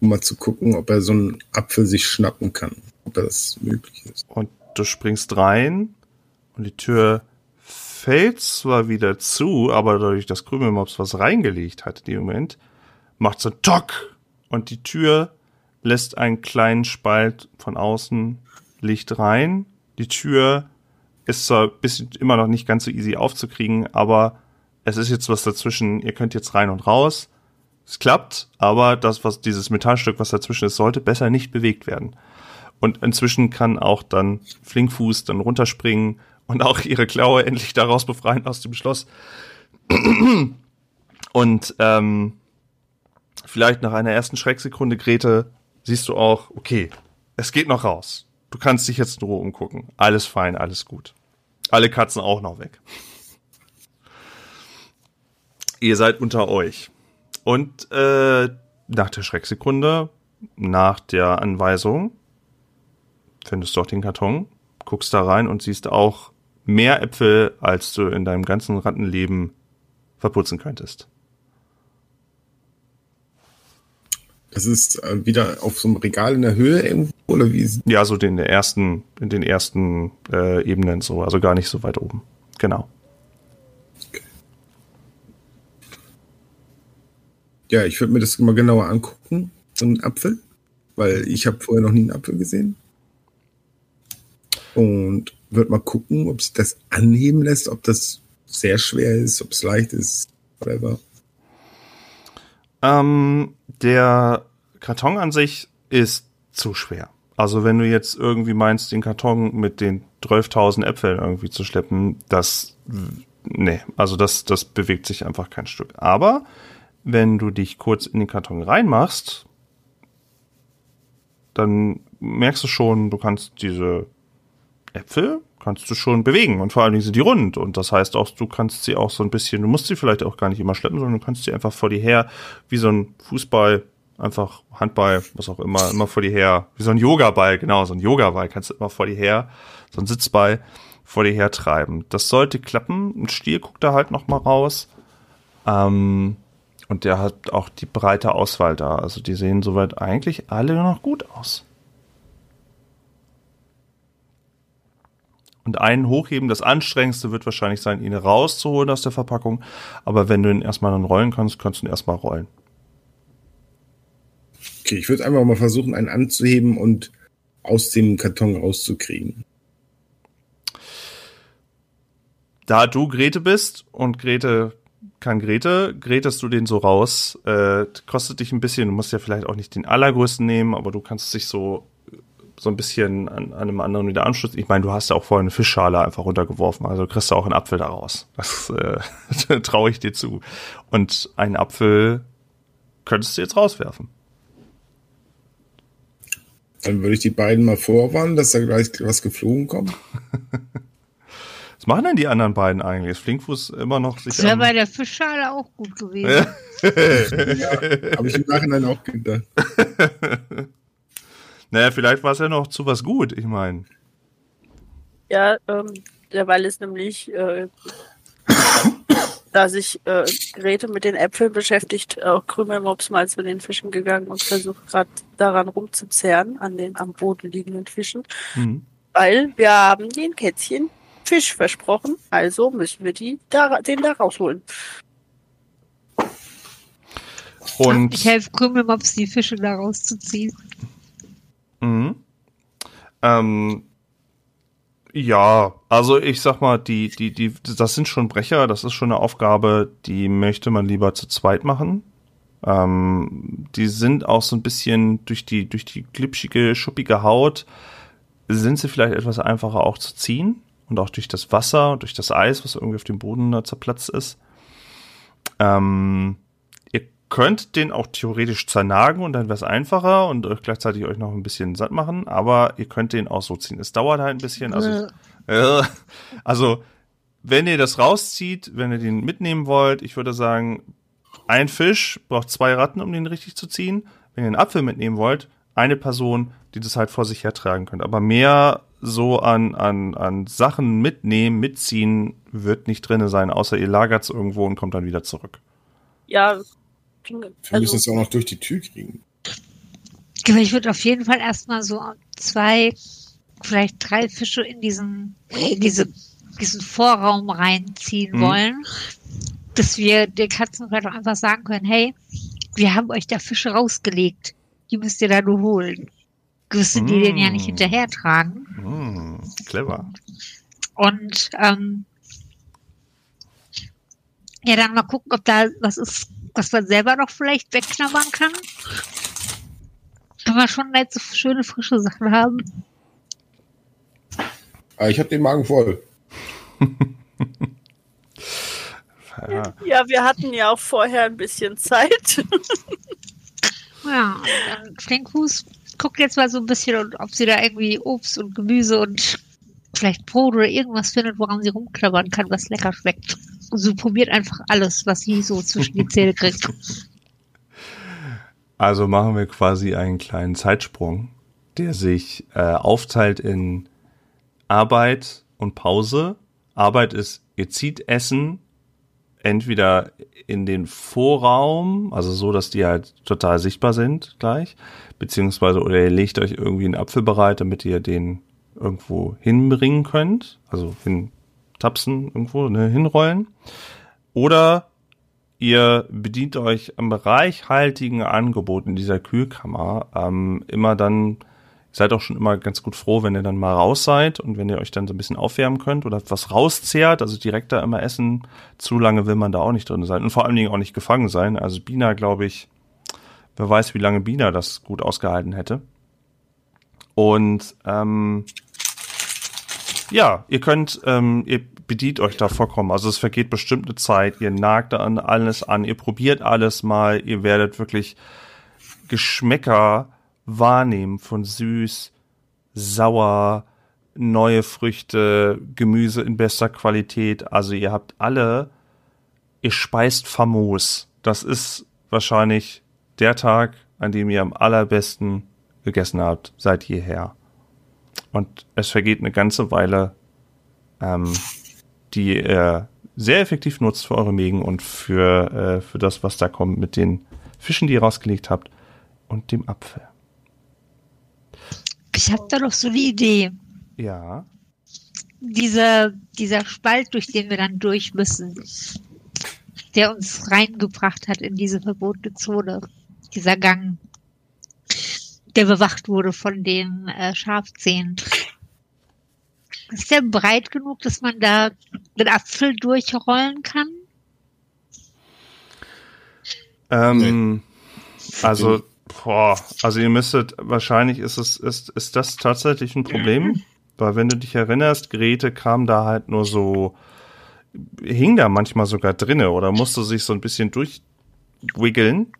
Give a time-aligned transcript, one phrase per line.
[0.00, 2.74] um mal zu gucken, ob er so einen Apfel sich schnappen kann.
[3.04, 4.26] Ob das möglich ist.
[4.28, 5.94] Und du springst rein
[6.56, 7.22] und die Tür
[7.58, 12.58] fällt zwar wieder zu, aber dadurch, dass Krümelmops was reingelegt hat in dem Moment,
[13.18, 14.16] macht so Tock
[14.48, 15.32] und die Tür
[15.82, 18.38] lässt einen kleinen Spalt von außen
[18.80, 19.66] Licht rein.
[19.98, 20.68] Die Tür
[21.26, 24.38] ist zwar bis immer noch nicht ganz so easy aufzukriegen, aber
[24.84, 26.00] es ist jetzt was dazwischen.
[26.00, 27.28] Ihr könnt jetzt rein und raus.
[27.84, 32.16] Es klappt, aber das, was dieses Metallstück, was dazwischen ist, sollte besser nicht bewegt werden.
[32.80, 38.46] Und inzwischen kann auch dann Flinkfuß dann runterspringen und auch ihre Klaue endlich daraus befreien
[38.46, 39.06] aus dem Schloss.
[41.32, 42.34] Und ähm,
[43.44, 45.50] vielleicht nach einer ersten Schrecksekunde, Grete,
[45.82, 46.90] siehst du auch, okay,
[47.36, 48.25] es geht noch raus.
[48.50, 49.88] Du kannst dich jetzt in Ruhe umgucken.
[49.96, 51.14] Alles fein, alles gut.
[51.70, 52.80] Alle Katzen auch noch weg.
[55.80, 56.90] Ihr seid unter euch.
[57.44, 58.48] Und äh,
[58.88, 60.10] nach der Schrecksekunde,
[60.56, 62.12] nach der Anweisung,
[63.44, 64.48] findest du auch den Karton,
[64.84, 66.32] guckst da rein und siehst auch
[66.64, 69.52] mehr Äpfel, als du in deinem ganzen Rattenleben
[70.18, 71.08] verputzen könntest.
[74.56, 77.58] Das ist äh, wieder auf so einem Regal in der Höhe irgendwo, oder wie?
[77.60, 81.82] ist- Ja, so den ersten, in den ersten äh, Ebenen so, also gar nicht so
[81.82, 82.22] weit oben.
[82.58, 82.88] Genau.
[87.70, 90.38] Ja, ich würde mir das mal genauer angucken, so einen Apfel,
[90.94, 92.76] weil ich habe vorher noch nie einen Apfel gesehen.
[94.74, 99.52] Und würde mal gucken, ob sich das anheben lässt, ob das sehr schwer ist, ob
[99.52, 100.28] es leicht ist,
[100.60, 100.98] whatever.
[102.80, 103.52] Ähm,
[103.82, 104.44] der
[104.80, 107.10] Karton an sich ist zu schwer.
[107.36, 112.18] Also wenn du jetzt irgendwie meinst, den Karton mit den 12.000 Äpfeln irgendwie zu schleppen,
[112.28, 112.76] das,
[113.44, 115.92] nee, also das, das bewegt sich einfach kein Stück.
[115.96, 116.44] Aber
[117.04, 119.46] wenn du dich kurz in den Karton reinmachst,
[121.52, 124.06] dann merkst du schon, du kannst diese
[124.92, 128.14] Äpfel kannst du schon bewegen und vor allen Dingen sind die rund und das heißt
[128.14, 130.60] auch, du kannst sie auch so ein bisschen, du musst sie vielleicht auch gar nicht
[130.60, 132.28] immer schleppen, sondern du kannst sie einfach vor dir her,
[132.68, 133.82] wie so ein Fußball,
[134.16, 137.94] einfach Handball, was auch immer, immer vor dir her, wie so ein Yoga-Ball, genau, so
[137.94, 139.48] ein Yoga-Ball kannst du immer vor dir her,
[139.90, 140.60] so ein Sitzball
[141.02, 142.04] vor dir her treiben.
[142.10, 143.14] Das sollte klappen.
[143.16, 144.88] Ein Stier guckt da halt noch mal raus.
[145.66, 146.36] Ähm,
[146.88, 148.96] und der hat auch die breite Auswahl da.
[148.96, 151.64] Also die sehen soweit eigentlich alle noch gut aus.
[155.66, 159.62] Und einen hochheben, das anstrengendste wird wahrscheinlich sein, ihn rauszuholen aus der Verpackung.
[160.04, 162.46] Aber wenn du ihn erstmal dann rollen kannst, kannst du ihn erstmal rollen.
[164.80, 167.10] Okay, ich würde einfach mal versuchen, einen anzuheben und
[167.64, 169.44] aus dem Karton rauszukriegen.
[172.66, 174.72] Da du Grete bist und Grete
[175.18, 177.38] kann Grete, gretest du den so raus.
[177.44, 180.92] Äh, kostet dich ein bisschen, du musst ja vielleicht auch nicht den allergrößten nehmen, aber
[180.92, 181.88] du kannst dich so
[182.58, 184.58] so ein bisschen an, an einem anderen wieder anschließen.
[184.58, 187.44] Ich meine, du hast ja auch vorher eine Fischschale einfach runtergeworfen, also kriegst du auch
[187.44, 188.28] einen Apfel daraus.
[188.36, 190.40] Das äh, traue ich dir zu.
[190.90, 192.24] Und einen Apfel
[193.04, 194.08] könntest du jetzt rauswerfen.
[196.82, 199.92] Dann würde ich die beiden mal vorwarnen, dass da gleich was geflogen kommt.
[201.78, 203.12] Was machen denn die anderen beiden eigentlich?
[203.12, 204.34] Ist Flinkfuß immer noch sich.
[204.34, 206.46] Das wäre bei der Fischschale auch gut gewesen.
[206.82, 207.70] ja,
[208.16, 209.42] habe ich im Nachhinein auch gedacht.
[211.70, 213.84] Naja, vielleicht war es ja noch zu was gut, ich meine.
[215.28, 215.92] Ja, ähm,
[216.32, 217.68] derweil ist nämlich, äh,
[219.52, 224.28] da sich äh, Grete mit den Äpfeln beschäftigt, auch Krümelmops mal zu den Fischen gegangen
[224.28, 228.22] und versucht gerade daran rumzuzerren, an den am Boden liegenden Fischen.
[228.54, 228.86] Mhm.
[229.12, 230.90] Weil wir haben den Kätzchen
[231.24, 234.62] Fisch versprochen, also müssen wir die da, den da rausholen.
[237.78, 240.56] Und ich helfe Krümelmops, die Fische da rauszuziehen.
[241.80, 242.16] Mhm.
[243.22, 243.82] Ähm,
[245.12, 249.10] ja, also ich sag mal, die, die, die, das sind schon Brecher, das ist schon
[249.12, 252.02] eine Aufgabe, die möchte man lieber zu zweit machen.
[252.62, 257.64] Ähm, die sind auch so ein bisschen durch die, durch die glitschige, schuppige Haut,
[258.48, 260.62] sind sie vielleicht etwas einfacher auch zu ziehen.
[260.88, 264.08] Und auch durch das Wasser, durch das Eis, was irgendwie auf dem Boden da zerplatzt
[264.10, 264.38] ist.
[265.58, 266.36] Ähm,
[267.36, 271.32] könnt den auch theoretisch zernagen und dann wäre es einfacher und euch gleichzeitig euch noch
[271.32, 273.78] ein bisschen satt machen, aber ihr könnt den auch so ziehen.
[273.78, 274.72] Es dauert halt ein bisschen.
[274.72, 275.08] Also,
[275.46, 275.82] äh,
[276.44, 276.82] also
[277.42, 280.82] wenn ihr das rauszieht, wenn ihr den mitnehmen wollt, ich würde sagen,
[281.46, 284.08] ein Fisch braucht zwei Ratten, um den richtig zu ziehen.
[284.34, 288.02] Wenn ihr einen Apfel mitnehmen wollt, eine Person, die das halt vor sich hertragen könnt.
[288.02, 293.88] Aber mehr so an, an, an Sachen mitnehmen, mitziehen, wird nicht drinne sein, außer ihr
[293.88, 295.60] lagert es irgendwo und kommt dann wieder zurück.
[296.26, 296.60] Ja,
[297.30, 299.22] wir also, müssen es auch noch durch die Tür kriegen.
[300.46, 302.00] Ich würde auf jeden Fall erstmal so
[302.36, 302.94] zwei,
[303.62, 306.08] vielleicht drei Fische in diesen, in diese,
[306.60, 308.40] diesen Vorraum reinziehen mhm.
[308.40, 308.84] wollen,
[309.74, 312.14] dass wir den Katzen vielleicht auch einfach sagen können, hey,
[312.76, 314.54] wir haben euch da Fische rausgelegt.
[314.90, 316.10] Die müsst ihr da nur holen.
[316.72, 317.06] Müssen mm.
[317.06, 317.76] die den ja nicht mhm.
[317.76, 318.66] hinterher tragen.
[318.82, 320.12] Mm, clever.
[320.94, 322.04] Und ähm,
[324.64, 328.52] ja, dann mal gucken, ob da was ist, was man selber noch vielleicht wegknabbern kann.
[330.44, 332.58] Wenn wir schon jetzt so schöne frische Sachen haben.
[334.96, 336.02] Ah, ich habe den Magen voll.
[339.84, 342.44] ja, wir hatten ja auch vorher ein bisschen Zeit.
[344.04, 344.36] ja,
[344.68, 345.66] dann Flinkfuß
[345.98, 349.38] guckt jetzt mal so ein bisschen, ob sie da irgendwie Obst und Gemüse und
[349.94, 353.36] vielleicht Brot oder irgendwas findet, woran sie rumklappern kann, was lecker schmeckt.
[353.72, 356.68] So probiert einfach alles, was sie so zwischen die Zähne kriegt.
[358.78, 361.30] Also machen wir quasi einen kleinen Zeitsprung,
[361.78, 363.88] der sich äh, aufteilt in
[364.68, 366.36] Arbeit und Pause.
[366.74, 368.58] Arbeit ist, ihr zieht Essen
[369.42, 370.12] entweder
[370.46, 374.76] in den Vorraum, also so, dass die halt total sichtbar sind gleich,
[375.18, 378.40] beziehungsweise oder ihr legt euch irgendwie einen Apfel bereit, damit ihr den
[378.74, 380.94] irgendwo hinbringen könnt, also
[381.76, 383.48] hintapsen irgendwo, ne, hinrollen.
[384.34, 384.88] Oder
[385.58, 391.38] ihr bedient euch am reichhaltigen Angebot in dieser Kühlkammer ähm, immer dann,
[391.92, 394.68] seid auch schon immer ganz gut froh, wenn ihr dann mal raus seid und wenn
[394.68, 398.02] ihr euch dann so ein bisschen aufwärmen könnt oder was rauszehrt, also direkt da immer
[398.02, 398.46] essen.
[398.76, 400.94] Zu lange will man da auch nicht drin sein und vor allen Dingen auch nicht
[400.94, 401.58] gefangen sein.
[401.58, 402.68] Also Bina, glaube ich,
[403.56, 405.80] wer weiß, wie lange Bina das gut ausgehalten hätte.
[407.14, 408.44] Und ähm,
[410.10, 412.90] ja, ihr könnt, ähm, ihr bedient euch da vollkommen.
[412.90, 417.22] Also es vergeht bestimmt eine Zeit, ihr nagt an alles an, ihr probiert alles mal,
[417.26, 418.16] ihr werdet wirklich
[419.08, 420.08] Geschmäcker
[420.46, 422.12] wahrnehmen von süß,
[422.74, 423.64] sauer,
[424.14, 427.52] neue Früchte, Gemüse in bester Qualität.
[427.52, 428.70] Also ihr habt alle,
[429.62, 431.08] ihr speist famos.
[431.22, 432.82] Das ist wahrscheinlich
[433.18, 435.44] der Tag, an dem ihr am allerbesten
[435.84, 437.34] gegessen habt seit jeher.
[438.36, 440.14] Und es vergeht eine ganze Weile,
[441.00, 441.32] ähm,
[442.12, 446.46] die ihr sehr effektiv nutzt für eure Mägen und für, äh, für das, was da
[446.46, 447.24] kommt mit den
[447.58, 448.68] Fischen, die ihr rausgelegt habt
[449.28, 450.02] und dem Apfel.
[452.14, 453.52] Ich habe da doch so eine Idee.
[453.96, 454.44] Ja.
[455.40, 458.54] Dieser, dieser Spalt, durch den wir dann durch müssen,
[459.94, 462.82] der uns reingebracht hat in diese verbotene Zone,
[463.34, 463.96] dieser Gang,
[465.56, 468.16] der bewacht wurde von den äh, Schafzähnen.
[469.90, 471.70] Ist der breit genug, dass man da
[472.18, 473.88] den Apfel durchrollen kann?
[476.90, 477.62] Ähm,
[478.42, 478.82] also,
[479.24, 483.62] boah, also ihr müsstet, wahrscheinlich ist es, ist, ist das tatsächlich ein Problem,
[483.98, 486.96] weil wenn du dich erinnerst, Geräte kam da halt nur so,
[488.02, 492.32] hing da manchmal sogar drinne oder musste sich so ein bisschen durchwiggeln,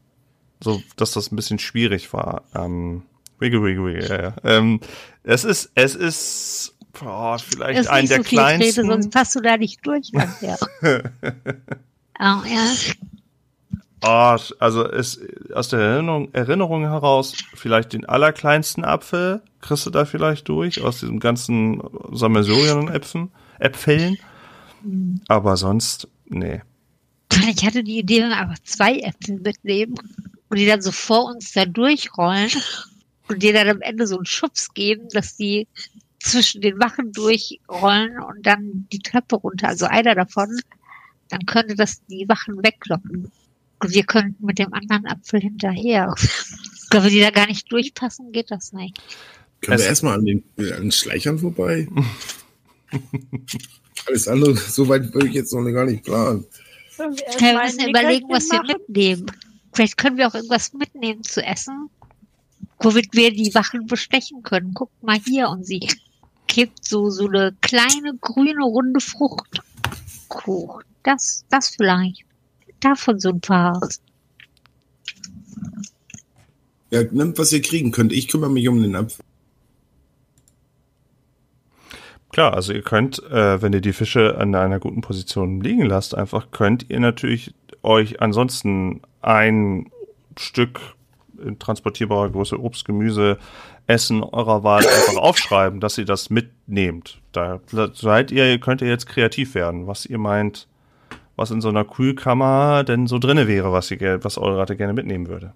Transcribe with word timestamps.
so 0.62 0.82
dass 0.96 1.12
das 1.12 1.30
ein 1.30 1.36
bisschen 1.36 1.58
schwierig 1.58 2.12
war. 2.12 2.42
Ähm, 2.54 3.02
wiggle, 3.38 3.62
wiggle, 3.62 3.84
wiggle, 3.84 4.08
ja, 4.08 4.22
ja. 4.22 4.34
Ähm, 4.44 4.80
es 5.22 5.44
ist, 5.44 5.70
es 5.74 5.94
ist, 5.94 6.76
boah, 6.92 7.38
vielleicht 7.38 7.80
Ist 7.80 7.88
ein 7.88 8.02
nicht 8.02 8.10
der 8.10 8.18
so 8.18 8.24
viel 8.24 8.38
Rede, 8.38 8.56
kleinsten. 8.58 8.86
sonst 8.86 9.10
passt 9.10 9.34
du 9.34 9.40
da 9.40 9.56
nicht 9.56 9.86
durch. 9.86 10.10
Andrea. 10.14 10.56
oh, 12.20 12.46
ja. 12.46 12.72
Ah, 14.02 14.38
also 14.58 14.84
ist 14.84 15.20
aus 15.52 15.68
der 15.68 15.80
Erinnerung, 15.80 16.32
Erinnerung 16.32 16.82
heraus 16.82 17.34
vielleicht 17.54 17.92
den 17.92 18.04
allerkleinsten 18.04 18.84
Apfel 18.84 19.42
kriegst 19.62 19.86
du 19.86 19.90
da 19.90 20.04
vielleicht 20.04 20.48
durch 20.48 20.82
aus 20.82 21.00
diesem 21.00 21.18
ganzen 21.18 21.82
Sammelsurian 22.12 22.78
und 22.78 22.88
Äpfen, 22.88 23.30
Äpfeln. 23.58 24.18
Aber 25.28 25.56
sonst, 25.56 26.08
nee. 26.26 26.62
Ich 27.48 27.66
hatte 27.66 27.82
die 27.82 27.98
Idee, 27.98 28.22
einfach 28.22 28.58
zwei 28.62 28.98
Äpfel 28.98 29.40
mitnehmen 29.40 29.98
und 30.48 30.58
die 30.58 30.66
dann 30.66 30.82
so 30.82 30.92
vor 30.92 31.24
uns 31.26 31.52
da 31.52 31.64
durchrollen 31.64 32.50
und 33.28 33.42
dir 33.42 33.52
dann 33.52 33.68
am 33.68 33.80
Ende 33.80 34.06
so 34.06 34.16
einen 34.16 34.26
Schubs 34.26 34.72
geben, 34.74 35.08
dass 35.12 35.36
die 35.36 35.66
zwischen 36.20 36.60
den 36.60 36.78
Wachen 36.80 37.12
durchrollen 37.12 38.18
und 38.20 38.44
dann 38.46 38.86
die 38.92 38.98
Treppe 39.00 39.36
runter, 39.36 39.68
also 39.68 39.86
einer 39.86 40.14
davon, 40.14 40.48
dann 41.28 41.40
könnte 41.46 41.74
das 41.74 42.04
die 42.06 42.28
Wachen 42.28 42.62
weglocken. 42.62 43.30
Und 43.78 43.94
wir 43.94 44.04
könnten 44.04 44.44
mit 44.46 44.58
dem 44.58 44.72
anderen 44.72 45.06
Apfel 45.06 45.40
hinterher. 45.40 46.14
Wenn 46.90 47.02
wir 47.02 47.10
die 47.10 47.20
da 47.20 47.30
gar 47.30 47.46
nicht 47.46 47.70
durchpassen, 47.70 48.32
geht 48.32 48.50
das 48.50 48.72
nicht. 48.72 48.98
Können 49.60 49.74
Es- 49.76 49.82
wir 49.82 49.88
erstmal 49.88 50.18
an 50.18 50.24
den, 50.24 50.44
an 50.56 50.82
den 50.82 50.92
Schleichern 50.92 51.38
vorbei? 51.38 51.88
Alles 54.06 54.28
andere, 54.28 54.54
so 54.56 54.88
weit 54.88 55.12
würde 55.12 55.26
ich 55.28 55.34
jetzt 55.34 55.52
noch 55.52 55.64
gar 55.72 55.84
nicht 55.84 56.04
planen. 56.04 56.44
Ja, 56.98 57.04
wir 57.40 57.62
müssen 57.62 57.88
überlegen, 57.88 58.26
was 58.30 58.48
wir 58.50 58.62
mitnehmen. 58.62 59.26
Vielleicht 59.76 59.98
können 59.98 60.16
wir 60.16 60.26
auch 60.26 60.34
irgendwas 60.34 60.72
mitnehmen 60.72 61.22
zu 61.22 61.44
essen, 61.44 61.90
womit 62.80 63.08
wir 63.12 63.30
die 63.30 63.54
Wachen 63.54 63.86
bestechen 63.86 64.42
können. 64.42 64.72
Guckt 64.72 65.02
mal 65.02 65.18
hier 65.18 65.50
und 65.50 65.66
sie 65.66 65.86
kippt 66.48 66.82
so, 66.82 67.10
so 67.10 67.26
eine 67.26 67.54
kleine 67.60 68.16
grüne 68.22 68.64
runde 68.64 69.00
Frucht. 69.00 69.60
Kuchen. 70.28 70.82
Das, 71.02 71.44
das 71.50 71.68
vielleicht. 71.68 72.24
Davon 72.80 73.20
so 73.20 73.28
ein 73.28 73.40
paar. 73.42 73.78
Ja, 76.90 77.02
nehmt, 77.10 77.36
was 77.36 77.52
ihr 77.52 77.60
kriegen 77.60 77.92
könnt. 77.92 78.14
Ich 78.14 78.28
kümmere 78.28 78.50
mich 78.50 78.66
um 78.68 78.80
den 78.80 78.96
Apfel. 78.96 79.22
Klar, 82.32 82.54
also 82.54 82.72
ihr 82.72 82.82
könnt, 82.82 83.22
äh, 83.24 83.60
wenn 83.60 83.74
ihr 83.74 83.82
die 83.82 83.92
Fische 83.92 84.38
an 84.38 84.54
einer 84.54 84.80
guten 84.80 85.02
Position 85.02 85.60
liegen 85.60 85.84
lasst, 85.84 86.14
einfach 86.14 86.50
könnt 86.50 86.86
ihr 86.88 87.00
natürlich 87.00 87.52
euch 87.82 88.22
ansonsten 88.22 89.02
ein 89.26 89.90
Stück 90.38 90.80
in 91.44 91.58
transportierbarer 91.58 92.30
Größe 92.30 92.58
Obst, 92.58 92.84
Gemüse, 92.84 93.38
Essen 93.86 94.22
eurer 94.22 94.62
Wahl 94.64 94.86
einfach 94.86 95.16
aufschreiben, 95.16 95.80
dass 95.80 95.98
ihr 95.98 96.04
das 96.04 96.30
mitnehmt. 96.30 97.20
Da 97.32 97.60
seid 97.94 98.30
ihr, 98.30 98.58
könnt 98.58 98.80
ihr 98.80 98.88
jetzt 98.88 99.06
kreativ 99.06 99.54
werden, 99.54 99.86
was 99.86 100.06
ihr 100.06 100.18
meint, 100.18 100.66
was 101.36 101.50
in 101.50 101.60
so 101.60 101.68
einer 101.68 101.84
Kühlkammer 101.84 102.84
denn 102.84 103.06
so 103.06 103.18
drinne 103.18 103.46
wäre, 103.46 103.72
was 103.72 103.90
ihr, 103.90 104.24
was 104.24 104.38
eure 104.38 104.58
Ratte 104.58 104.76
gerne 104.76 104.92
mitnehmen 104.92 105.28
würde. 105.28 105.52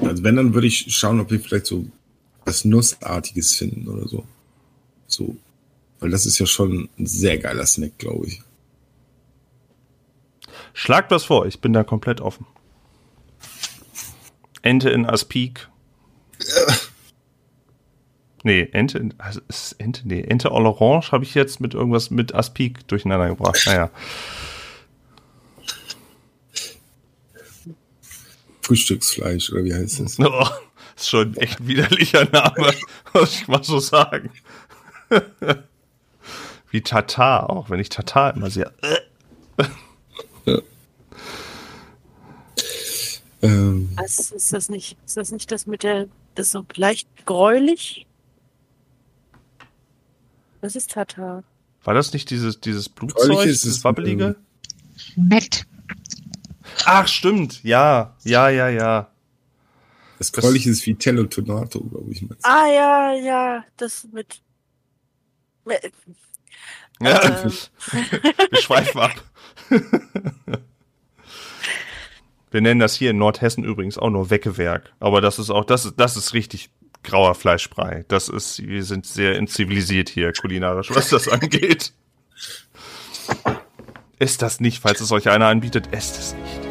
Also 0.00 0.24
wenn, 0.24 0.36
dann 0.36 0.54
würde 0.54 0.66
ich 0.66 0.86
schauen, 0.88 1.20
ob 1.20 1.30
wir 1.30 1.38
vielleicht 1.38 1.66
so 1.66 1.84
was 2.44 2.64
Nussartiges 2.64 3.54
finden 3.54 3.88
oder 3.88 4.08
so. 4.08 4.24
So. 5.06 5.36
Weil 6.02 6.10
das 6.10 6.26
ist 6.26 6.38
ja 6.40 6.46
schon 6.46 6.90
ein 6.98 7.06
sehr 7.06 7.38
geiler 7.38 7.64
Snack, 7.64 7.96
glaube 7.98 8.26
ich. 8.26 8.42
Schlagt 10.74 11.12
was 11.12 11.24
vor, 11.24 11.46
ich 11.46 11.60
bin 11.60 11.72
da 11.72 11.84
komplett 11.84 12.20
offen. 12.20 12.44
Ente 14.62 14.90
in 14.90 15.06
Aspik. 15.06 15.68
Nee, 18.44 18.68
Ente, 18.72 18.98
in, 18.98 19.14
also 19.18 19.40
ist 19.46 19.74
Ente, 19.78 20.02
nee, 20.04 20.20
Ente 20.20 20.50
à 20.50 20.58
l'orange 20.58 21.12
habe 21.12 21.22
ich 21.22 21.32
jetzt 21.36 21.60
mit 21.60 21.74
irgendwas 21.74 22.10
mit 22.10 22.34
Aspik 22.34 22.88
durcheinander 22.88 23.28
gebracht. 23.28 23.62
Naja. 23.66 23.88
Frühstücksfleisch, 28.62 29.52
oder 29.52 29.62
wie 29.62 29.72
heißt 29.72 30.00
das? 30.00 30.18
Oh, 30.18 30.48
ist 30.96 31.08
schon 31.08 31.28
ein 31.28 31.36
echt 31.36 31.64
widerlicher 31.64 32.24
Name, 32.32 32.74
muss 33.14 33.32
ich 33.36 33.46
mal 33.46 33.62
so 33.62 33.78
sagen. 33.78 34.32
Wie 36.72 36.80
Tatar 36.80 37.50
auch, 37.50 37.68
wenn 37.68 37.78
ich 37.78 37.90
Tatar 37.90 38.34
immer 38.34 38.50
sehe. 38.50 38.72
Ähm, 43.44 43.90
Was 43.96 44.30
ist 44.30 44.52
das 44.52 44.68
nicht? 44.68 44.96
Ist 45.04 45.16
das 45.16 45.32
nicht 45.32 45.50
das 45.50 45.66
mit 45.66 45.82
der, 45.82 46.06
das 46.36 46.46
ist 46.46 46.52
so 46.52 46.64
leicht 46.76 47.08
gräulich? 47.26 48.06
Das 50.60 50.76
ist 50.76 50.92
Tatar. 50.92 51.42
War 51.82 51.94
das 51.94 52.12
nicht 52.12 52.30
dieses, 52.30 52.60
dieses 52.60 52.88
Blutzeug, 52.88 53.44
ist 53.44 53.64
dieses 53.64 53.78
es, 53.78 53.84
Wabbelige? 53.84 54.36
Nett. 55.16 55.66
Ach, 56.84 57.08
stimmt, 57.08 57.64
ja, 57.64 58.16
ja, 58.22 58.48
ja, 58.48 58.68
ja. 58.68 59.10
das 60.18 60.32
Gräuliche 60.32 60.70
ist 60.70 60.86
Vitello 60.86 61.24
Tonato, 61.24 61.80
glaube 61.80 62.12
ich. 62.12 62.22
meinst? 62.22 62.44
Ah 62.46 62.68
ja, 62.68 63.12
ja, 63.14 63.64
das 63.76 64.06
mit. 64.12 64.40
mit 65.64 65.80
ja. 67.04 67.22
Ähm. 67.24 67.52
Wir 68.50 68.60
schweifen 68.60 69.00
ab. 69.00 69.14
Wir 72.50 72.60
nennen 72.60 72.80
das 72.80 72.94
hier 72.94 73.10
in 73.10 73.18
Nordhessen 73.18 73.64
übrigens 73.64 73.96
auch 73.98 74.10
nur 74.10 74.30
Weckewerk. 74.30 74.92
Aber 75.00 75.20
das 75.20 75.38
ist 75.38 75.50
auch, 75.50 75.64
das 75.64 75.86
ist, 75.86 75.94
das 75.96 76.16
ist 76.16 76.34
richtig 76.34 76.70
grauer 77.02 77.34
Fleischbrei. 77.34 78.04
Das 78.08 78.28
ist, 78.28 78.62
wir 78.66 78.84
sind 78.84 79.06
sehr 79.06 79.44
zivilisiert 79.46 80.08
hier 80.08 80.32
kulinarisch, 80.32 80.90
was 80.90 81.08
das 81.08 81.28
angeht. 81.28 81.92
Esst 84.18 84.42
das 84.42 84.60
nicht, 84.60 84.80
falls 84.80 85.00
es 85.00 85.10
euch 85.10 85.28
einer 85.28 85.46
anbietet, 85.46 85.88
esst 85.92 86.18
es 86.18 86.34
nicht. 86.34 86.61